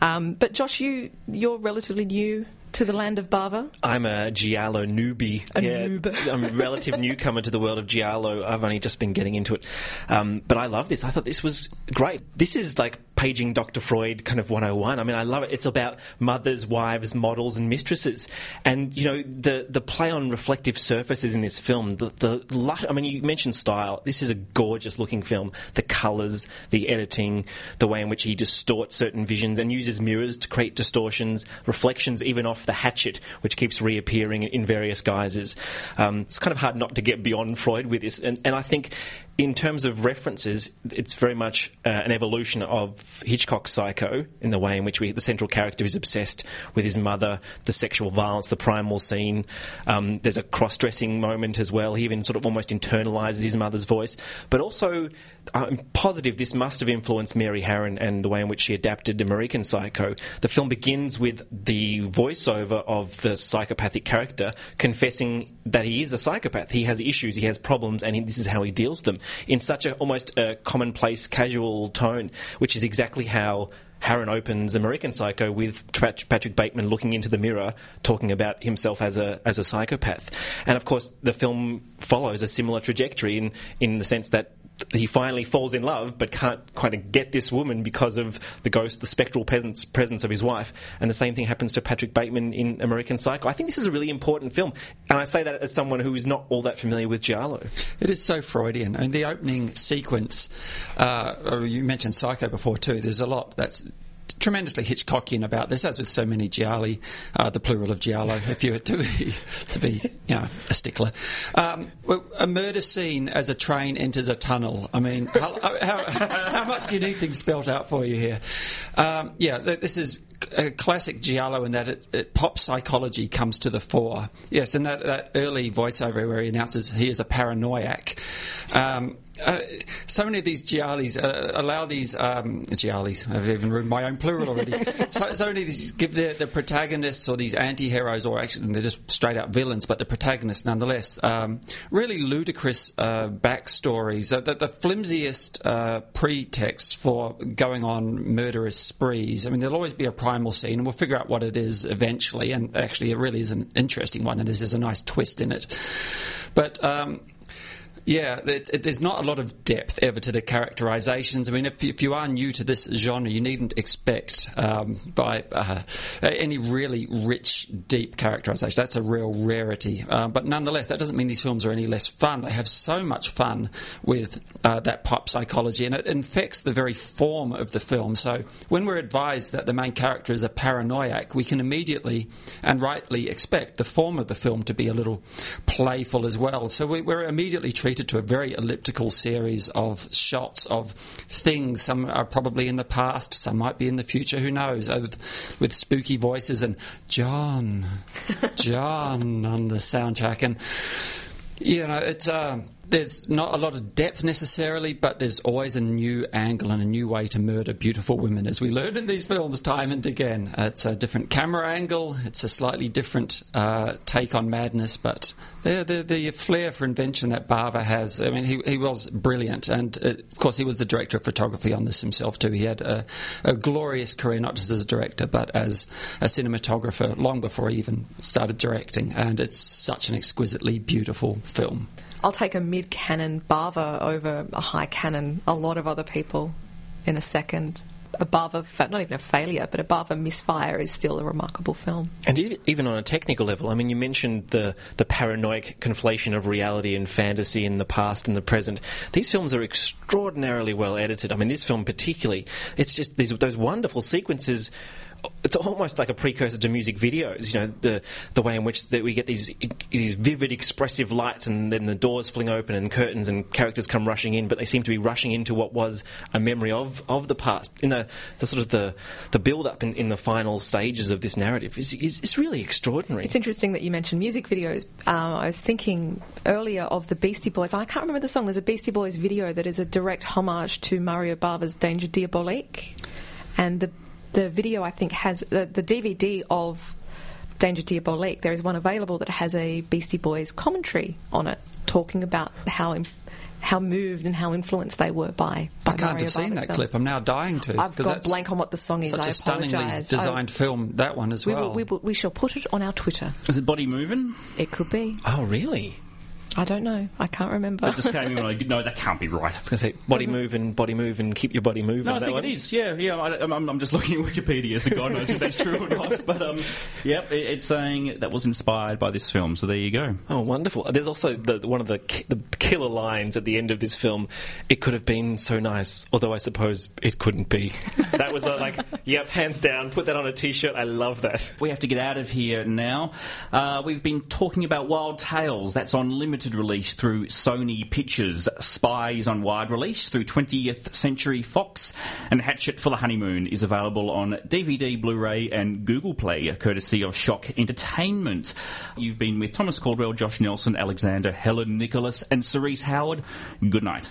Um, 0.00 0.34
but 0.34 0.52
Josh, 0.52 0.80
you 0.80 1.10
you're 1.28 1.58
relatively 1.58 2.04
new 2.04 2.46
to 2.72 2.84
the 2.84 2.92
land 2.92 3.18
of 3.18 3.28
Bava. 3.28 3.70
I'm 3.82 4.06
a 4.06 4.30
Giallo 4.30 4.86
newbie. 4.86 5.44
A 5.54 5.60
noob. 5.60 6.28
I'm 6.32 6.44
a 6.44 6.48
relative 6.48 6.98
newcomer 6.98 7.42
to 7.42 7.50
the 7.50 7.58
world 7.58 7.78
of 7.78 7.86
Giallo. 7.86 8.44
I've 8.44 8.64
only 8.64 8.78
just 8.78 8.98
been 8.98 9.12
getting 9.12 9.34
into 9.34 9.54
it. 9.54 9.66
Um, 10.08 10.42
but 10.46 10.56
I 10.58 10.66
love 10.66 10.88
this. 10.88 11.04
I 11.04 11.10
thought 11.10 11.24
this 11.24 11.42
was 11.42 11.68
great. 11.92 12.22
This 12.36 12.56
is 12.56 12.78
like 12.78 12.98
paging 13.20 13.52
Dr. 13.52 13.80
Freud 13.80 14.24
kind 14.24 14.40
of 14.40 14.48
101. 14.48 14.98
I 14.98 15.04
mean, 15.04 15.14
I 15.14 15.24
love 15.24 15.42
it. 15.42 15.52
It's 15.52 15.66
about 15.66 15.98
mothers, 16.18 16.66
wives, 16.66 17.14
models, 17.14 17.58
and 17.58 17.68
mistresses. 17.68 18.28
And, 18.64 18.96
you 18.96 19.04
know, 19.04 19.22
the, 19.22 19.66
the 19.68 19.82
play 19.82 20.10
on 20.10 20.30
reflective 20.30 20.78
surfaces 20.78 21.34
in 21.34 21.42
this 21.42 21.58
film, 21.58 21.96
the, 21.96 22.06
the 22.18 22.86
I 22.88 22.92
mean, 22.94 23.04
you 23.04 23.20
mentioned 23.20 23.54
style. 23.54 24.00
This 24.06 24.22
is 24.22 24.30
a 24.30 24.34
gorgeous 24.34 24.98
looking 24.98 25.22
film. 25.22 25.52
The 25.74 25.82
colours, 25.82 26.48
the 26.70 26.88
editing, 26.88 27.44
the 27.78 27.86
way 27.86 28.00
in 28.00 28.08
which 28.08 28.22
he 28.22 28.34
distorts 28.34 28.96
certain 28.96 29.26
visions 29.26 29.58
and 29.58 29.70
uses 29.70 30.00
mirrors 30.00 30.38
to 30.38 30.48
create 30.48 30.74
distortions, 30.74 31.44
reflections 31.66 32.22
even 32.22 32.46
off 32.46 32.59
the 32.66 32.72
hatchet, 32.72 33.20
which 33.40 33.56
keeps 33.56 33.80
reappearing 33.80 34.42
in 34.44 34.66
various 34.66 35.00
guises. 35.00 35.56
Um, 35.98 36.20
it's 36.22 36.38
kind 36.38 36.52
of 36.52 36.58
hard 36.58 36.76
not 36.76 36.94
to 36.96 37.02
get 37.02 37.22
beyond 37.22 37.58
Freud 37.58 37.86
with 37.86 38.00
this. 38.02 38.18
And, 38.18 38.40
and 38.44 38.54
I 38.54 38.62
think 38.62 38.92
in 39.40 39.54
terms 39.54 39.86
of 39.86 40.04
references, 40.04 40.70
it's 40.92 41.14
very 41.14 41.34
much 41.34 41.72
uh, 41.86 41.88
an 41.88 42.12
evolution 42.12 42.62
of 42.62 43.00
Hitchcock's 43.24 43.72
Psycho 43.72 44.26
in 44.42 44.50
the 44.50 44.58
way 44.58 44.76
in 44.76 44.84
which 44.84 45.00
we, 45.00 45.12
the 45.12 45.22
central 45.22 45.48
character 45.48 45.82
is 45.82 45.96
obsessed 45.96 46.44
with 46.74 46.84
his 46.84 46.98
mother, 46.98 47.40
the 47.64 47.72
sexual 47.72 48.10
violence, 48.10 48.48
the 48.48 48.56
primal 48.56 48.98
scene. 48.98 49.46
Um, 49.86 50.18
there's 50.18 50.36
a 50.36 50.42
cross-dressing 50.42 51.22
moment 51.22 51.58
as 51.58 51.72
well. 51.72 51.94
He 51.94 52.04
even 52.04 52.22
sort 52.22 52.36
of 52.36 52.44
almost 52.44 52.68
internalizes 52.68 53.40
his 53.40 53.56
mother's 53.56 53.86
voice. 53.86 54.18
But 54.50 54.60
also, 54.60 55.08
I'm 55.54 55.78
positive 55.94 56.36
this 56.36 56.52
must 56.52 56.80
have 56.80 56.90
influenced 56.90 57.34
Mary 57.34 57.62
Harron 57.62 57.96
and 57.98 58.22
the 58.22 58.28
way 58.28 58.42
in 58.42 58.48
which 58.48 58.60
she 58.60 58.74
adapted 58.74 59.22
American 59.22 59.64
Psycho. 59.64 60.16
The 60.42 60.48
film 60.48 60.68
begins 60.68 61.18
with 61.18 61.46
the 61.50 62.02
voiceover 62.02 62.84
of 62.86 63.18
the 63.22 63.38
psychopathic 63.38 64.04
character 64.04 64.52
confessing 64.76 65.56
that 65.64 65.86
he 65.86 66.02
is 66.02 66.12
a 66.12 66.18
psychopath. 66.18 66.70
He 66.70 66.84
has 66.84 67.00
issues, 67.00 67.36
he 67.36 67.46
has 67.46 67.56
problems, 67.56 68.02
and 68.02 68.14
he, 68.14 68.20
this 68.20 68.36
is 68.36 68.46
how 68.46 68.62
he 68.62 68.70
deals 68.70 68.98
with 68.98 69.06
them 69.06 69.18
in 69.46 69.60
such 69.60 69.86
a 69.86 69.94
almost 69.94 70.36
a 70.38 70.56
commonplace, 70.64 71.26
casual 71.26 71.88
tone, 71.88 72.30
which 72.58 72.76
is 72.76 72.82
exactly 72.82 73.24
how 73.24 73.70
Harron 74.00 74.28
opens 74.28 74.74
American 74.74 75.12
Psycho 75.12 75.52
with 75.52 75.84
Patrick 75.92 76.56
Bateman 76.56 76.88
looking 76.88 77.12
into 77.12 77.28
the 77.28 77.38
mirror, 77.38 77.74
talking 78.02 78.32
about 78.32 78.62
himself 78.62 79.02
as 79.02 79.16
a 79.16 79.40
as 79.44 79.58
a 79.58 79.64
psychopath. 79.64 80.30
And 80.66 80.76
of 80.76 80.84
course, 80.84 81.12
the 81.22 81.32
film 81.32 81.82
follows 81.98 82.42
a 82.42 82.48
similar 82.48 82.80
trajectory 82.80 83.36
in 83.36 83.52
in 83.78 83.98
the 83.98 84.04
sense 84.04 84.30
that 84.30 84.52
he 84.92 85.06
finally 85.06 85.44
falls 85.44 85.74
in 85.74 85.82
love, 85.82 86.18
but 86.18 86.30
can't 86.30 86.60
kind 86.74 86.94
of 86.94 87.12
get 87.12 87.32
this 87.32 87.52
woman 87.52 87.82
because 87.82 88.16
of 88.16 88.40
the 88.62 88.70
ghost, 88.70 89.00
the 89.00 89.06
spectral 89.06 89.44
presence, 89.44 89.84
presence 89.84 90.24
of 90.24 90.30
his 90.30 90.42
wife. 90.42 90.72
And 91.00 91.10
the 91.10 91.14
same 91.14 91.34
thing 91.34 91.46
happens 91.46 91.72
to 91.74 91.80
Patrick 91.80 92.14
Bateman 92.14 92.52
in 92.52 92.80
American 92.80 93.18
Psycho. 93.18 93.48
I 93.48 93.52
think 93.52 93.68
this 93.68 93.78
is 93.78 93.86
a 93.86 93.90
really 93.90 94.10
important 94.10 94.52
film, 94.52 94.72
and 95.08 95.18
I 95.18 95.24
say 95.24 95.42
that 95.42 95.62
as 95.62 95.72
someone 95.72 96.00
who 96.00 96.14
is 96.14 96.26
not 96.26 96.46
all 96.48 96.62
that 96.62 96.78
familiar 96.78 97.08
with 97.08 97.20
Giallo. 97.20 97.62
It 98.00 98.10
is 98.10 98.22
so 98.22 98.42
Freudian. 98.42 98.96
And 98.96 99.12
the 99.12 99.24
opening 99.24 99.74
sequence, 99.76 100.48
uh, 100.96 101.62
you 101.64 101.84
mentioned 101.84 102.14
Psycho 102.14 102.48
before 102.48 102.76
too. 102.76 103.00
There's 103.00 103.20
a 103.20 103.26
lot 103.26 103.56
that's 103.56 103.82
tremendously 104.38 104.84
Hitchcockian 104.84 105.44
about 105.44 105.68
this, 105.68 105.84
as 105.84 105.98
with 105.98 106.08
so 106.08 106.24
many 106.24 106.48
Gialli, 106.48 107.00
uh, 107.36 107.50
the 107.50 107.60
plural 107.60 107.90
of 107.90 108.00
Giallo, 108.00 108.34
if 108.34 108.62
you 108.64 108.72
were 108.72 108.78
to 108.78 108.98
be, 108.98 109.34
to 109.70 109.78
be 109.78 110.00
you 110.28 110.34
know, 110.36 110.46
a 110.68 110.74
stickler. 110.74 111.10
Um, 111.54 111.90
a 112.38 112.46
murder 112.46 112.80
scene 112.80 113.28
as 113.28 113.50
a 113.50 113.54
train 113.54 113.96
enters 113.96 114.28
a 114.28 114.34
tunnel. 114.34 114.88
I 114.92 115.00
mean, 115.00 115.26
how, 115.26 115.58
how, 115.80 116.04
how 116.10 116.64
much 116.64 116.86
do 116.86 116.96
you 116.96 117.00
need 117.00 117.14
things 117.14 117.38
spelt 117.38 117.68
out 117.68 117.88
for 117.88 118.04
you 118.04 118.16
here? 118.16 118.40
Um, 118.96 119.32
yeah, 119.38 119.58
this 119.58 119.96
is 119.96 120.20
a 120.56 120.70
classic 120.70 121.20
Giallo 121.20 121.64
in 121.64 121.72
that 121.72 121.88
it, 121.88 122.06
it, 122.12 122.34
pop 122.34 122.58
psychology 122.58 123.28
comes 123.28 123.58
to 123.60 123.70
the 123.70 123.80
fore. 123.80 124.30
Yes, 124.50 124.74
and 124.74 124.86
that, 124.86 125.04
that 125.04 125.30
early 125.34 125.70
voiceover 125.70 126.26
where 126.28 126.42
he 126.42 126.48
announces 126.48 126.90
he 126.90 127.08
is 127.08 127.20
a 127.20 127.24
paranoiac. 127.24 128.20
Um, 128.72 129.16
uh, 129.42 129.60
so 130.06 130.24
many 130.24 130.38
of 130.38 130.44
these 130.44 130.62
giallis 130.62 131.16
uh, 131.16 131.52
allow 131.54 131.86
these 131.86 132.14
um, 132.14 132.64
giallis. 132.64 133.28
I've 133.30 133.48
even 133.48 133.70
ruined 133.70 133.88
my 133.88 134.04
own 134.04 134.16
plural 134.16 134.48
already. 134.48 134.72
so, 135.10 135.32
so 135.34 135.46
many 135.46 135.62
of 135.62 135.66
these 135.68 135.92
give 135.92 136.14
the, 136.14 136.34
the 136.38 136.46
protagonists 136.46 137.28
or 137.28 137.36
these 137.36 137.54
anti-heroes, 137.54 138.26
or 138.26 138.38
actually 138.38 138.72
they're 138.72 138.82
just 138.82 139.10
straight 139.10 139.36
out 139.36 139.50
villains, 139.50 139.86
but 139.86 139.98
the 139.98 140.04
protagonists 140.04 140.64
nonetheless, 140.64 141.18
um, 141.22 141.60
really 141.90 142.18
ludicrous 142.18 142.92
uh, 142.98 143.28
backstories. 143.28 144.30
The, 144.30 144.54
the 144.54 144.68
flimsiest 144.68 145.64
uh, 145.64 146.00
pretext 146.12 146.98
for 146.98 147.34
going 147.34 147.84
on 147.84 148.34
murderous 148.34 148.76
sprees. 148.76 149.46
I 149.46 149.50
mean, 149.50 149.60
there'll 149.60 149.74
always 149.74 149.94
be 149.94 150.06
a 150.06 150.12
primal 150.30 150.52
scene, 150.52 150.74
and 150.74 150.86
we'll 150.86 150.92
figure 150.92 151.16
out 151.16 151.28
what 151.28 151.42
it 151.42 151.56
is 151.56 151.84
eventually. 151.84 152.52
And 152.52 152.76
actually, 152.76 153.10
it 153.10 153.18
really 153.18 153.40
is 153.40 153.50
an 153.50 153.68
interesting 153.74 154.22
one, 154.22 154.38
and 154.38 154.46
there's, 154.46 154.60
there's 154.60 154.74
a 154.74 154.78
nice 154.78 155.02
twist 155.02 155.40
in 155.40 155.50
it. 155.50 155.76
But 156.54 156.82
um, 156.84 157.20
yeah, 158.10 158.40
it, 158.44 158.70
it, 158.72 158.82
there's 158.82 159.00
not 159.00 159.22
a 159.22 159.22
lot 159.22 159.38
of 159.38 159.64
depth 159.64 160.00
ever 160.02 160.18
to 160.18 160.32
the 160.32 160.42
characterizations. 160.42 161.48
I 161.48 161.52
mean, 161.52 161.64
if, 161.64 161.84
if 161.84 162.02
you 162.02 162.14
are 162.14 162.26
new 162.26 162.50
to 162.50 162.64
this 162.64 162.88
genre, 162.92 163.30
you 163.30 163.40
needn't 163.40 163.74
expect 163.76 164.50
um, 164.56 164.98
by 165.14 165.44
uh, 165.52 165.82
any 166.20 166.58
really 166.58 167.06
rich, 167.08 167.68
deep 167.86 168.16
characterization. 168.16 168.74
That's 168.74 168.96
a 168.96 169.02
real 169.02 169.44
rarity. 169.44 170.04
Uh, 170.08 170.26
but 170.26 170.44
nonetheless, 170.44 170.88
that 170.88 170.98
doesn't 170.98 171.16
mean 171.16 171.28
these 171.28 171.40
films 171.40 171.64
are 171.64 171.70
any 171.70 171.86
less 171.86 172.08
fun. 172.08 172.40
They 172.40 172.50
have 172.50 172.66
so 172.66 173.04
much 173.04 173.30
fun 173.30 173.70
with 174.02 174.40
uh, 174.64 174.80
that 174.80 175.04
pop 175.04 175.28
psychology, 175.28 175.86
and 175.86 175.94
it 175.94 176.06
infects 176.06 176.62
the 176.62 176.72
very 176.72 176.94
form 176.94 177.52
of 177.52 177.70
the 177.70 177.78
film. 177.78 178.16
So 178.16 178.42
when 178.68 178.86
we're 178.86 178.96
advised 178.96 179.52
that 179.52 179.66
the 179.66 179.72
main 179.72 179.92
character 179.92 180.32
is 180.32 180.42
a 180.42 180.48
paranoiac, 180.48 181.36
we 181.36 181.44
can 181.44 181.60
immediately 181.60 182.28
and 182.64 182.82
rightly 182.82 183.28
expect 183.28 183.76
the 183.76 183.84
form 183.84 184.18
of 184.18 184.26
the 184.26 184.34
film 184.34 184.64
to 184.64 184.74
be 184.74 184.88
a 184.88 184.94
little 184.94 185.22
playful 185.66 186.26
as 186.26 186.36
well. 186.36 186.68
So 186.68 186.88
we, 186.88 187.02
we're 187.02 187.22
immediately 187.22 187.70
treated 187.70 187.99
treated 188.00 188.08
to 188.08 188.18
a 188.18 188.22
very 188.22 188.54
elliptical 188.54 189.10
series 189.10 189.68
of 189.70 190.08
shots 190.14 190.64
of 190.66 190.92
things. 191.28 191.82
Some 191.82 192.06
are 192.06 192.24
probably 192.24 192.66
in 192.66 192.76
the 192.76 192.84
past, 192.84 193.34
some 193.34 193.58
might 193.58 193.76
be 193.76 193.88
in 193.88 193.96
the 193.96 194.02
future, 194.02 194.38
who 194.38 194.50
knows, 194.50 194.88
uh, 194.88 195.00
with, 195.02 195.56
with 195.60 195.72
spooky 195.74 196.16
voices 196.16 196.62
and 196.62 196.76
John, 197.08 197.86
John 198.56 199.44
on 199.44 199.68
the 199.68 199.76
soundtrack. 199.76 200.42
And, 200.42 200.56
you 201.58 201.86
know, 201.86 201.98
it's. 201.98 202.28
Uh, 202.28 202.60
there's 202.90 203.28
not 203.28 203.54
a 203.54 203.56
lot 203.56 203.74
of 203.74 203.94
depth 203.94 204.24
necessarily, 204.24 204.92
but 204.92 205.18
there's 205.18 205.40
always 205.40 205.76
a 205.76 205.80
new 205.80 206.26
angle 206.32 206.70
and 206.70 206.82
a 206.82 206.86
new 206.86 207.08
way 207.08 207.26
to 207.28 207.38
murder 207.38 207.72
beautiful 207.72 208.18
women, 208.18 208.46
as 208.46 208.60
we 208.60 208.70
learn 208.70 208.96
in 208.96 209.06
these 209.06 209.24
films 209.24 209.60
time 209.60 209.92
and 209.92 210.04
again. 210.06 210.54
It's 210.58 210.84
a 210.84 210.94
different 210.94 211.30
camera 211.30 211.68
angle, 211.68 212.16
it's 212.24 212.44
a 212.44 212.48
slightly 212.48 212.88
different 212.88 213.42
uh, 213.54 213.94
take 214.04 214.34
on 214.34 214.50
madness, 214.50 214.96
but 214.96 215.32
the, 215.62 215.84
the, 215.84 216.02
the, 216.02 216.30
flair 216.30 216.72
for 216.72 216.84
invention 216.84 217.30
that 217.30 217.48
Bava 217.48 217.82
has, 217.82 218.20
I 218.20 218.30
mean, 218.30 218.44
he, 218.44 218.60
he 218.66 218.78
was 218.78 219.06
brilliant. 219.08 219.68
And 219.68 219.96
uh, 220.02 220.08
of 220.10 220.38
course, 220.38 220.56
he 220.56 220.64
was 220.64 220.78
the 220.78 220.84
director 220.84 221.18
of 221.18 221.24
photography 221.24 221.74
on 221.74 221.84
this 221.84 222.00
himself, 222.00 222.38
too. 222.38 222.50
He 222.50 222.64
had 222.64 222.80
a, 222.80 223.04
a 223.44 223.52
glorious 223.52 224.14
career, 224.14 224.40
not 224.40 224.56
just 224.56 224.70
as 224.70 224.80
a 224.80 224.86
director, 224.86 225.26
but 225.26 225.50
as 225.54 225.86
a 226.20 226.26
cinematographer 226.26 227.16
long 227.16 227.40
before 227.40 227.68
he 227.68 227.76
even 227.76 228.06
started 228.16 228.58
directing. 228.58 229.12
And 229.12 229.38
it's 229.38 229.58
such 229.58 230.08
an 230.08 230.14
exquisitely 230.14 230.78
beautiful 230.78 231.40
film. 231.44 231.88
I'll 232.22 232.32
take 232.32 232.54
a 232.54 232.60
mid 232.60 232.90
canon 232.90 233.40
Bava 233.48 234.00
over 234.02 234.46
a 234.52 234.60
high 234.60 234.86
canon, 234.86 235.40
a 235.46 235.54
lot 235.54 235.76
of 235.78 235.86
other 235.86 236.04
people 236.04 236.54
in 237.06 237.16
a 237.16 237.20
second. 237.20 237.80
above 238.18 238.54
a 238.54 238.62
fa- 238.62 238.88
not 238.90 239.00
even 239.00 239.14
a 239.14 239.18
failure, 239.18 239.68
but 239.70 239.80
above 239.80 240.10
a 240.10 240.16
misfire 240.16 240.78
is 240.78 240.90
still 240.90 241.18
a 241.20 241.24
remarkable 241.24 241.74
film. 241.74 242.10
And 242.26 242.38
even 242.66 242.86
on 242.86 242.98
a 242.98 243.02
technical 243.02 243.46
level, 243.46 243.68
I 243.68 243.74
mean, 243.74 243.88
you 243.88 243.96
mentioned 243.96 244.48
the, 244.48 244.74
the 244.96 245.04
paranoid 245.04 245.74
conflation 245.80 246.36
of 246.36 246.46
reality 246.46 246.94
and 246.96 247.08
fantasy 247.08 247.64
in 247.64 247.78
the 247.78 247.84
past 247.84 248.26
and 248.28 248.36
the 248.36 248.42
present. 248.42 248.80
These 249.12 249.30
films 249.30 249.54
are 249.54 249.62
extraordinarily 249.62 250.74
well 250.74 250.96
edited. 250.96 251.32
I 251.32 251.36
mean, 251.36 251.48
this 251.48 251.64
film 251.64 251.84
particularly, 251.84 252.46
it's 252.76 252.94
just 252.94 253.16
these, 253.16 253.30
those 253.30 253.56
wonderful 253.56 254.02
sequences 254.02 254.70
it's 255.42 255.56
almost 255.56 255.98
like 255.98 256.08
a 256.08 256.14
precursor 256.14 256.58
to 256.58 256.68
music 256.68 256.96
videos. 256.96 257.52
You 257.52 257.60
know, 257.60 257.72
the 257.80 258.02
the 258.34 258.42
way 258.42 258.56
in 258.56 258.64
which 258.64 258.88
that 258.88 259.02
we 259.02 259.14
get 259.14 259.26
these 259.26 259.50
these 259.90 260.14
vivid, 260.14 260.52
expressive 260.52 261.12
lights, 261.12 261.46
and 261.46 261.72
then 261.72 261.86
the 261.86 261.94
doors 261.94 262.28
fling 262.28 262.48
open 262.48 262.74
and 262.74 262.90
curtains, 262.90 263.28
and 263.28 263.50
characters 263.52 263.86
come 263.86 264.06
rushing 264.06 264.34
in, 264.34 264.48
but 264.48 264.58
they 264.58 264.64
seem 264.64 264.82
to 264.82 264.90
be 264.90 264.98
rushing 264.98 265.32
into 265.32 265.54
what 265.54 265.72
was 265.72 266.04
a 266.32 266.40
memory 266.40 266.72
of, 266.72 267.02
of 267.08 267.28
the 267.28 267.34
past. 267.34 267.72
In 267.82 267.88
the, 267.88 268.06
the 268.38 268.46
sort 268.46 268.60
of 268.60 268.68
the 268.68 268.94
the 269.30 269.38
build 269.38 269.66
up 269.66 269.82
in, 269.82 269.94
in 269.94 270.08
the 270.08 270.16
final 270.16 270.60
stages 270.60 271.10
of 271.10 271.20
this 271.20 271.36
narrative 271.36 271.78
is, 271.78 271.92
is, 271.94 272.20
is 272.20 272.38
really 272.38 272.60
extraordinary. 272.60 273.24
It's 273.24 273.34
interesting 273.34 273.72
that 273.72 273.82
you 273.82 273.90
mentioned 273.90 274.18
music 274.18 274.48
videos. 274.48 274.84
Um, 275.06 275.34
I 275.34 275.46
was 275.46 275.56
thinking 275.56 276.22
earlier 276.46 276.82
of 276.82 277.06
the 277.08 277.16
Beastie 277.16 277.50
Boys. 277.50 277.74
I 277.74 277.84
can't 277.84 278.02
remember 278.02 278.20
the 278.20 278.28
song. 278.28 278.46
There's 278.46 278.56
a 278.56 278.62
Beastie 278.62 278.90
Boys 278.90 279.16
video 279.16 279.52
that 279.52 279.66
is 279.66 279.78
a 279.78 279.84
direct 279.84 280.24
homage 280.24 280.80
to 280.82 281.00
Mario 281.00 281.34
Bava's 281.34 281.74
Danger 281.74 282.06
Diabolik, 282.06 283.00
and 283.56 283.80
the 283.80 283.90
the 284.32 284.48
video 284.50 284.82
I 284.82 284.90
think 284.90 285.12
has 285.12 285.40
the, 285.40 285.66
the 285.66 285.82
DVD 285.82 286.42
of 286.50 286.96
Danger 287.58 287.82
Diabolik. 287.82 288.40
There 288.42 288.52
is 288.52 288.62
one 288.62 288.76
available 288.76 289.18
that 289.18 289.28
has 289.28 289.54
a 289.54 289.82
Beastie 289.82 290.18
Boys 290.18 290.52
commentary 290.52 291.16
on 291.32 291.46
it, 291.46 291.58
talking 291.86 292.22
about 292.22 292.52
how. 292.66 292.96
how 293.60 293.78
moved 293.78 294.24
and 294.24 294.34
how 294.34 294.54
influenced 294.54 294.96
they 294.96 295.10
were 295.10 295.32
by. 295.32 295.68
by 295.84 295.92
I 295.92 295.96
can't 295.96 296.00
Mario 296.12 296.20
have 296.24 296.32
seen 296.32 296.42
Bava's 296.44 296.60
that 296.60 296.66
films. 296.68 296.76
clip. 296.76 296.94
I'm 296.94 297.04
now 297.04 297.18
dying 297.20 297.60
to. 297.60 297.78
I've 297.78 297.94
got 297.94 298.22
blank 298.22 298.50
on 298.50 298.56
what 298.56 298.70
the 298.70 298.78
song 298.78 299.02
is. 299.02 299.10
Such 299.10 299.26
I 299.26 299.28
a 299.28 299.32
stunningly. 299.34 299.76
I- 299.76 299.98
oh. 299.98 300.02
designed 300.02 300.50
film, 300.50 300.92
that 300.94 301.14
one 301.14 301.30
as 301.30 301.44
we, 301.44 301.52
well. 301.52 301.68
will, 301.68 301.74
we, 301.74 301.82
will, 301.84 302.00
we 302.02 302.14
shall 302.14 302.30
put 302.30 302.56
it 302.56 302.66
on 302.72 302.80
our 302.80 302.94
Twitter. 302.94 303.34
Is 303.50 303.58
it 303.58 303.66
Body 303.66 303.84
Moving? 303.84 304.34
It 304.56 304.70
could 304.70 304.88
be. 304.88 305.18
oh, 305.26 305.42
really? 305.42 305.96
I 306.56 306.64
don't 306.64 306.82
know. 306.82 307.08
I 307.18 307.28
can't 307.28 307.52
remember. 307.52 307.86
That 307.86 307.94
just 307.94 308.10
came 308.10 308.26
in. 308.26 308.34
when 308.34 308.46
I 308.46 308.54
no, 308.54 308.82
that 308.82 308.96
can't 308.96 309.20
be 309.20 309.28
right. 309.28 309.54
I 309.54 309.58
was 309.60 309.68
going 309.68 309.78
to 309.78 309.84
say 309.84 309.94
body 310.08 310.26
move 310.26 310.52
and 310.52 310.74
body 310.74 310.94
move 310.94 311.20
and 311.20 311.32
keep 311.34 311.54
your 311.54 311.62
body 311.62 311.82
moving. 311.82 312.04
No, 312.04 312.16
I 312.16 312.20
think 312.20 312.34
one. 312.34 312.44
it 312.44 312.50
is. 312.50 312.72
Yeah, 312.72 312.94
yeah. 312.94 313.16
I, 313.16 313.40
I'm, 313.40 313.52
I'm 313.52 313.78
just 313.78 313.92
looking 313.92 314.20
at 314.20 314.32
Wikipedia, 314.32 314.80
so 314.80 314.90
God 314.90 315.12
knows 315.12 315.30
if 315.30 315.38
that's 315.38 315.56
true 315.56 315.78
or 315.78 315.88
not. 315.88 316.10
But 316.30 316.42
um, 316.42 316.60
yep, 317.02 317.32
it, 317.32 317.46
it's 317.46 317.64
saying 317.64 318.18
that 318.20 318.30
was 318.30 318.44
inspired 318.44 318.98
by 318.98 319.10
this 319.10 319.30
film. 319.30 319.56
So 319.56 319.66
there 319.66 319.76
you 319.76 319.90
go. 319.90 320.16
Oh, 320.28 320.40
wonderful! 320.40 320.90
There's 320.90 321.06
also 321.06 321.34
the, 321.34 321.66
one 321.66 321.80
of 321.80 321.86
the 321.86 321.98
ki- 321.98 322.26
the 322.28 322.36
killer 322.58 322.88
lines 322.88 323.36
at 323.36 323.44
the 323.44 323.56
end 323.56 323.70
of 323.70 323.80
this 323.80 323.94
film. 323.94 324.28
It 324.68 324.80
could 324.80 324.92
have 324.92 325.04
been 325.04 325.38
so 325.38 325.60
nice, 325.60 326.04
although 326.12 326.34
I 326.34 326.38
suppose 326.38 326.88
it 327.00 327.18
couldn't 327.18 327.48
be. 327.48 327.72
that 328.12 328.32
was 328.32 328.42
the, 328.42 328.56
like, 328.56 328.78
yep, 329.04 329.28
hands 329.28 329.60
down. 329.60 329.90
Put 329.90 330.06
that 330.06 330.16
on 330.16 330.26
a 330.26 330.32
T-shirt. 330.32 330.74
I 330.76 330.84
love 330.84 331.22
that. 331.22 331.52
We 331.60 331.70
have 331.70 331.80
to 331.80 331.86
get 331.86 331.98
out 331.98 332.18
of 332.18 332.28
here 332.28 332.64
now. 332.64 333.12
Uh, 333.52 333.82
we've 333.84 334.02
been 334.02 334.20
talking 334.22 334.64
about 334.64 334.88
Wild 334.88 335.20
Tales. 335.20 335.72
That's 335.74 335.94
on 335.94 336.10
limited 336.10 336.39
release 336.48 336.94
through 336.94 337.26
Sony 337.26 337.88
Pictures. 337.88 338.48
Spies 338.58 339.28
on 339.28 339.42
wide 339.42 339.70
release 339.70 340.08
through 340.08 340.24
20th 340.24 340.94
Century 340.94 341.42
Fox. 341.42 341.92
And 342.30 342.40
Hatchet 342.40 342.80
for 342.80 342.90
the 342.90 342.96
Honeymoon 342.96 343.46
is 343.46 343.62
available 343.62 344.10
on 344.10 344.38
DVD, 344.48 345.00
Blu-ray 345.00 345.50
and 345.50 345.84
Google 345.84 346.14
Play, 346.14 346.52
courtesy 346.54 347.02
of 347.02 347.14
Shock 347.14 347.58
Entertainment. 347.58 348.54
You've 348.96 349.18
been 349.18 349.38
with 349.38 349.52
Thomas 349.52 349.78
Caldwell, 349.78 350.14
Josh 350.14 350.40
Nelson, 350.40 350.76
Alexandra 350.76 351.32
Heller-Nicholas 351.32 352.22
and 352.30 352.44
Cerise 352.44 352.82
Howard. 352.82 353.22
Good 353.68 353.84
night. 353.84 354.10